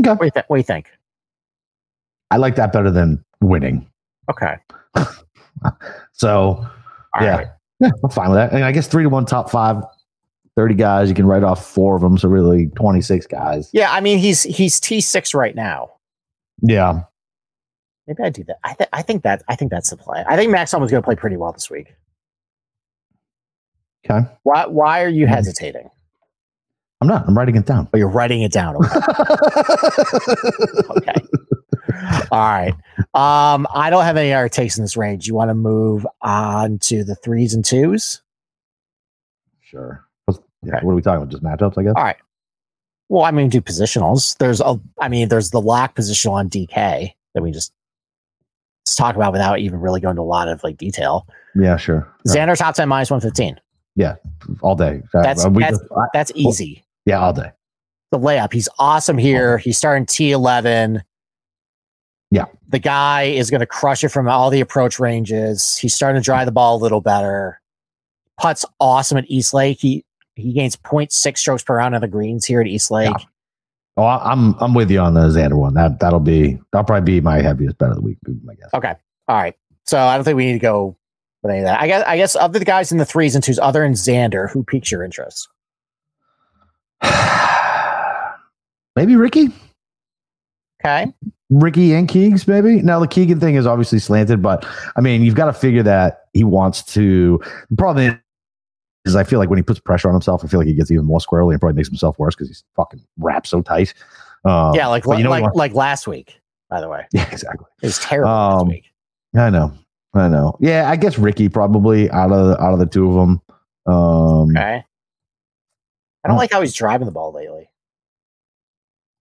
Okay, 0.00 0.10
What 0.10 0.20
do 0.20 0.30
th- 0.30 0.44
what 0.48 0.56
do 0.56 0.60
you 0.60 0.64
think? 0.64 0.88
I 2.30 2.36
like 2.38 2.56
that 2.56 2.72
better 2.72 2.90
than 2.90 3.22
winning. 3.40 3.86
Okay. 4.30 4.56
So 6.12 6.66
All 7.14 7.22
Yeah. 7.22 7.36
right. 7.36 7.46
yeah, 7.80 7.90
I'm 8.02 8.10
fine 8.10 8.30
with 8.30 8.36
that. 8.38 8.52
And 8.52 8.64
I 8.64 8.72
guess 8.72 8.86
three 8.86 9.02
to 9.02 9.08
one 9.10 9.26
top 9.26 9.50
five, 9.50 9.82
30 10.56 10.74
guys. 10.74 11.08
You 11.08 11.14
can 11.14 11.26
write 11.26 11.42
off 11.44 11.66
four 11.66 11.96
of 11.96 12.02
them, 12.02 12.16
so 12.18 12.28
really 12.28 12.66
26 12.76 13.26
guys. 13.26 13.70
Yeah, 13.72 13.90
I 13.92 14.00
mean 14.00 14.18
he's 14.18 14.42
he's 14.42 14.80
T 14.80 15.00
six 15.00 15.34
right 15.34 15.54
now. 15.54 15.92
Yeah, 16.62 17.02
Maybe 18.06 18.22
I 18.22 18.30
do 18.30 18.44
that. 18.44 18.56
I, 18.64 18.74
th- 18.74 18.88
I 18.92 19.02
think 19.02 19.22
that 19.22 19.42
I 19.48 19.56
think 19.56 19.70
that's 19.70 19.90
the 19.90 19.96
play. 19.96 20.24
I 20.26 20.36
think 20.36 20.50
Max 20.50 20.72
Homa's 20.72 20.90
going 20.90 21.02
to 21.02 21.06
play 21.06 21.14
pretty 21.16 21.36
well 21.36 21.52
this 21.52 21.70
week. 21.70 21.94
okay. 24.04 24.26
Why 24.42 24.66
why 24.66 25.02
are 25.02 25.08
you 25.08 25.26
hesitating? 25.26 25.88
I'm 27.02 27.08
not. 27.08 27.26
I'm 27.26 27.36
writing 27.36 27.56
it 27.56 27.64
down. 27.66 27.88
Oh, 27.94 27.98
you're 27.98 28.08
writing 28.10 28.42
it 28.42 28.52
down. 28.52 28.76
Okay. 28.76 28.88
okay. 30.96 31.19
All 32.30 32.38
right. 32.38 32.72
Um, 33.14 33.66
I 33.74 33.90
don't 33.90 34.04
have 34.04 34.16
any 34.16 34.32
other 34.32 34.48
takes 34.48 34.78
in 34.78 34.84
this 34.84 34.96
range. 34.96 35.26
You 35.26 35.34
want 35.34 35.50
to 35.50 35.54
move 35.54 36.06
on 36.22 36.78
to 36.80 37.02
the 37.04 37.14
threes 37.14 37.54
and 37.54 37.64
twos? 37.64 38.22
Sure. 39.60 40.04
Yeah, 40.28 40.34
Okay. 40.76 40.84
What 40.86 40.92
are 40.92 40.94
we 40.94 41.02
talking 41.02 41.22
about? 41.22 41.30
Just 41.30 41.42
matchups, 41.42 41.78
I 41.78 41.82
guess. 41.84 41.94
All 41.96 42.02
right. 42.04 42.16
Well, 43.08 43.22
I 43.24 43.30
mean, 43.30 43.48
do 43.48 43.60
positionals. 43.60 44.36
There's 44.38 44.60
a, 44.60 44.78
I 45.00 45.08
mean, 45.08 45.28
there's 45.28 45.50
the 45.50 45.60
lock 45.60 45.96
positional 45.96 46.32
on 46.32 46.48
DK 46.50 47.12
that 47.34 47.42
we 47.42 47.50
just 47.50 47.72
let's 48.84 48.94
talk 48.94 49.16
about 49.16 49.32
without 49.32 49.58
even 49.58 49.80
really 49.80 50.00
going 50.00 50.16
to 50.16 50.22
a 50.22 50.24
lot 50.24 50.48
of 50.48 50.62
like 50.62 50.76
detail. 50.76 51.26
Yeah, 51.56 51.76
sure. 51.76 52.12
Right. 52.26 52.36
Xander 52.36 52.56
top 52.56 52.74
10 52.74 52.88
minus 52.88 53.10
115. 53.10 53.60
Yeah, 53.96 54.16
All 54.62 54.76
day. 54.76 55.02
That's- 55.12 55.44
Uh, 55.44 55.50
we 55.50 55.62
that's- 55.62 55.80
I- 55.96 56.06
That's 56.12 56.30
easy. 56.34 56.84
yeah, 57.06 57.18
all 57.18 57.32
day. 57.32 57.50
the 58.12 58.18
layup. 58.18 58.52
He's 58.52 58.68
awesome 58.78 59.18
here. 59.18 59.56
He's 59.58 59.78
starting 59.78 60.04
T11. 60.06 61.00
Yeah. 62.30 62.46
The 62.68 62.78
guy 62.78 63.22
is 63.24 63.50
going 63.50 63.60
to 63.60 63.66
crush 63.66 64.04
it 64.04 64.10
from 64.10 64.28
all 64.28 64.50
the 64.50 64.60
approach 64.60 65.00
ranges. 65.00 65.76
He's 65.76 65.94
starting 65.94 66.20
to 66.20 66.24
drive 66.24 66.46
the 66.46 66.52
ball 66.52 66.76
a 66.76 66.78
little 66.82 67.00
better. 67.00 67.60
Putt's 68.38 68.64
awesome 68.78 69.18
at 69.18 69.24
East 69.28 69.52
Lake. 69.52 69.78
He 69.80 70.04
he 70.36 70.52
gains 70.52 70.76
0.6 70.76 71.36
strokes 71.36 71.62
per 71.64 71.76
round 71.76 71.94
on 71.94 72.00
the 72.00 72.08
greens 72.08 72.46
here 72.46 72.60
at 72.60 72.66
East 72.66 72.90
Lake. 72.90 73.12
Oh, 73.96 74.04
I- 74.04 74.30
I'm 74.32 74.54
I'm 74.60 74.72
with 74.74 74.90
you 74.90 75.00
on 75.00 75.14
the 75.14 75.22
Xander 75.28 75.58
one. 75.58 75.74
That 75.74 75.98
that'll 76.00 76.20
be 76.20 76.58
that'll 76.72 76.84
probably 76.86 77.14
be 77.14 77.20
my 77.20 77.42
heaviest 77.42 77.76
bet 77.78 77.90
of 77.90 77.96
the 77.96 78.02
week. 78.02 78.18
I 78.48 78.54
guess. 78.54 78.70
Okay. 78.74 78.94
All 79.28 79.36
right. 79.36 79.54
So 79.86 79.98
I 79.98 80.14
don't 80.14 80.24
think 80.24 80.36
we 80.36 80.46
need 80.46 80.52
to 80.54 80.58
go 80.60 80.96
with 81.42 81.50
any 81.50 81.58
of 81.60 81.64
that. 81.66 81.80
I 81.80 81.86
guess 81.88 82.04
I 82.06 82.16
guess 82.16 82.36
of 82.36 82.52
the 82.52 82.64
guys 82.64 82.92
in 82.92 82.98
the 82.98 83.04
threes 83.04 83.34
and 83.34 83.42
twos, 83.42 83.58
other 83.58 83.80
than 83.82 83.92
Xander, 83.94 84.48
who 84.50 84.62
piques 84.62 84.90
your 84.92 85.02
interest? 85.02 85.48
maybe 88.96 89.16
Ricky, 89.16 89.48
Okay. 90.82 91.12
Ricky 91.50 91.92
and 91.94 92.08
Keegs. 92.08 92.46
Maybe 92.46 92.80
now 92.82 92.98
the 93.00 93.08
Keegan 93.08 93.40
thing 93.40 93.56
is 93.56 93.66
obviously 93.66 93.98
slanted, 93.98 94.40
but 94.40 94.64
I 94.96 95.00
mean 95.00 95.22
you've 95.22 95.34
got 95.34 95.46
to 95.46 95.52
figure 95.52 95.82
that 95.82 96.22
he 96.32 96.44
wants 96.44 96.82
to. 96.94 97.40
The 97.70 97.76
problem 97.76 98.20
is, 99.04 99.16
I 99.16 99.24
feel 99.24 99.38
like 99.38 99.48
when 99.50 99.58
he 99.58 99.62
puts 99.62 99.80
pressure 99.80 100.08
on 100.08 100.14
himself, 100.14 100.44
I 100.44 100.48
feel 100.48 100.60
like 100.60 100.68
he 100.68 100.74
gets 100.74 100.90
even 100.90 101.04
more 101.04 101.18
squirrely 101.18 101.52
and 101.52 101.60
probably 101.60 101.76
makes 101.76 101.88
himself 101.88 102.18
worse 102.18 102.34
because 102.34 102.48
he's 102.48 102.64
fucking 102.76 103.00
wrapped 103.18 103.48
so 103.48 103.62
tight. 103.62 103.94
Um, 104.44 104.74
yeah, 104.74 104.86
like 104.86 105.04
you 105.06 105.22
know 105.24 105.30
like 105.30 105.54
like 105.54 105.74
last 105.74 106.06
week, 106.06 106.40
by 106.70 106.80
the 106.80 106.88
way. 106.88 107.06
yeah, 107.12 107.28
exactly. 107.30 107.66
It 107.82 107.86
was 107.86 107.98
terrible 107.98 108.30
last 108.30 108.62
Um, 108.62 108.68
week. 108.68 108.84
I 109.36 109.50
know. 109.50 109.72
I 110.14 110.28
know. 110.28 110.56
Yeah, 110.60 110.88
I 110.90 110.96
guess 110.96 111.18
Ricky 111.18 111.48
probably 111.48 112.10
out 112.10 112.32
of 112.32 112.46
the, 112.48 112.60
out 112.62 112.72
of 112.72 112.78
the 112.78 112.86
two 112.86 113.08
of 113.08 113.14
them. 113.14 113.42
Um, 113.86 114.50
Okay. 114.56 114.84
I 116.24 116.28
don't 116.28 116.36
like 116.36 116.52
how 116.52 116.60
he's 116.60 116.74
driving 116.74 117.06
the 117.06 117.12
ball 117.12 117.32
lately. 117.32 117.59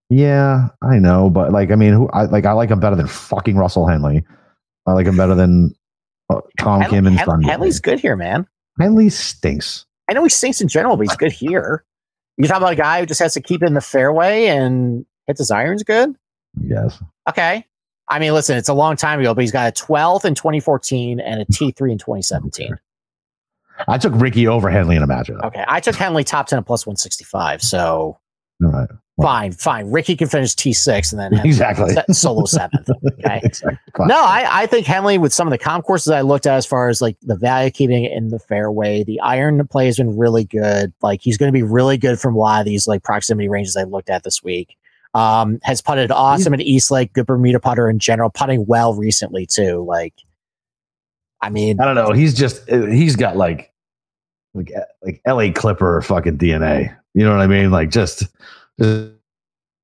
Yeah, 0.10 0.70
I 0.82 0.98
know, 0.98 1.30
but 1.30 1.52
like, 1.52 1.72
I 1.72 1.76
mean, 1.76 1.94
who 1.94 2.10
I 2.10 2.24
like? 2.26 2.46
I 2.46 2.54
like 2.54 2.70
him 2.70 2.80
better 2.80 2.96
than 2.96 3.08
fucking 3.08 3.56
Russell 3.58 3.88
Henley. 3.88 4.24
I 4.88 4.94
like 4.94 5.06
him 5.06 5.16
better 5.18 5.36
than 5.36 5.76
uh, 6.30 6.42
Tom 6.60 6.84
Kim 6.86 7.06
and 7.06 7.16
Hen- 7.16 7.26
Sunday. 7.26 7.48
Henley's 7.48 7.80
good 7.80 8.00
here, 8.00 8.16
man. 8.16 8.48
Henley 8.80 9.10
stinks. 9.10 9.86
I 10.10 10.14
know 10.14 10.24
he 10.24 10.30
stinks 10.30 10.62
in 10.62 10.68
general, 10.68 10.98
but 10.98 11.04
he's 11.04 11.16
good 11.16 11.32
here. 11.32 11.86
You 12.38 12.48
talk 12.48 12.58
about 12.58 12.74
a 12.74 12.78
guy 12.78 13.02
who 13.02 13.06
just 13.06 13.20
has 13.20 13.34
to 13.36 13.42
keep 13.42 13.62
it 13.62 13.68
in 13.68 13.74
the 13.76 13.82
fairway 13.82 14.48
and 14.48 15.06
hit 15.28 15.38
his 15.38 15.52
irons 15.52 15.84
good. 15.84 16.16
Yes. 16.60 16.98
Okay. 17.28 17.66
I 18.08 18.18
mean, 18.18 18.34
listen, 18.34 18.58
it's 18.58 18.70
a 18.70 18.74
long 18.74 18.96
time 18.96 19.20
ago, 19.20 19.36
but 19.36 19.42
he's 19.42 19.52
got 19.52 19.70
a 19.70 19.84
12th 19.84 20.26
in 20.26 20.34
2014 20.34 21.20
and 21.20 21.42
a 21.42 21.46
T3 21.46 21.92
in 21.92 21.98
2017. 22.00 22.76
I 23.88 23.98
took 23.98 24.14
Ricky 24.16 24.48
over 24.48 24.70
Henley 24.70 24.96
in 24.96 25.04
a 25.04 25.08
matchup. 25.08 25.44
Okay. 25.44 25.64
I 25.68 25.80
took 25.80 25.96
Henley 25.96 26.24
top 26.24 26.48
10 26.48 26.64
plus 26.64 26.88
165. 26.88 27.62
So 27.62 28.18
All 28.64 28.72
right. 28.72 28.90
Fine, 29.22 29.52
fine. 29.52 29.92
Ricky 29.92 30.16
can 30.16 30.28
finish 30.28 30.54
T6 30.56 31.12
and 31.14 31.20
then 31.20 31.46
Exactly. 31.46 31.94
set- 31.94 32.16
solo 32.16 32.46
seventh. 32.46 32.90
Okay. 33.20 33.42
exactly. 33.44 34.06
No, 34.06 34.16
I, 34.18 34.64
I 34.64 34.66
think 34.66 34.86
Henley, 34.88 35.18
with 35.18 35.34
some 35.34 35.48
of 35.48 35.52
the 35.52 35.58
comp 35.58 35.86
courses 35.86 36.12
I 36.12 36.22
looked 36.22 36.46
at 36.48 36.56
as 36.56 36.66
far 36.66 36.90
as 36.90 37.02
like 37.02 37.18
the 37.22 37.36
value 37.36 37.70
keeping 37.70 38.06
in 38.06 38.30
the 38.30 38.40
fairway, 38.40 39.04
the 39.04 39.20
iron 39.20 39.66
play 39.68 39.88
has 39.88 39.98
been 39.98 40.18
really 40.18 40.46
good. 40.46 40.94
Like 41.02 41.22
he's 41.22 41.38
going 41.38 41.50
to 41.50 41.54
be 41.54 41.64
really 41.64 41.98
good 41.98 42.20
from 42.20 42.36
a 42.36 42.38
lot 42.38 42.60
of 42.62 42.66
these 42.66 42.88
like 42.88 43.04
proximity 43.04 43.50
ranges 43.50 43.76
I 43.76 43.84
looked 43.84 44.10
at 44.10 44.24
this 44.24 44.42
week. 44.44 44.76
Um, 45.14 45.60
has 45.64 45.82
putted 45.82 46.12
awesome 46.12 46.54
at 46.54 46.62
East 46.62 46.92
Lake, 46.92 47.14
good 47.14 47.26
Bermuda 47.26 47.60
putter 47.60 47.90
in 47.90 47.98
general, 48.00 48.30
putting 48.30 48.66
well 48.68 48.94
recently 48.94 49.46
too. 49.48 49.84
Like, 49.88 50.14
I 51.42 51.50
mean, 51.50 51.80
I 51.82 51.86
don't 51.86 51.96
know. 51.96 52.12
He's 52.12 52.34
just 52.36 52.70
he's 52.70 53.16
got 53.16 53.36
like 53.36 53.74
like 54.54 54.72
like 55.04 55.22
L.A. 55.26 55.52
Clipper 55.52 56.02
fucking 56.02 56.38
DNA. 56.38 56.96
You 57.16 57.24
know 57.26 57.32
what 57.32 57.42
I 57.42 57.48
mean? 57.48 57.72
Like 57.72 57.90
just 57.90 58.28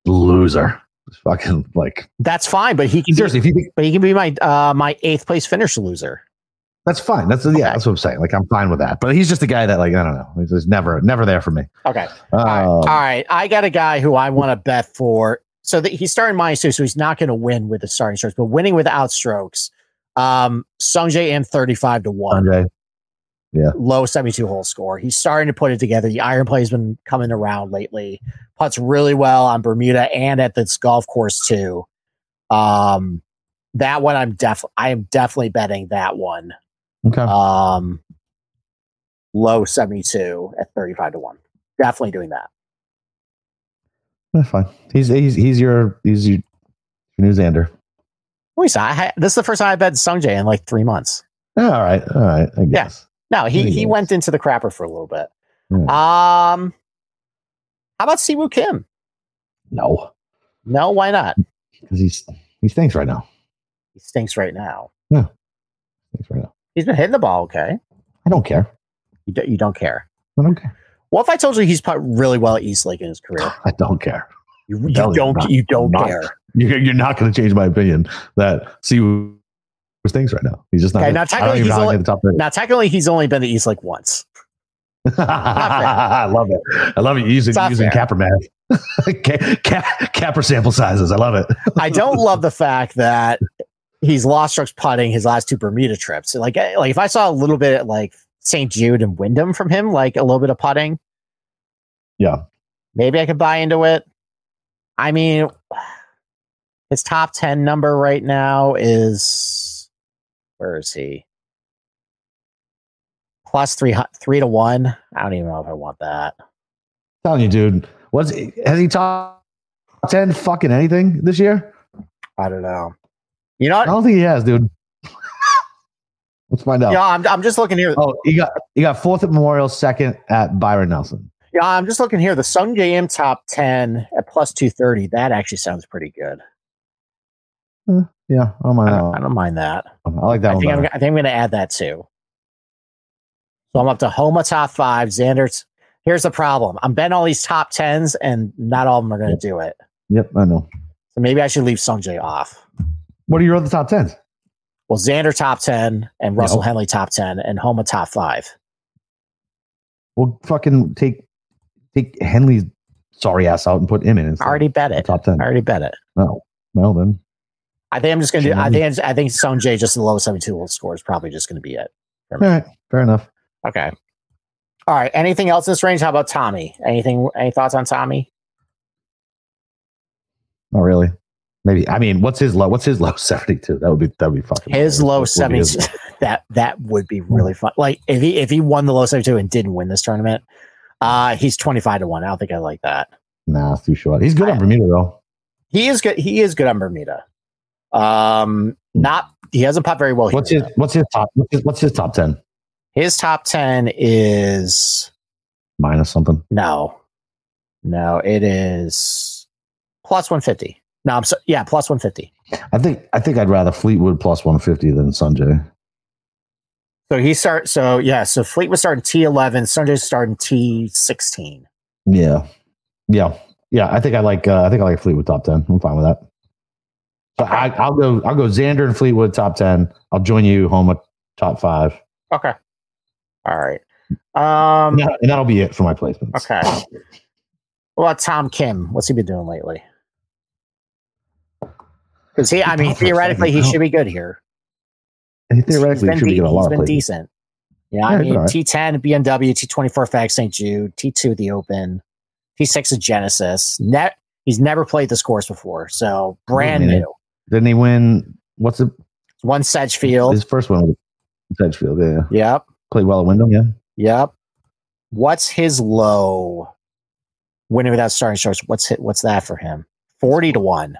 loser. 0.06 0.80
Fucking 1.22 1.70
like 1.76 2.10
that's 2.18 2.46
fine, 2.48 2.74
but 2.74 2.88
he 2.88 3.02
can 3.02 3.12
be, 3.12 3.16
seriously. 3.16 3.38
If 3.38 3.44
you 3.46 3.54
think 3.54 3.68
but 3.76 3.84
he 3.84 3.92
can 3.92 4.02
be 4.02 4.12
my 4.12 4.34
uh 4.42 4.74
my 4.74 4.96
eighth 5.02 5.24
place 5.26 5.46
finish 5.46 5.78
loser. 5.78 6.22
that's 6.84 6.98
fine, 6.98 7.28
that's 7.28 7.44
yeah, 7.44 7.72
that's 7.72 7.86
what 7.86 7.92
I'm 7.92 7.96
saying. 7.96 8.18
Like 8.18 8.34
I'm 8.34 8.46
fine 8.48 8.70
with 8.70 8.80
that. 8.80 8.98
But 9.00 9.14
he's 9.14 9.28
just 9.28 9.42
a 9.42 9.46
guy 9.46 9.66
that 9.66 9.78
like 9.78 9.94
I 9.94 10.02
don't 10.02 10.14
know. 10.14 10.28
He's 10.36 10.50
just 10.50 10.68
never 10.68 11.00
never 11.02 11.24
there 11.24 11.40
for 11.40 11.52
me. 11.52 11.62
Okay. 11.84 12.08
Um, 12.32 12.40
All 12.40 12.44
right. 12.44 12.64
All 12.64 12.84
right. 12.84 13.26
I 13.30 13.46
got 13.46 13.64
a 13.64 13.70
guy 13.70 14.00
who 14.00 14.14
I 14.14 14.30
want 14.30 14.50
to 14.50 14.56
bet 14.56 14.86
for. 14.96 15.40
So 15.62 15.80
that 15.80 15.90
he's 15.90 16.12
starting 16.12 16.36
minus 16.36 16.60
two, 16.60 16.70
so 16.70 16.84
he's 16.84 16.96
not 16.96 17.18
going 17.18 17.28
to 17.28 17.34
win 17.34 17.68
with 17.68 17.80
the 17.80 17.88
starting 17.88 18.16
strokes, 18.16 18.36
but 18.36 18.44
winning 18.44 18.76
without 18.76 19.10
strokes. 19.10 19.72
Um, 20.14 20.64
Sungjae 20.80 21.28
Im 21.30 21.42
thirty 21.42 21.74
five 21.74 22.04
to 22.04 22.12
one, 22.12 22.68
Andre. 23.64 23.80
low 23.80 24.06
seventy 24.06 24.32
two 24.32 24.46
hole 24.46 24.64
score. 24.64 24.98
He's 24.98 25.16
starting 25.16 25.46
to 25.46 25.52
put 25.52 25.72
it 25.72 25.78
together. 25.78 26.08
The 26.08 26.20
iron 26.20 26.46
play 26.46 26.60
has 26.60 26.70
been 26.70 26.98
coming 27.04 27.30
around 27.30 27.72
lately. 27.72 28.20
Puts 28.58 28.78
really 28.78 29.14
well 29.14 29.46
on 29.46 29.62
Bermuda 29.62 30.12
and 30.14 30.40
at 30.40 30.54
this 30.54 30.76
golf 30.76 31.06
course 31.06 31.46
too. 31.46 31.84
Um, 32.50 33.22
that 33.74 34.02
one 34.02 34.16
I'm 34.16 34.34
def 34.34 34.64
I 34.76 34.90
am 34.90 35.08
definitely 35.10 35.50
betting 35.50 35.88
that 35.88 36.16
one. 36.16 36.52
Okay. 37.06 37.20
Um, 37.20 38.00
low 39.34 39.64
seventy 39.64 40.02
two 40.02 40.52
at 40.60 40.72
thirty 40.74 40.94
five 40.94 41.12
to 41.12 41.18
one. 41.18 41.38
Definitely 41.78 42.12
doing 42.12 42.30
that. 42.30 42.50
That's 44.32 44.48
fine. 44.48 44.66
He's 44.92 45.08
he's 45.08 45.34
he's 45.34 45.60
your 45.60 46.00
he's 46.04 46.28
your 46.28 46.38
new 47.18 47.30
Xander. 47.30 47.70
Wait, 48.56 48.70
so 48.70 48.80
I 48.80 48.92
ha- 48.92 49.12
this 49.16 49.32
is 49.32 49.34
the 49.34 49.42
first 49.42 49.58
time 49.58 49.68
I've 49.68 49.78
bet 49.78 49.92
Sungjae 49.94 50.38
in 50.38 50.46
like 50.46 50.64
three 50.64 50.84
months. 50.84 51.22
All 51.58 51.70
right. 51.70 52.02
All 52.14 52.22
right. 52.22 52.48
I 52.56 52.64
guess. 52.64 53.06
No, 53.30 53.46
he 53.46 53.70
he 53.70 53.86
went 53.86 54.12
into 54.12 54.30
the 54.30 54.38
crapper 54.38 54.72
for 54.72 54.84
a 54.84 54.88
little 54.88 55.06
bit. 55.06 55.26
Yeah. 55.70 55.78
Um, 56.52 56.72
how 57.98 58.04
about 58.04 58.18
Siwoo 58.18 58.50
Kim? 58.50 58.84
No, 59.70 60.12
No, 60.64 60.90
why 60.90 61.10
not? 61.10 61.36
because 61.80 61.98
he's 61.98 62.24
he 62.60 62.68
stinks 62.68 62.94
right 62.94 63.06
now. 63.06 63.28
He 63.94 64.00
stinks 64.00 64.36
right 64.36 64.54
now. 64.54 64.90
Yeah, 65.10 65.26
Stinks 66.14 66.30
right 66.30 66.42
now. 66.42 66.54
He's 66.74 66.84
been 66.84 66.94
hitting 66.96 67.12
the 67.12 67.18
ball 67.18 67.42
okay. 67.44 67.78
I 68.26 68.30
don't 68.30 68.44
care. 68.44 68.70
You, 69.26 69.32
do, 69.34 69.42
you 69.46 69.56
don't 69.56 69.74
care. 69.76 70.08
I 70.38 70.42
don't 70.42 70.54
care. 70.54 70.76
What 71.10 71.22
if 71.22 71.28
I 71.28 71.36
told 71.36 71.56
you 71.56 71.62
he's 71.62 71.80
put 71.80 71.98
really 72.00 72.38
well 72.38 72.56
at 72.56 72.62
East 72.62 72.86
Lake 72.86 73.00
in 73.00 73.08
his 73.08 73.20
career? 73.20 73.52
I 73.64 73.72
don't 73.78 74.00
care. 74.00 74.28
You, 74.68 74.80
you 74.86 74.94
don't. 74.94 75.34
not- 75.36 75.50
you 75.50 75.62
don't 75.64 75.90
not. 75.90 76.06
care. 76.06 76.22
You're, 76.58 76.78
you're 76.78 76.94
not 76.94 77.18
going 77.18 77.30
to 77.30 77.38
change 77.42 77.52
my 77.52 77.66
opinion 77.66 78.08
that 78.36 78.80
Siwoo 78.82 79.36
stinks 80.08 80.32
right 80.32 80.42
now. 80.44 80.64
He's 80.72 80.82
just 80.82 80.94
not. 80.94 81.02
Okay, 81.02 81.12
now 81.12 81.24
technically 81.24 81.58
he's 81.58 81.68
know 81.68 81.72
how 81.74 81.78
to 81.80 81.84
only- 81.86 81.96
get 81.96 82.04
the 82.06 82.12
top 82.12 82.20
thirty. 82.22 82.36
Now, 82.36 82.48
technically, 82.48 82.88
he's 82.88 83.08
only 83.08 83.26
been 83.26 83.42
to 83.42 83.48
East 83.48 83.66
Lake 83.66 83.82
once. 83.82 84.24
I 85.18 86.26
love 86.26 86.48
it. 86.50 86.60
I 86.96 87.00
love 87.00 87.16
it. 87.18 87.26
Using 87.26 87.54
using 87.68 87.90
capper 87.90 88.14
math, 88.16 88.30
Ca- 89.24 89.56
ca- 89.64 90.08
capper 90.12 90.42
sample 90.42 90.72
sizes. 90.72 91.12
I 91.12 91.16
love 91.16 91.34
it. 91.34 91.46
I 91.78 91.90
don't 91.90 92.16
love 92.16 92.42
the 92.42 92.50
fact 92.50 92.96
that 92.96 93.40
he's 94.00 94.24
lost 94.24 94.52
strokes 94.54 94.72
putting 94.72 95.12
his 95.12 95.24
last 95.24 95.48
two 95.48 95.56
Bermuda 95.56 95.96
trips. 95.96 96.34
Like, 96.34 96.56
eh, 96.56 96.74
like 96.76 96.90
if 96.90 96.98
I 96.98 97.06
saw 97.06 97.30
a 97.30 97.32
little 97.32 97.56
bit 97.56 97.74
at 97.74 97.86
like 97.86 98.14
St. 98.40 98.70
Jude 98.70 99.00
and 99.02 99.16
Wyndham 99.18 99.52
from 99.52 99.70
him, 99.70 99.92
like 99.92 100.16
a 100.16 100.22
little 100.22 100.40
bit 100.40 100.50
of 100.50 100.58
putting, 100.58 100.98
Yeah. 102.18 102.42
maybe 102.94 103.20
I 103.20 103.26
could 103.26 103.38
buy 103.38 103.58
into 103.58 103.84
it. 103.84 104.04
I 104.98 105.12
mean, 105.12 105.48
his 106.90 107.02
top 107.04 107.32
10 107.32 107.62
number 107.64 107.96
right 107.96 108.22
now 108.22 108.74
is 108.74 109.65
where 110.58 110.76
is 110.76 110.92
he? 110.92 111.24
Plus 113.46 113.74
three, 113.74 113.94
three 114.20 114.40
to 114.40 114.46
one. 114.46 114.96
I 115.14 115.22
don't 115.22 115.34
even 115.34 115.48
know 115.48 115.60
if 115.60 115.66
I 115.66 115.72
want 115.72 115.98
that. 116.00 116.34
telling 117.24 117.42
you, 117.42 117.48
dude. 117.48 117.88
What's 118.10 118.30
has 118.64 118.78
he 118.78 118.88
top 118.88 119.44
ten 120.08 120.32
fucking 120.32 120.72
anything 120.72 121.22
this 121.22 121.38
year? 121.38 121.74
I 122.38 122.48
don't 122.48 122.62
know. 122.62 122.94
You 123.58 123.68
know 123.68 123.78
I 123.78 123.86
don't 123.86 124.02
think 124.02 124.16
he 124.16 124.22
has, 124.22 124.44
dude. 124.44 124.68
Let's 126.50 126.62
find 126.62 126.82
out. 126.82 126.92
Yeah, 126.92 127.04
I'm, 127.04 127.26
I'm 127.26 127.42
just 127.42 127.58
looking 127.58 127.78
here. 127.78 127.94
Oh, 127.96 128.18
you 128.24 128.36
got 128.36 128.52
he 128.74 128.82
got 128.82 129.02
fourth 129.02 129.22
at 129.22 129.30
Memorial, 129.30 129.68
second 129.68 130.18
at 130.28 130.58
Byron 130.58 130.88
Nelson. 130.88 131.30
Yeah, 131.52 131.66
I'm 131.66 131.86
just 131.86 132.00
looking 132.00 132.18
here. 132.20 132.34
The 132.34 132.42
Sungjae 132.42 133.08
top 133.14 133.44
10 133.48 134.06
at 134.18 134.28
plus 134.28 134.52
230. 134.52 135.06
That 135.06 135.32
actually 135.32 135.56
sounds 135.56 135.86
pretty 135.86 136.10
good. 136.10 136.38
Eh, 137.88 138.00
yeah, 138.28 138.52
I 138.62 138.66
don't 138.68 138.76
mind 138.76 138.88
I 138.90 138.92
that. 138.92 138.98
don't, 139.00 139.14
I 139.14 139.20
don't 139.20 139.34
mind 139.34 139.56
that. 139.58 139.84
I 140.06 140.10
like 140.10 140.40
that 140.42 140.50
I 140.52 140.54
one. 140.54 140.60
think, 140.62 140.72
I'm. 140.72 140.84
I 140.86 140.88
think 140.98 141.02
I'm 141.04 141.12
going 141.14 141.24
to 141.24 141.30
add 141.32 141.50
that 141.52 141.70
too. 141.70 142.06
So 143.74 143.80
I'm 143.80 143.88
up 143.88 143.98
to 144.00 144.10
Homa 144.10 144.42
top 144.44 144.70
five. 144.70 145.08
Xander's. 145.10 145.64
Here's 146.02 146.22
the 146.22 146.30
problem. 146.30 146.78
I'm 146.82 146.94
betting 146.94 147.12
all 147.12 147.24
these 147.24 147.42
top 147.42 147.70
tens, 147.70 148.14
and 148.16 148.52
not 148.58 148.86
all 148.86 148.98
of 149.00 149.04
them 149.04 149.12
are 149.12 149.18
going 149.18 149.36
to 149.38 149.48
do 149.48 149.58
it. 149.58 149.76
Yep, 150.08 150.30
I 150.36 150.44
know. 150.44 150.68
So 151.12 151.20
maybe 151.20 151.40
I 151.42 151.48
should 151.48 151.64
leave 151.64 151.78
Sungjae 151.78 152.22
off. 152.22 152.64
What 153.26 153.40
are 153.40 153.44
your 153.44 153.56
other 153.56 153.68
top 153.68 153.88
tens? 153.88 154.14
Well, 154.88 155.00
Xander 155.00 155.36
top 155.36 155.58
10 155.58 156.08
and 156.20 156.36
Russell 156.36 156.58
Yep. 156.58 156.64
Henley 156.64 156.86
top 156.86 157.10
10 157.10 157.40
and 157.40 157.58
Homa 157.58 157.82
top 157.82 158.06
five. 158.08 158.46
We'll 160.14 160.38
fucking 160.44 160.94
take 160.94 161.26
take 161.94 162.16
Henley's 162.22 162.64
sorry 163.10 163.46
ass 163.48 163.66
out 163.66 163.80
and 163.80 163.88
put 163.88 164.04
him 164.04 164.16
in. 164.16 164.36
I 164.40 164.44
already 164.44 164.68
bet 164.68 164.92
it. 164.92 165.04
top 165.06 165.24
ten. 165.24 165.40
I 165.40 165.44
already 165.44 165.60
bet 165.60 165.82
it. 165.82 165.94
No, 166.14 166.40
well 166.74 166.94
then. 166.94 167.18
I 167.92 168.00
think 168.00 168.12
I'm 168.12 168.20
just 168.20 168.32
going 168.32 168.44
to 168.44 168.52
do, 168.52 168.58
I 168.58 168.68
think, 168.68 168.98
I 168.98 169.14
think 169.14 169.30
think 169.30 169.30
Sungjae 169.30 169.78
just 169.78 169.94
the 169.94 170.02
lowest 170.02 170.24
72 170.24 170.54
will 170.54 170.68
score 170.68 170.94
is 170.94 171.02
probably 171.02 171.30
just 171.30 171.48
going 171.48 171.56
to 171.56 171.60
be 171.60 171.74
it. 171.74 171.88
All 172.32 172.38
right, 172.38 172.64
fair 172.90 173.00
enough. 173.00 173.28
Okay. 173.66 173.90
All 174.86 174.94
right. 174.94 175.10
Anything 175.14 175.48
else 175.48 175.66
in 175.66 175.72
this 175.72 175.82
range? 175.82 176.00
How 176.00 176.10
about 176.10 176.28
Tommy? 176.28 176.76
Anything? 176.86 177.28
Any 177.36 177.50
thoughts 177.50 177.74
on 177.74 177.84
Tommy? 177.84 178.32
Not 180.72 180.80
really. 180.80 181.12
Maybe. 181.64 181.88
I 181.88 181.98
mean, 181.98 182.20
what's 182.20 182.38
his 182.38 182.54
low? 182.54 182.68
What's 182.68 182.84
his 182.84 183.00
low 183.00 183.12
seventy 183.16 183.56
two? 183.56 183.78
That 183.78 183.90
would 183.90 183.98
be 183.98 184.06
that 184.18 184.30
would 184.30 184.40
be 184.40 184.46
fucking. 184.46 184.72
His 184.72 185.02
low 185.02 185.24
seventy. 185.24 185.62
That 186.18 186.44
that 186.48 186.80
would 186.80 187.06
be 187.08 187.20
really 187.20 187.52
fun. 187.52 187.72
Like 187.76 188.00
if 188.08 188.22
he 188.22 188.38
if 188.38 188.48
he 188.48 188.62
won 188.62 188.86
the 188.86 188.94
low 188.94 189.04
seventy 189.04 189.30
two 189.30 189.36
and 189.36 189.50
didn't 189.50 189.74
win 189.74 189.88
this 189.88 190.00
tournament, 190.00 190.42
uh, 191.02 191.36
he's 191.36 191.58
twenty 191.58 191.80
five 191.80 192.00
to 192.00 192.08
one. 192.08 192.24
I 192.24 192.28
don't 192.28 192.38
think 192.38 192.52
I 192.52 192.56
like 192.56 192.80
that. 192.80 193.10
Nah, 193.46 193.74
it's 193.74 193.84
too 193.84 193.94
short. 193.94 194.22
He's 194.22 194.32
good 194.32 194.48
on 194.48 194.58
Bermuda 194.58 194.86
though. 194.86 195.20
He 195.68 195.88
is 195.88 196.00
good. 196.00 196.16
He 196.16 196.40
is 196.40 196.54
good 196.54 196.68
on 196.68 196.78
Bermuda. 196.78 197.22
Um, 197.96 198.76
not 198.94 199.30
he 199.52 199.62
hasn't 199.62 199.86
popped 199.86 199.98
very 199.98 200.12
well. 200.12 200.30
What's 200.30 200.50
here. 200.50 200.64
his 200.64 200.72
What's 200.76 200.92
his 200.94 201.04
top? 201.12 201.30
What's 201.34 201.52
his, 201.52 201.64
what's 201.64 201.80
his 201.80 201.92
top 201.92 202.12
ten? 202.14 202.36
His 202.94 203.16
top 203.16 203.44
ten 203.44 203.88
is 203.96 205.10
Minus 205.78 206.10
something. 206.10 206.42
no, 206.50 206.98
no. 207.82 208.18
It 208.18 208.42
is 208.42 209.46
plus 210.04 210.30
one 210.30 210.40
fifty. 210.40 210.82
No, 211.04 211.14
I'm 211.14 211.24
so 211.24 211.36
yeah, 211.46 211.62
plus 211.64 211.90
one 211.90 211.98
fifty. 211.98 212.32
I 212.72 212.78
think 212.78 213.06
I 213.12 213.20
think 213.20 213.38
I'd 213.38 213.48
rather 213.48 213.72
Fleetwood 213.72 214.20
plus 214.20 214.44
one 214.44 214.58
fifty 214.58 214.90
than 214.90 215.10
Sungjae. 215.10 215.64
So 217.12 217.18
he 217.18 217.34
start. 217.34 217.68
So 217.68 217.98
yeah. 217.98 218.24
So 218.24 218.42
Fleet 218.42 218.70
was 218.70 218.80
starting 218.80 219.02
T 219.02 219.22
eleven. 219.22 219.64
Sungjae's 219.64 220.02
starting 220.02 220.36
T 220.36 220.88
sixteen. 220.88 221.66
Yeah, 222.06 222.46
yeah, 223.08 223.36
yeah. 223.70 223.88
I 223.92 224.00
think 224.00 224.14
I 224.14 224.20
like. 224.20 224.48
Uh, 224.48 224.62
I 224.62 224.70
think 224.70 224.80
I 224.80 224.84
like 224.84 225.00
Fleetwood 225.00 225.26
top 225.26 225.44
ten. 225.44 225.64
I'm 225.68 225.80
fine 225.80 225.96
with 225.96 226.04
that. 226.04 226.26
But 227.36 227.50
I, 227.50 227.68
I'll 227.76 227.94
go. 227.94 228.22
I'll 228.22 228.34
go 228.34 228.44
Xander 228.44 228.86
and 228.86 228.96
Fleetwood 228.96 229.34
top 229.34 229.56
ten. 229.56 229.92
I'll 230.12 230.20
join 230.20 230.44
you 230.44 230.68
home 230.68 230.88
at 230.90 230.98
top 231.36 231.60
five. 231.60 231.98
Okay. 232.32 232.52
All 233.44 233.58
right. 233.58 233.80
Um. 234.34 234.98
And, 234.98 235.08
that, 235.08 235.18
that'll 235.22 235.44
be 235.44 235.60
it 235.60 235.74
for 235.74 235.82
my 235.82 235.94
placements. 235.94 236.36
Okay. 236.36 236.62
What 237.94 238.04
about 238.04 238.18
Tom 238.18 238.50
Kim? 238.50 238.92
What's 238.92 239.08
he 239.08 239.14
been 239.14 239.26
doing 239.26 239.46
lately? 239.46 239.82
Because 242.36 242.50
he, 242.50 242.62
I 242.62 242.76
mean, 242.76 242.94
theoretically, 242.94 243.50
he 243.50 243.62
should 243.62 243.80
be 243.80 243.88
good 243.88 244.06
here. 244.06 244.42
And 245.48 245.66
theoretically, 245.66 246.10
he 246.10 246.18
should 246.18 246.24
be 246.26 246.30
de- 246.32 246.36
getting 246.36 246.50
a 246.50 246.52
lot 246.52 246.70
he's 246.70 246.72
of 246.72 246.78
been 246.78 246.84
decent. 246.84 247.30
Yeah, 247.90 248.00
Yeah, 248.00 248.06
I 248.06 248.18
mean, 248.22 248.34
right. 248.34 248.48
T10 248.48 248.98
BMW, 249.02 249.52
T24 249.52 250.10
Fag 250.10 250.30
St. 250.30 250.52
Jude, 250.52 250.94
T2 250.96 251.36
the 251.36 251.50
Open, 251.50 252.02
T6 252.60 252.92
is 252.92 252.98
Genesis. 252.98 253.80
Net, 253.80 254.16
he's 254.44 254.60
never 254.60 254.84
played 254.84 255.08
this 255.08 255.22
course 255.22 255.48
before, 255.48 255.88
so 255.88 256.36
brand 256.46 256.86
new. 256.86 257.10
Didn't 257.50 257.66
he 257.66 257.74
win? 257.74 258.36
What's 258.56 258.78
the 258.78 258.90
One 259.42 259.62
Sedgefield. 259.62 260.34
his 260.34 260.44
first 260.44 260.70
one? 260.70 260.88
Was 260.88 260.96
Sedgefield. 261.58 261.98
Yeah, 262.00 262.22
Yep, 262.30 262.66
played 262.90 263.06
well 263.06 263.20
at 263.20 263.26
Wyndham. 263.26 263.50
Yeah, 263.50 263.62
yep. 263.96 264.32
What's 265.10 265.48
his 265.48 265.80
low? 265.80 266.68
Winning 267.68 267.90
without 267.90 268.12
starting 268.12 268.36
starts. 268.36 268.60
What's 268.66 268.86
hit? 268.86 269.00
What's 269.00 269.22
that 269.22 269.44
for 269.44 269.56
him? 269.56 269.84
Forty 270.20 270.52
to 270.52 270.60
one. 270.60 270.96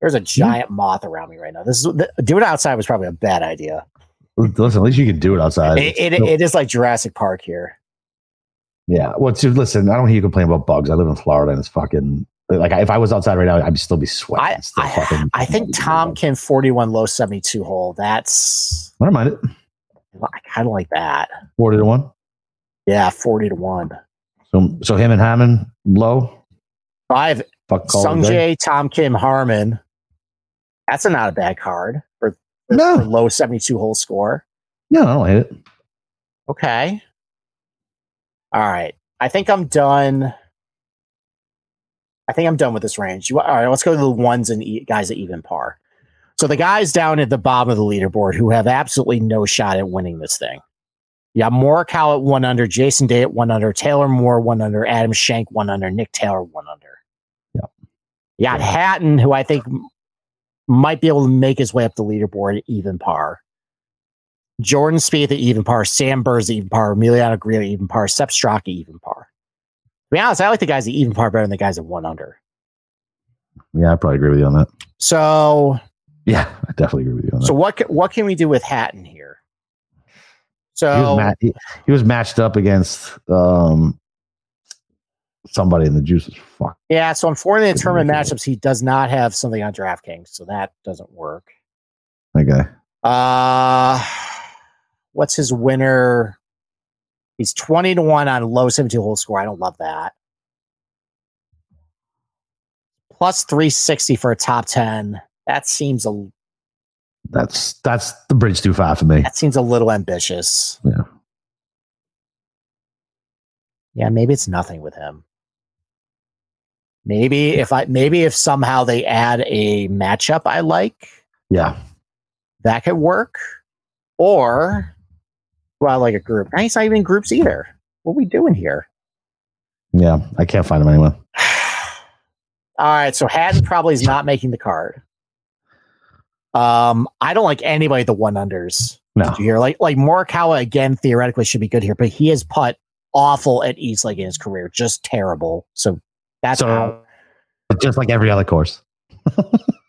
There's 0.00 0.14
a 0.14 0.18
hmm. 0.18 0.24
giant 0.24 0.70
moth 0.70 1.04
around 1.04 1.30
me 1.30 1.38
right 1.38 1.54
now. 1.54 1.62
This 1.62 1.78
is 1.78 1.92
doing 2.24 2.42
it 2.42 2.46
outside 2.46 2.74
was 2.74 2.86
probably 2.86 3.06
a 3.06 3.12
bad 3.12 3.42
idea. 3.42 3.86
listen. 4.36 4.80
At 4.80 4.84
least 4.84 4.98
you 4.98 5.06
can 5.06 5.18
do 5.18 5.34
it 5.34 5.40
outside. 5.40 5.78
It, 5.78 5.96
it, 5.98 6.12
it 6.12 6.40
is 6.40 6.54
like 6.54 6.68
Jurassic 6.68 7.14
Park 7.14 7.40
here. 7.42 7.78
Yeah. 8.88 9.12
Well, 9.16 9.32
listen, 9.32 9.88
I 9.88 9.94
don't 9.94 10.08
hear 10.08 10.16
you 10.16 10.22
complain 10.22 10.46
about 10.46 10.66
bugs. 10.66 10.90
I 10.90 10.94
live 10.94 11.08
in 11.08 11.16
Florida 11.16 11.52
and 11.52 11.58
it's 11.58 11.68
fucking 11.68 12.26
like 12.58 12.72
if 12.72 12.90
I 12.90 12.98
was 12.98 13.12
outside 13.12 13.36
right 13.38 13.44
now, 13.46 13.64
I'd 13.64 13.78
still 13.78 13.96
be 13.96 14.06
sweating. 14.06 14.56
I, 14.56 14.60
still 14.60 14.84
I, 14.84 14.90
fucking- 14.90 15.30
I 15.34 15.44
think 15.44 15.76
Tom 15.76 16.14
Kim 16.14 16.34
41 16.34 16.90
low 16.90 17.06
72 17.06 17.62
hole. 17.64 17.92
That's 17.94 18.92
I 19.00 19.04
don't 19.06 19.14
mind 19.14 19.30
it. 19.30 19.38
I 20.22 20.38
kind 20.48 20.66
of 20.68 20.72
like 20.72 20.88
that. 20.90 21.28
Forty 21.56 21.78
to 21.78 21.84
one. 21.84 22.10
Yeah, 22.86 23.10
40 23.10 23.50
to 23.50 23.54
1. 23.54 23.90
So, 24.50 24.78
so 24.82 24.96
him 24.96 25.10
and 25.12 25.20
Harman 25.20 25.70
low. 25.84 26.42
Five 27.08 27.42
Fuck 27.68 27.86
call 27.86 28.02
Sung 28.02 28.18
it 28.20 28.26
a 28.26 28.28
day. 28.28 28.52
Jae, 28.54 28.64
Tom 28.64 28.88
Kim, 28.88 29.14
Harman. 29.14 29.78
That's 30.90 31.04
a 31.04 31.10
not 31.10 31.28
a 31.28 31.32
bad 31.32 31.58
card 31.58 32.02
for, 32.18 32.36
No. 32.70 32.98
for 32.98 33.04
low 33.04 33.28
72 33.28 33.78
hole 33.78 33.94
score. 33.94 34.44
No, 34.90 35.02
I 35.02 35.14
don't 35.14 35.26
hate 35.28 35.36
it. 35.38 35.56
Okay. 36.48 37.02
All 38.52 38.60
right. 38.60 38.94
I 39.20 39.28
think 39.28 39.48
I'm 39.48 39.66
done. 39.66 40.34
I 42.32 42.34
think 42.34 42.48
I'm 42.48 42.56
done 42.56 42.72
with 42.72 42.82
this 42.82 42.96
range. 42.96 43.28
You, 43.28 43.40
all 43.40 43.46
right, 43.46 43.68
let's 43.68 43.82
go 43.82 43.92
to 43.92 44.00
the 44.00 44.08
ones 44.08 44.48
and 44.48 44.62
e- 44.62 44.86
guys 44.88 45.10
at 45.10 45.18
even 45.18 45.42
par. 45.42 45.78
So 46.40 46.46
the 46.46 46.56
guys 46.56 46.90
down 46.90 47.20
at 47.20 47.28
the 47.28 47.36
bottom 47.36 47.70
of 47.70 47.76
the 47.76 47.82
leaderboard 47.82 48.34
who 48.34 48.48
have 48.48 48.66
absolutely 48.66 49.20
no 49.20 49.44
shot 49.44 49.76
at 49.76 49.90
winning 49.90 50.18
this 50.18 50.38
thing. 50.38 50.60
You 51.34 51.42
got 51.42 51.52
Morikawa 51.52 52.16
at 52.16 52.22
one 52.22 52.46
under, 52.46 52.66
Jason 52.66 53.06
Day 53.06 53.20
at 53.20 53.34
one 53.34 53.50
under, 53.50 53.70
Taylor 53.70 54.08
Moore 54.08 54.40
one 54.40 54.62
under, 54.62 54.86
Adam 54.86 55.12
Schenk 55.12 55.50
one 55.50 55.68
under, 55.68 55.90
Nick 55.90 56.10
Taylor 56.12 56.42
one 56.42 56.64
under. 56.72 56.98
Yep. 57.54 57.70
You 58.38 58.46
got 58.46 58.60
Yeah. 58.60 58.66
Hatton, 58.66 59.18
who 59.18 59.32
I 59.32 59.42
think 59.42 59.64
might 60.68 61.02
be 61.02 61.08
able 61.08 61.24
to 61.24 61.30
make 61.30 61.58
his 61.58 61.74
way 61.74 61.84
up 61.84 61.96
the 61.96 62.04
leaderboard 62.04 62.56
at 62.56 62.64
even 62.66 62.98
par. 62.98 63.40
Jordan 64.62 65.00
Spieth 65.00 65.24
at 65.24 65.32
even 65.32 65.64
par, 65.64 65.84
Sam 65.84 66.22
Burns 66.22 66.48
at 66.48 66.56
even 66.56 66.70
par, 66.70 66.94
Emiliano 66.94 67.38
Grillo 67.38 67.60
at 67.60 67.68
even 67.68 67.88
par, 67.88 68.08
Sepp 68.08 68.30
Straka 68.30 68.68
even 68.68 68.98
par. 69.00 69.28
Be 70.12 70.18
honest, 70.20 70.40
I 70.40 70.48
like 70.50 70.60
the 70.60 70.66
guys 70.66 70.86
at 70.86 70.92
even 70.92 71.12
par 71.14 71.30
better 71.30 71.42
than 71.44 71.50
the 71.50 71.56
guys 71.56 71.78
at 71.78 71.84
one 71.84 72.04
under. 72.06 72.38
Yeah, 73.74 73.92
I 73.92 73.96
probably 73.96 74.16
agree 74.16 74.30
with 74.30 74.38
you 74.40 74.44
on 74.46 74.52
that. 74.54 74.68
So, 74.98 75.78
Yeah, 76.26 76.48
I 76.68 76.72
definitely 76.72 77.02
agree 77.04 77.14
with 77.14 77.24
you 77.24 77.30
on 77.32 77.40
that. 77.40 77.46
so 77.46 77.54
what 77.54 77.80
what 77.90 78.12
can 78.12 78.26
we 78.26 78.34
do 78.34 78.48
with 78.48 78.62
Hatton 78.62 79.04
here? 79.04 79.38
he, 80.06 80.10
was 80.76 80.78
So 81.06 81.16
ma- 81.16 81.32
he, 81.40 81.52
he 81.86 81.92
was 81.92 82.04
matched 82.04 82.38
up 82.38 82.56
against 82.56 83.18
um 83.30 83.98
somebody 85.48 85.86
in 85.86 85.94
the 85.94 86.02
juices. 86.02 86.34
Fuck. 86.58 86.76
yeah, 86.88 87.12
so 87.14 87.28
unfortunately, 87.28 87.70
in 87.70 87.76
tournament 87.76 88.10
matchups, 88.10 88.44
he 88.44 88.54
does 88.56 88.82
not 88.82 89.10
have 89.10 89.34
something 89.34 89.62
on 89.62 89.72
DraftKings, 89.72 90.28
so 90.28 90.44
that 90.44 90.72
doesn't 90.84 91.10
work. 91.10 91.50
That 92.34 92.44
guy. 92.44 92.68
Uh 93.08 94.04
what's 95.12 95.34
his 95.36 95.52
winner? 95.52 96.38
He's 97.42 97.52
20 97.54 97.96
to 97.96 98.02
1 98.02 98.28
on 98.28 98.44
low 98.44 98.68
72 98.68 99.02
hole 99.02 99.16
score. 99.16 99.40
I 99.40 99.44
don't 99.44 99.58
love 99.58 99.76
that. 99.78 100.12
Plus 103.12 103.42
360 103.42 104.14
for 104.14 104.30
a 104.30 104.36
top 104.36 104.66
10. 104.66 105.20
That 105.48 105.66
seems 105.66 106.06
a 106.06 106.28
That's 107.30 107.72
that's 107.80 108.12
the 108.28 108.36
bridge 108.36 108.60
too 108.62 108.72
far 108.72 108.94
for 108.94 109.06
me. 109.06 109.22
that 109.22 109.36
seems 109.36 109.56
a 109.56 109.60
little 109.60 109.90
ambitious. 109.90 110.78
Yeah. 110.84 111.02
Yeah, 113.94 114.08
maybe 114.10 114.32
it's 114.34 114.46
nothing 114.46 114.80
with 114.80 114.94
him. 114.94 115.24
Maybe 117.04 117.54
if 117.54 117.72
I 117.72 117.86
maybe 117.86 118.22
if 118.22 118.36
somehow 118.36 118.84
they 118.84 119.04
add 119.04 119.42
a 119.48 119.88
matchup 119.88 120.42
I 120.46 120.60
like, 120.60 121.08
Yeah. 121.50 121.76
that 122.62 122.84
could 122.84 122.94
work. 122.94 123.34
Or 124.16 124.94
well, 125.82 125.98
like 125.98 126.14
a 126.14 126.20
group. 126.20 126.48
Now 126.52 126.62
he's 126.62 126.76
not 126.76 126.84
even 126.84 126.98
in 126.98 127.02
groups 127.02 127.32
either. 127.32 127.66
What 128.04 128.12
are 128.12 128.16
we 128.16 128.24
doing 128.24 128.54
here? 128.54 128.86
Yeah. 129.92 130.20
I 130.38 130.44
can't 130.44 130.64
find 130.64 130.80
him 130.80 130.88
anywhere. 130.88 131.16
All 132.78 132.86
right, 132.86 133.14
so 133.14 133.26
Hatton 133.26 133.64
probably 133.64 133.94
is 133.94 134.02
not 134.02 134.24
making 134.24 134.52
the 134.52 134.58
card. 134.58 135.02
Um, 136.54 137.08
I 137.20 137.34
don't 137.34 137.44
like 137.44 137.60
anybody 137.62 138.04
the 138.04 138.14
one 138.14 138.34
unders. 138.34 138.98
No. 139.14 139.30
Hear? 139.32 139.58
Like 139.58 139.76
like 139.80 139.96
Morikawa 139.96 140.60
again 140.60 140.96
theoretically 140.96 141.44
should 141.44 141.60
be 141.60 141.68
good 141.68 141.82
here, 141.82 141.94
but 141.94 142.08
he 142.08 142.28
has 142.28 142.44
put 142.44 142.76
awful 143.12 143.62
at 143.64 143.76
East 143.78 144.04
Lake 144.04 144.18
in 144.18 144.24
his 144.24 144.38
career, 144.38 144.70
just 144.72 145.02
terrible. 145.04 145.66
So 145.74 146.00
that's. 146.42 146.60
So 146.60 147.02
just 147.80 147.98
like 147.98 148.10
every 148.10 148.30
other 148.30 148.44
course. 148.44 148.82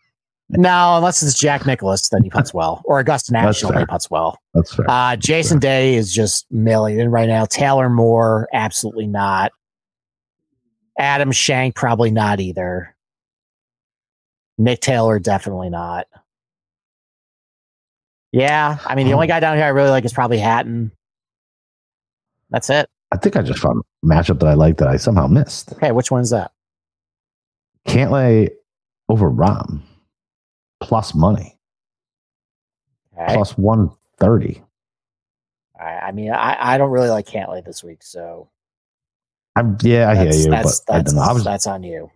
No, 0.56 0.96
unless 0.96 1.22
it's 1.22 1.38
Jack 1.38 1.66
Nicklaus, 1.66 2.08
then 2.08 2.22
he 2.22 2.30
puts 2.30 2.54
well, 2.54 2.82
or 2.84 3.00
Augusta 3.00 3.32
National, 3.32 3.78
he 3.78 3.86
puts 3.86 4.10
well. 4.10 4.38
That's 4.54 4.74
fair. 4.74 4.88
Uh, 4.88 5.16
Jason 5.16 5.58
Day 5.58 5.94
is 5.94 6.12
just 6.12 6.46
milling 6.50 6.98
in 6.98 7.10
right 7.10 7.28
now. 7.28 7.44
Taylor 7.44 7.88
Moore, 7.88 8.48
absolutely 8.52 9.06
not. 9.06 9.52
Adam 10.98 11.32
Schenk, 11.32 11.74
probably 11.74 12.10
not 12.10 12.40
either. 12.40 12.94
Nick 14.58 14.80
Taylor, 14.80 15.18
definitely 15.18 15.70
not. 15.70 16.06
Yeah, 18.30 18.78
I 18.84 18.94
mean, 18.94 19.06
the 19.06 19.14
only 19.14 19.26
guy 19.26 19.40
down 19.40 19.56
here 19.56 19.64
I 19.64 19.68
really 19.68 19.90
like 19.90 20.04
is 20.04 20.12
probably 20.12 20.38
Hatton. 20.38 20.92
That's 22.50 22.70
it. 22.70 22.88
I 23.12 23.16
think 23.16 23.36
I 23.36 23.42
just 23.42 23.60
found 23.60 23.80
a 24.02 24.06
matchup 24.06 24.40
that 24.40 24.48
I 24.48 24.54
like 24.54 24.78
that 24.78 24.88
I 24.88 24.96
somehow 24.96 25.26
missed. 25.26 25.72
Okay, 25.74 25.92
which 25.92 26.10
one's 26.10 26.30
that? 26.30 26.52
Cantlay 27.86 28.50
over 29.08 29.30
Rahm 29.30 29.82
plus 30.84 31.14
money 31.14 31.58
Okay. 33.16 33.34
plus 33.34 33.56
one 33.56 33.90
thirty. 34.18 34.62
I, 35.78 35.84
I 36.08 36.12
mean, 36.12 36.32
I, 36.32 36.74
I 36.74 36.78
don't 36.78 36.90
really 36.90 37.10
like 37.10 37.26
Cantlay 37.26 37.64
this 37.64 37.82
week, 37.84 38.02
so 38.02 38.48
I'm 39.56 39.76
yeah, 39.82 40.10
I 40.10 40.14
hear 40.16 40.32
you, 40.32 40.50
that's 40.50 40.80
but 40.80 40.94
I 40.94 40.98
that's, 40.98 41.12
don't 41.12 41.22
know. 41.22 41.28
I 41.28 41.32
was 41.32 41.44
that's 41.44 41.66
on 41.66 41.82
you. 41.82 42.10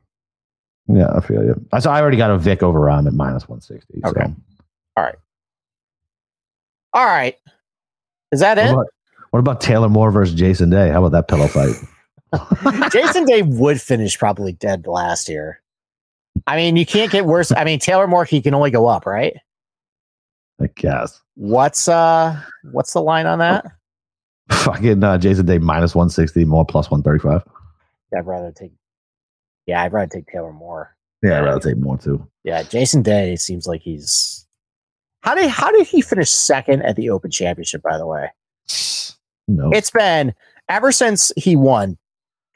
yeah, 0.89 1.11
I 1.15 1.21
feel 1.21 1.45
you. 1.45 1.67
I 1.73 1.79
so 1.81 1.91
I 1.91 2.01
already 2.01 2.17
got 2.17 2.31
a 2.31 2.39
Vic 2.39 2.63
over 2.63 2.89
on 2.91 3.07
at 3.07 3.13
minus 3.13 3.49
one 3.49 3.61
sixty. 3.61 4.01
Okay. 4.05 4.27
So. 4.27 4.35
All 6.95 7.05
right, 7.07 7.37
is 8.33 8.41
that 8.41 8.57
What 8.57 8.67
it? 8.67 8.73
about, 8.73 8.87
what 9.31 9.39
about 9.41 9.61
Taylor 9.61 9.89
Moore 9.89 10.11
versus 10.11 10.35
Jason 10.35 10.71
Day? 10.71 10.89
How 10.91 11.05
about 11.05 11.13
that 11.13 11.29
pillow 11.29 11.47
fight? 11.49 11.75
Jason 12.93 13.25
Day 13.27 13.43
would 13.43 13.81
finish 13.81 14.19
probably 14.19 14.53
dead 14.53 14.87
last 14.87 15.29
year. 15.29 15.61
I 16.49 16.57
mean, 16.57 16.77
you 16.77 16.87
can't 16.87 17.13
get 17.13 17.27
worse. 17.27 17.53
I 17.53 17.65
mean, 17.65 17.79
Taylor 17.79 18.07
Moore, 18.07 18.25
he 18.25 18.41
can 18.41 18.55
only 18.55 18.71
go 18.71 18.87
up, 18.87 19.05
right? 19.05 19.37
I 20.61 20.69
guess. 20.75 21.21
What's 21.35 21.87
uh 21.89 22.41
what's 22.73 22.93
the 22.95 23.03
line 23.03 23.27
on 23.27 23.39
that? 23.39 23.65
Fucking 24.51 25.05
uh, 25.05 25.19
Jason 25.19 25.47
Day 25.47 25.59
minus 25.59 25.95
one 25.95 26.09
sixty, 26.11 26.45
Moore 26.45 26.65
plus 26.65 26.91
one 26.91 27.03
thirty 27.03 27.21
five. 27.21 27.43
Yeah, 28.13 28.21
I'd 28.21 28.27
rather 28.27 28.51
take 28.51 28.73
Yeah, 29.67 29.83
I'd 29.83 29.93
rather 29.93 30.09
take 30.11 30.27
Taylor 30.27 30.53
Moore. 30.53 30.97
Yeah, 31.23 31.39
I'd 31.39 31.45
rather 31.45 31.61
take 31.61 31.77
Moore 31.77 31.99
too. 31.99 32.27
Yeah, 32.45 32.63
Jason 32.63 33.03
Day 33.03 33.37
seems 33.37 33.67
like 33.67 33.83
he's. 33.83 34.47
How 35.21 35.35
did 35.35 35.51
how 35.51 35.71
did 35.71 35.87
he 35.87 36.01
finish 36.01 36.31
second 36.31 36.83
at 36.83 36.97
the 36.97 37.11
Open 37.11 37.31
Championship? 37.31 37.83
By 37.83 37.99
the 37.99 38.07
way, 38.07 38.31
No. 39.49 39.71
it's 39.73 39.91
been 39.91 40.35
ever 40.69 40.91
since 40.93 41.31
he 41.37 41.55
won. 41.57 41.99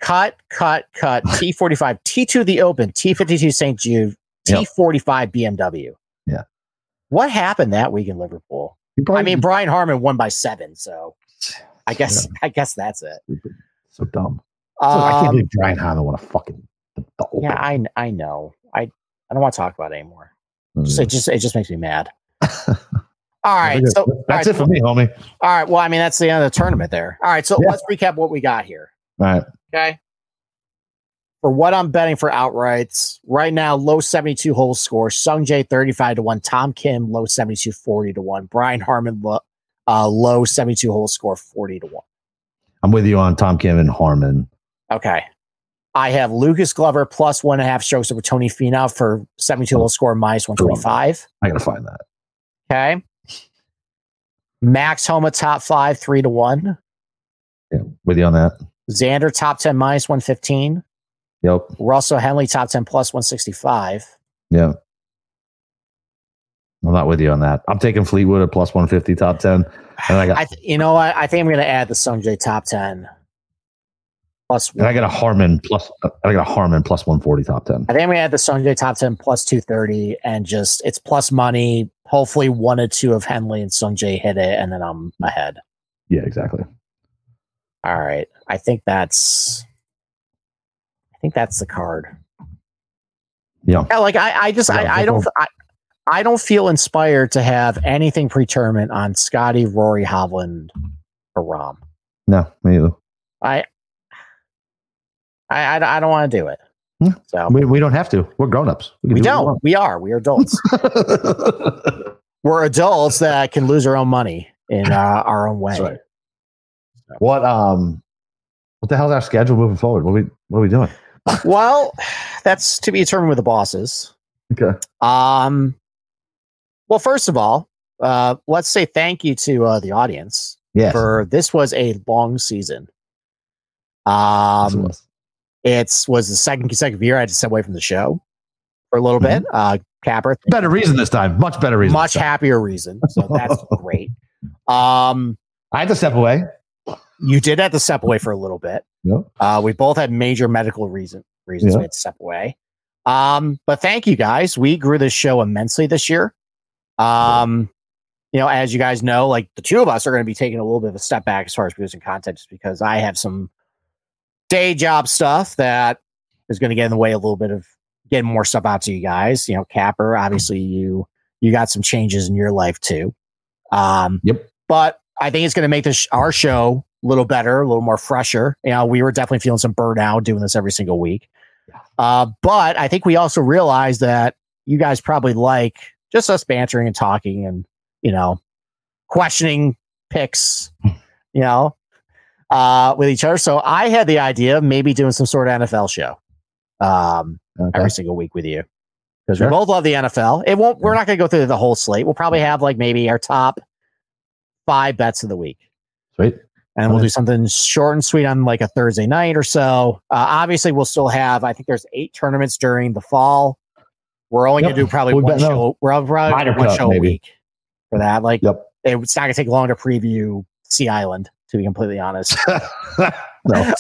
Cut, 0.02 0.36
cut, 0.50 0.84
cut. 0.94 1.22
T 1.38 1.52
forty 1.52 1.74
five, 1.76 2.02
T 2.04 2.26
two 2.26 2.44
the 2.44 2.60
Open, 2.60 2.92
T 2.92 3.14
fifty 3.14 3.38
two 3.38 3.50
St 3.50 3.78
Jude, 3.78 4.14
T 4.44 4.52
Yep. 4.54 4.68
forty 4.76 4.98
five 4.98 5.30
BMW. 5.32 5.92
Yeah. 6.26 6.42
What 7.08 7.30
happened 7.30 7.72
that 7.72 7.92
week 7.92 8.08
in 8.08 8.18
Liverpool? 8.18 8.76
Probably- 9.06 9.20
I 9.20 9.22
mean, 9.22 9.40
Brian 9.40 9.68
Harman 9.68 10.00
won 10.00 10.16
by 10.18 10.28
seven, 10.28 10.76
so 10.76 11.14
I 11.86 11.94
guess 11.94 12.28
I 12.42 12.48
guess 12.50 12.74
that's 12.74 13.02
it. 13.02 13.18
Stupid. 13.24 13.52
so 13.90 14.04
dumb. 14.04 14.40
So 14.80 14.88
I 14.88 15.10
can't 15.12 15.26
Um, 15.28 15.34
believe 15.36 15.48
Brian 15.50 15.78
Harman 15.78 16.04
won 16.04 16.14
a 16.14 16.18
fucking. 16.18 16.66
The, 16.96 17.04
the 17.18 17.26
yeah, 17.42 17.54
I 17.54 17.82
I 17.96 18.10
know. 18.10 18.52
I 18.74 18.82
I 18.82 18.88
don't 19.34 19.40
want 19.40 19.54
to 19.54 19.56
talk 19.56 19.74
about 19.74 19.92
it 19.92 19.96
anymore. 20.00 20.32
Just, 20.82 20.98
Mm. 20.98 21.02
it 21.02 21.06
just 21.10 21.28
it 21.28 21.38
just 21.38 21.54
makes 21.54 21.70
me 21.70 21.76
mad. 21.76 22.10
All 23.44 23.56
right, 23.56 23.82
so 23.88 24.24
that's 24.28 24.46
right, 24.46 24.54
it 24.54 24.56
for 24.56 24.66
me, 24.66 24.80
homie. 24.80 25.12
All 25.40 25.50
right. 25.50 25.68
Well, 25.68 25.78
I 25.80 25.88
mean, 25.88 25.98
that's 25.98 26.16
the 26.18 26.30
end 26.30 26.44
of 26.44 26.52
the 26.52 26.56
tournament 26.56 26.90
there. 26.92 27.18
All 27.24 27.30
right. 27.30 27.44
So 27.44 27.58
Yeah. 27.60 27.70
let's 27.70 27.82
recap 27.90 28.14
what 28.14 28.30
we 28.30 28.40
got 28.40 28.64
here. 28.64 28.91
All 29.22 29.32
right. 29.32 29.44
Okay. 29.74 29.98
For 31.40 31.50
what 31.50 31.74
I'm 31.74 31.90
betting 31.90 32.16
for 32.16 32.30
outrights 32.30 33.18
right 33.26 33.52
now, 33.52 33.74
low 33.74 34.00
72 34.00 34.54
hole 34.54 34.74
score. 34.74 35.10
Sung 35.10 35.44
Jae 35.44 35.68
35 35.68 36.16
to 36.16 36.22
1. 36.22 36.40
Tom 36.40 36.72
Kim, 36.72 37.10
low 37.10 37.24
72 37.24 37.72
40 37.72 38.12
to 38.12 38.22
1. 38.22 38.46
Brian 38.46 38.80
Harman, 38.80 39.20
low, 39.22 39.40
uh, 39.88 40.08
low 40.08 40.44
72 40.44 40.90
hole 40.90 41.08
score 41.08 41.36
40 41.36 41.80
to 41.80 41.86
1. 41.86 42.02
I'm 42.84 42.90
with 42.92 43.06
you 43.06 43.18
on 43.18 43.34
Tom 43.36 43.58
Kim 43.58 43.78
and 43.78 43.90
Harman. 43.90 44.48
Okay. 44.90 45.22
I 45.94 46.10
have 46.10 46.32
Lucas 46.32 46.72
Glover 46.72 47.04
plus 47.04 47.44
one 47.44 47.60
and 47.60 47.68
a 47.68 47.70
half 47.70 47.82
strokes 47.82 48.10
over 48.10 48.22
Tony 48.22 48.48
Finau 48.48 48.94
for 48.94 49.26
72 49.38 49.76
hole 49.76 49.88
score 49.88 50.14
minus 50.14 50.48
125. 50.48 51.26
I 51.42 51.48
gotta 51.48 51.60
find 51.60 51.84
that. 51.86 52.00
Okay. 52.70 53.02
Max 54.62 55.06
Homa 55.06 55.30
top 55.30 55.60
five, 55.62 55.98
three 55.98 56.22
to 56.22 56.28
one. 56.28 56.78
Yeah, 57.72 57.80
with 58.04 58.16
you 58.16 58.24
on 58.24 58.32
that. 58.32 58.52
Xander 58.92 59.32
top 59.32 59.58
10 59.58 59.76
minus 59.76 60.08
115. 60.08 60.82
Yep. 61.42 61.60
Russell 61.78 62.18
Henley 62.18 62.46
top 62.46 62.68
10 62.70 62.84
plus 62.84 63.12
165. 63.12 64.04
Yeah. 64.50 64.72
I'm 66.84 66.92
not 66.92 67.06
with 67.06 67.20
you 67.20 67.30
on 67.30 67.40
that. 67.40 67.62
I'm 67.68 67.78
taking 67.78 68.04
Fleetwood 68.04 68.42
at 68.42 68.52
plus 68.52 68.74
150 68.74 69.14
top 69.14 69.38
10. 69.38 69.64
And 70.08 70.18
I 70.18 70.26
got 70.26 70.38
I 70.38 70.44
th- 70.44 70.60
you 70.62 70.78
know 70.78 70.94
what? 70.94 71.14
I 71.16 71.26
think 71.26 71.40
I'm 71.40 71.46
going 71.46 71.58
to 71.58 71.66
add 71.66 71.88
the 71.88 71.94
Sung 71.94 72.22
Jae 72.22 72.38
top 72.38 72.64
10 72.64 73.08
plus 74.48 74.72
and 74.74 74.82
I 74.82 74.92
got 74.92 75.04
a 75.04 75.08
Harman 75.08 75.60
plus 75.60 75.90
I 76.24 76.32
got 76.32 76.46
a 76.46 76.50
Harman 76.50 76.82
plus 76.82 77.06
140 77.06 77.44
top 77.44 77.66
10. 77.66 77.86
I 77.88 77.92
think 77.92 78.02
I'm 78.02 78.08
going 78.08 78.16
to 78.16 78.20
add 78.20 78.30
the 78.32 78.38
Sung 78.38 78.62
Jae 78.62 78.76
top 78.76 78.98
10 78.98 79.16
plus 79.16 79.44
230 79.44 80.16
and 80.24 80.44
just 80.44 80.82
it's 80.84 80.98
plus 80.98 81.30
money. 81.30 81.90
Hopefully 82.06 82.48
one 82.48 82.80
or 82.80 82.88
two 82.88 83.12
of 83.12 83.24
Henley 83.24 83.62
and 83.62 83.72
Sung 83.72 83.96
Jae 83.96 84.20
hit 84.20 84.36
it 84.36 84.58
and 84.58 84.72
then 84.72 84.82
I'm 84.82 85.12
ahead. 85.22 85.58
Yeah, 86.08 86.22
exactly. 86.22 86.64
All 87.84 87.98
right. 87.98 88.28
I 88.48 88.58
think 88.58 88.82
that's 88.86 89.64
I 91.14 91.18
think 91.20 91.34
that's 91.34 91.58
the 91.60 91.66
card. 91.66 92.16
Yeah. 93.64 93.84
Yeah, 93.90 93.98
like 93.98 94.16
I, 94.16 94.46
I 94.46 94.52
just 94.52 94.68
Yeah, 94.68 94.92
I, 94.92 95.02
I 95.02 95.04
don't 95.04 95.24
I, 95.36 95.46
I 96.10 96.22
don't 96.22 96.40
feel 96.40 96.68
inspired 96.68 97.32
to 97.32 97.42
have 97.42 97.78
anything 97.84 98.28
pre-tournament 98.28 98.90
on 98.90 99.14
Scotty, 99.14 99.66
Rory, 99.66 100.04
Hovland, 100.04 100.68
or 101.34 101.44
Rahm. 101.44 101.76
No, 102.26 102.50
me 102.64 102.76
either. 102.76 102.90
I 103.42 103.64
I 105.50 105.62
I, 105.64 105.96
I 105.96 106.00
don't 106.00 106.10
want 106.10 106.30
to 106.30 106.38
do 106.38 106.48
it. 106.48 106.58
Hmm. 107.00 107.10
So 107.26 107.48
We, 107.50 107.64
we 107.64 107.80
don't 107.80 107.92
have 107.92 108.08
to. 108.10 108.28
We're 108.38 108.46
grown-ups. 108.46 108.92
we 109.02 109.08
can 109.08 109.16
do 109.16 109.22
don't. 109.22 109.62
We 109.62 109.74
are. 109.74 109.98
We 109.98 110.12
are 110.12 110.18
adults. 110.18 110.60
we. 110.72 112.12
We're 112.44 112.64
adults 112.64 113.20
that 113.20 113.52
can 113.52 113.68
lose 113.68 113.86
our 113.86 113.96
own 113.96 114.08
money 114.08 114.48
in 114.68 114.90
uh, 114.90 115.22
our 115.24 115.46
own 115.46 115.60
way. 115.60 115.72
That's 115.72 115.80
right. 115.80 115.98
What 117.18 117.44
um 117.44 118.02
what 118.80 118.88
the 118.88 118.96
hell's 118.96 119.12
our 119.12 119.20
schedule 119.20 119.56
moving 119.56 119.76
forward? 119.76 120.04
What 120.04 120.10
are 120.12 120.14
we 120.22 120.30
what 120.48 120.58
are 120.58 120.62
we 120.62 120.68
doing? 120.68 120.90
Well, 121.44 121.92
that's 122.42 122.78
to 122.80 122.90
be 122.92 122.98
determined 122.98 123.28
with 123.28 123.36
the 123.36 123.42
bosses. 123.44 124.12
Okay. 124.52 124.76
Um, 125.00 125.74
well, 126.88 126.98
first 126.98 127.28
of 127.28 127.36
all, 127.36 127.68
uh, 128.00 128.36
let's 128.48 128.68
say 128.68 128.84
thank 128.86 129.22
you 129.24 129.34
to 129.36 129.64
uh, 129.64 129.80
the 129.80 129.92
audience 129.92 130.56
Yes. 130.74 130.92
for 130.92 131.26
this 131.30 131.52
was 131.54 131.72
a 131.74 132.00
long 132.08 132.38
season. 132.38 132.88
Yes, 134.06 134.72
it 134.74 134.76
Um, 134.76 134.82
was. 134.84 135.02
it's 135.64 136.08
was 136.08 136.28
the 136.28 136.34
second 136.36 136.68
consecutive 136.68 137.02
year 137.02 137.16
I 137.16 137.20
had 137.20 137.28
to 137.28 137.34
step 137.34 137.50
away 137.50 137.62
from 137.62 137.74
the 137.74 137.80
show 137.80 138.20
for 138.90 138.98
a 138.98 139.02
little 139.02 139.20
Mhm. 139.20 139.42
bit. 139.42 139.44
Uh, 139.52 139.78
Capper, 140.04 140.36
better 140.48 140.68
reason 140.68 140.96
this 140.96 141.08
time. 141.08 141.38
Much 141.38 141.60
better 141.60 141.78
reason. 141.78 141.92
much 141.92 142.14
happier 142.14 142.60
reason, 142.60 143.00
so 143.10 143.28
that's 143.32 143.54
great. 143.78 144.10
Um, 144.66 145.38
I 145.70 145.78
had 145.78 145.88
to 145.88 145.94
step 145.94 146.14
away. 146.14 146.42
You 147.22 147.40
did 147.40 147.58
have 147.58 147.72
to 147.72 147.80
step 147.80 148.02
away 148.02 148.18
for 148.18 148.32
a 148.32 148.36
little 148.36 148.58
bit. 148.58 148.84
Yep. 149.04 149.24
Uh, 149.40 149.60
we 149.64 149.72
both 149.72 149.96
had 149.96 150.10
major 150.10 150.48
medical 150.48 150.88
reason 150.88 151.24
reasons 151.46 151.76
we 151.76 151.82
had 151.82 151.92
to 151.92 151.98
step 151.98 152.16
away. 152.20 152.56
Um, 153.06 153.58
but 153.66 153.80
thank 153.80 154.06
you 154.06 154.14
guys. 154.16 154.56
We 154.56 154.76
grew 154.76 154.98
this 154.98 155.12
show 155.12 155.40
immensely 155.40 155.86
this 155.86 156.08
year. 156.08 156.34
Um, 156.98 157.68
you 158.32 158.40
know, 158.40 158.48
as 158.48 158.72
you 158.72 158.78
guys 158.78 159.02
know, 159.02 159.28
like 159.28 159.48
the 159.56 159.62
two 159.62 159.80
of 159.80 159.88
us 159.88 160.06
are 160.06 160.10
going 160.10 160.20
to 160.22 160.26
be 160.26 160.34
taking 160.34 160.58
a 160.58 160.64
little 160.64 160.80
bit 160.80 160.90
of 160.90 160.94
a 160.94 161.00
step 161.00 161.24
back 161.24 161.46
as 161.46 161.54
far 161.54 161.66
as 161.66 161.74
producing 161.74 162.00
content, 162.00 162.38
just 162.38 162.48
because 162.48 162.80
I 162.80 162.98
have 162.98 163.18
some 163.18 163.50
day 164.48 164.74
job 164.74 165.08
stuff 165.08 165.56
that 165.56 165.98
is 166.48 166.58
going 166.58 166.70
to 166.70 166.74
get 166.76 166.84
in 166.86 166.90
the 166.90 166.96
way 166.96 167.12
a 167.12 167.18
little 167.18 167.36
bit 167.36 167.50
of 167.50 167.66
getting 168.10 168.30
more 168.30 168.44
stuff 168.44 168.64
out 168.66 168.82
to 168.82 168.92
you 168.92 169.00
guys. 169.02 169.48
You 169.48 169.56
know, 169.56 169.64
Capper, 169.64 170.16
obviously 170.16 170.60
you 170.60 171.06
you 171.40 171.50
got 171.50 171.70
some 171.70 171.82
changes 171.82 172.28
in 172.28 172.34
your 172.36 172.52
life 172.52 172.78
too. 172.80 173.14
Um, 173.72 174.20
Yep. 174.22 174.48
but 174.68 175.00
I 175.20 175.30
think 175.30 175.44
it's 175.44 175.54
going 175.54 175.64
to 175.64 175.68
make 175.68 175.84
this 175.84 176.06
our 176.12 176.30
show 176.30 176.84
a 177.02 177.06
little 177.06 177.24
better, 177.24 177.60
a 177.62 177.66
little 177.68 177.82
more 177.82 177.96
fresher. 177.98 178.56
You 178.64 178.70
know, 178.70 178.86
we 178.86 179.02
were 179.02 179.12
definitely 179.12 179.40
feeling 179.40 179.58
some 179.58 179.74
burnout 179.74 180.24
doing 180.24 180.40
this 180.40 180.54
every 180.56 180.72
single 180.72 180.98
week. 181.00 181.28
Uh, 181.98 182.26
but 182.42 182.76
I 182.78 182.88
think 182.88 183.04
we 183.04 183.16
also 183.16 183.40
realized 183.40 184.00
that 184.00 184.34
you 184.66 184.78
guys 184.78 185.00
probably 185.00 185.32
like 185.34 185.78
just 186.12 186.30
us 186.30 186.44
bantering 186.44 186.86
and 186.86 186.94
talking 186.96 187.46
and, 187.46 187.64
you 188.02 188.12
know, 188.12 188.40
questioning 189.08 189.76
picks, 190.10 190.70
you 190.84 191.40
know, 191.40 191.76
uh, 192.50 192.94
with 192.98 193.08
each 193.08 193.24
other. 193.24 193.38
So 193.38 193.60
I 193.64 193.88
had 193.88 194.06
the 194.06 194.18
idea 194.18 194.58
of 194.58 194.64
maybe 194.64 194.92
doing 194.94 195.12
some 195.12 195.26
sort 195.26 195.48
of 195.48 195.60
NFL 195.62 195.90
show 195.90 196.18
um, 196.80 197.38
Okay. 197.60 197.70
every 197.78 197.90
single 197.90 198.16
week 198.16 198.34
with 198.34 198.46
you 198.46 198.62
because 199.26 199.38
Sure. 199.38 199.46
we 199.48 199.50
both 199.50 199.68
love 199.68 199.84
the 199.84 199.92
NFL. 199.92 200.44
It 200.46 200.56
won't. 200.56 200.78
We're 200.78 200.94
not 200.94 201.06
going 201.06 201.18
to 201.18 201.22
go 201.22 201.28
through 201.28 201.44
the 201.46 201.56
whole 201.56 201.74
slate. 201.74 202.06
We'll 202.06 202.14
probably 202.14 202.40
have 202.40 202.62
like 202.62 202.78
maybe 202.78 203.10
our 203.10 203.18
top 203.18 203.60
five 204.66 204.96
bets 204.96 205.22
of 205.22 205.28
the 205.28 205.36
week 205.36 205.58
Sweet. 206.16 206.36
And 206.76 206.90
we'll 206.92 207.02
do 207.02 207.08
something 207.08 207.46
short 207.46 207.94
and 207.94 208.04
sweet 208.04 208.24
on 208.24 208.44
like 208.44 208.60
a 208.60 208.68
Thursday 208.68 209.06
night 209.06 209.36
or 209.36 209.42
so. 209.42 210.00
Uh, 210.10 210.26
obviously, 210.28 210.72
we'll 210.72 210.84
still 210.86 211.08
have. 211.08 211.44
I 211.44 211.52
think 211.52 211.66
there's 211.66 211.84
eight 211.92 212.12
tournaments 212.14 212.56
during 212.56 212.92
the 212.94 213.00
fall. 213.00 213.58
We're 214.30 214.48
only 214.48 214.62
Yep. 214.62 214.68
going 214.68 214.76
to 214.76 214.82
do 214.82 214.86
probably 214.90 215.14
We 215.14 215.22
one 215.22 215.32
bet 215.34 215.40
no. 215.42 215.48
show. 215.48 215.76
We're 215.82 215.90
probably 215.90 216.30
gonna 216.30 216.44
do 216.54 216.58
one 216.58 216.68
Cup, 216.68 216.78
show 216.78 216.92
a 216.92 216.98
week 216.98 217.32
for 217.90 217.98
that. 217.98 218.22
Like 218.22 218.40
Yep. 218.42 218.64
it's 218.84 219.14
not 219.14 219.22
going 219.24 219.34
to 219.34 219.36
take 219.36 219.48
long 219.48 219.68
to 219.68 219.74
preview 219.74 220.44
Sea 220.64 220.88
Island. 220.88 221.28
To 221.50 221.58
be 221.58 221.64
completely 221.64 221.98
honest, 221.98 222.34
no. 222.98 223.10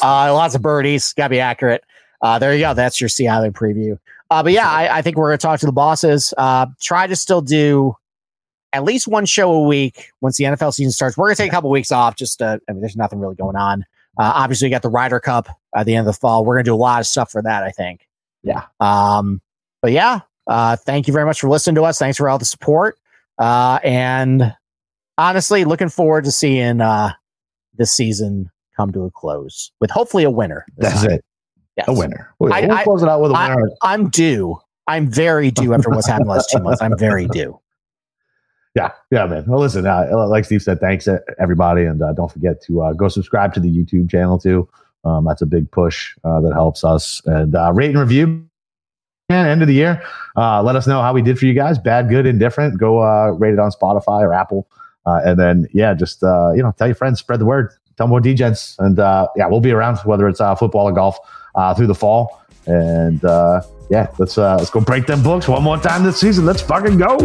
uh, 0.02 0.32
lots 0.34 0.54
of 0.54 0.60
birdies. 0.60 1.14
Got 1.14 1.28
to 1.28 1.30
be 1.30 1.40
accurate. 1.40 1.82
Uh, 2.20 2.38
there 2.38 2.52
you 2.54 2.60
go. 2.60 2.74
That's 2.74 3.00
your 3.00 3.08
Sea 3.08 3.28
Island 3.28 3.54
preview. 3.54 3.98
Uh, 4.30 4.42
but 4.42 4.52
yeah, 4.52 4.68
I, 4.68 4.98
I 4.98 5.02
think 5.02 5.16
we're 5.16 5.28
going 5.30 5.38
to 5.38 5.42
talk 5.42 5.58
to 5.60 5.66
the 5.66 5.72
bosses. 5.72 6.34
Uh, 6.36 6.66
try 6.82 7.06
to 7.06 7.16
still 7.16 7.40
do 7.40 7.96
at 8.72 8.84
least 8.84 9.06
one 9.08 9.26
show 9.26 9.52
a 9.52 9.62
week 9.62 10.10
once 10.20 10.36
the 10.36 10.44
NFL 10.44 10.72
season 10.74 10.92
starts. 10.92 11.16
We're 11.16 11.26
going 11.26 11.36
to 11.36 11.42
take 11.42 11.50
a 11.50 11.54
couple 11.54 11.70
weeks 11.70 11.92
off. 11.92 12.16
Just 12.16 12.40
uh, 12.42 12.58
I 12.68 12.72
mean, 12.72 12.80
there's 12.80 12.96
nothing 12.96 13.18
really 13.18 13.34
going 13.36 13.56
on. 13.56 13.84
Uh, 14.18 14.32
obviously, 14.34 14.66
we 14.66 14.70
got 14.70 14.82
the 14.82 14.88
Ryder 14.90 15.20
Cup 15.20 15.48
at 15.74 15.86
the 15.86 15.94
end 15.94 16.06
of 16.06 16.14
the 16.14 16.18
fall. 16.18 16.44
We're 16.44 16.54
going 16.56 16.64
to 16.64 16.70
do 16.70 16.74
a 16.74 16.76
lot 16.76 17.00
of 17.00 17.06
stuff 17.06 17.30
for 17.30 17.42
that. 17.42 17.62
I 17.64 17.70
think. 17.70 18.06
Yeah. 18.42 18.64
Um. 18.80 19.40
But 19.80 19.92
yeah. 19.92 20.20
Uh. 20.46 20.76
Thank 20.76 21.06
you 21.06 21.12
very 21.12 21.24
much 21.26 21.40
for 21.40 21.48
listening 21.48 21.76
to 21.76 21.82
us. 21.84 21.98
Thanks 21.98 22.16
for 22.18 22.28
all 22.28 22.38
the 22.38 22.44
support. 22.44 22.96
Uh. 23.38 23.78
And 23.84 24.54
honestly, 25.18 25.64
looking 25.64 25.88
forward 25.88 26.24
to 26.24 26.32
seeing 26.32 26.80
uh 26.80 27.12
this 27.74 27.90
season 27.92 28.50
come 28.76 28.92
to 28.92 29.02
a 29.04 29.10
close 29.10 29.72
with 29.80 29.90
hopefully 29.90 30.24
a 30.24 30.30
winner. 30.30 30.64
That's 30.76 31.02
time. 31.02 31.10
it. 31.12 31.24
Yes. 31.76 31.88
A 31.88 31.92
winner. 31.94 32.34
We'll, 32.38 32.52
I- 32.52 32.62
we'll 32.62 32.72
I- 32.72 32.84
close 32.84 33.02
it 33.02 33.08
out 33.08 33.20
with 33.22 33.30
a 33.32 33.34
I- 33.34 33.54
winner. 33.54 33.70
I'm 33.82 34.08
due. 34.10 34.58
I'm 34.88 35.08
very 35.10 35.50
due 35.50 35.72
after 35.74 35.90
what's 35.90 36.06
happened 36.08 36.26
the 36.28 36.32
last 36.34 36.50
two 36.50 36.58
months. 36.58 36.82
I'm 36.82 36.98
very 36.98 37.26
due. 37.28 37.58
Yeah. 38.74 38.92
Yeah, 39.10 39.26
man. 39.26 39.44
Well, 39.46 39.60
listen, 39.60 39.86
uh, 39.86 40.08
like 40.28 40.44
Steve 40.44 40.62
said, 40.62 40.80
thanks 40.80 41.06
uh, 41.06 41.18
everybody. 41.38 41.84
And 41.84 42.02
uh, 42.02 42.12
don't 42.14 42.32
forget 42.32 42.62
to 42.62 42.82
uh, 42.82 42.92
go 42.94 43.08
subscribe 43.08 43.52
to 43.54 43.60
the 43.60 43.68
YouTube 43.68 44.10
channel 44.10 44.38
too. 44.38 44.68
Um, 45.04 45.24
that's 45.24 45.42
a 45.42 45.46
big 45.46 45.70
push 45.70 46.14
uh, 46.24 46.40
that 46.40 46.52
helps 46.52 46.84
us. 46.84 47.20
And 47.26 47.54
uh, 47.54 47.72
rate 47.72 47.90
and 47.90 47.98
review. 47.98 48.46
And 49.28 49.48
end 49.48 49.62
of 49.62 49.68
the 49.68 49.74
year, 49.74 50.02
let 50.36 50.76
us 50.76 50.86
know 50.86 51.00
how 51.00 51.12
we 51.12 51.22
did 51.22 51.38
for 51.38 51.46
you 51.46 51.54
guys. 51.54 51.78
Bad, 51.78 52.08
good, 52.08 52.26
indifferent. 52.26 52.78
Go 52.78 53.00
rate 53.30 53.54
it 53.54 53.58
on 53.58 53.70
Spotify 53.70 54.20
or 54.20 54.34
Apple. 54.34 54.68
And 55.06 55.38
then, 55.38 55.68
yeah, 55.72 55.94
just, 55.94 56.20
you 56.20 56.62
know, 56.62 56.74
tell 56.76 56.86
your 56.86 56.94
friends, 56.94 57.20
spread 57.20 57.40
the 57.40 57.46
word, 57.46 57.72
tell 57.96 58.08
more 58.08 58.20
DJs. 58.20 58.78
And 58.80 58.98
yeah, 59.36 59.46
we'll 59.46 59.60
be 59.60 59.70
around, 59.70 59.98
whether 60.00 60.28
it's 60.28 60.40
football 60.58 60.86
or 60.86 60.92
golf 60.92 61.18
through 61.76 61.86
the 61.86 61.94
fall. 61.94 62.42
And 62.66 63.22
yeah, 63.88 64.08
let's 64.18 64.36
let's 64.36 64.70
go 64.70 64.80
break 64.80 65.06
them 65.06 65.22
books 65.22 65.48
one 65.48 65.62
more 65.62 65.78
time 65.78 66.04
this 66.04 66.20
season. 66.20 66.44
Let's 66.44 66.60
fucking 66.60 66.98
go. 66.98 67.16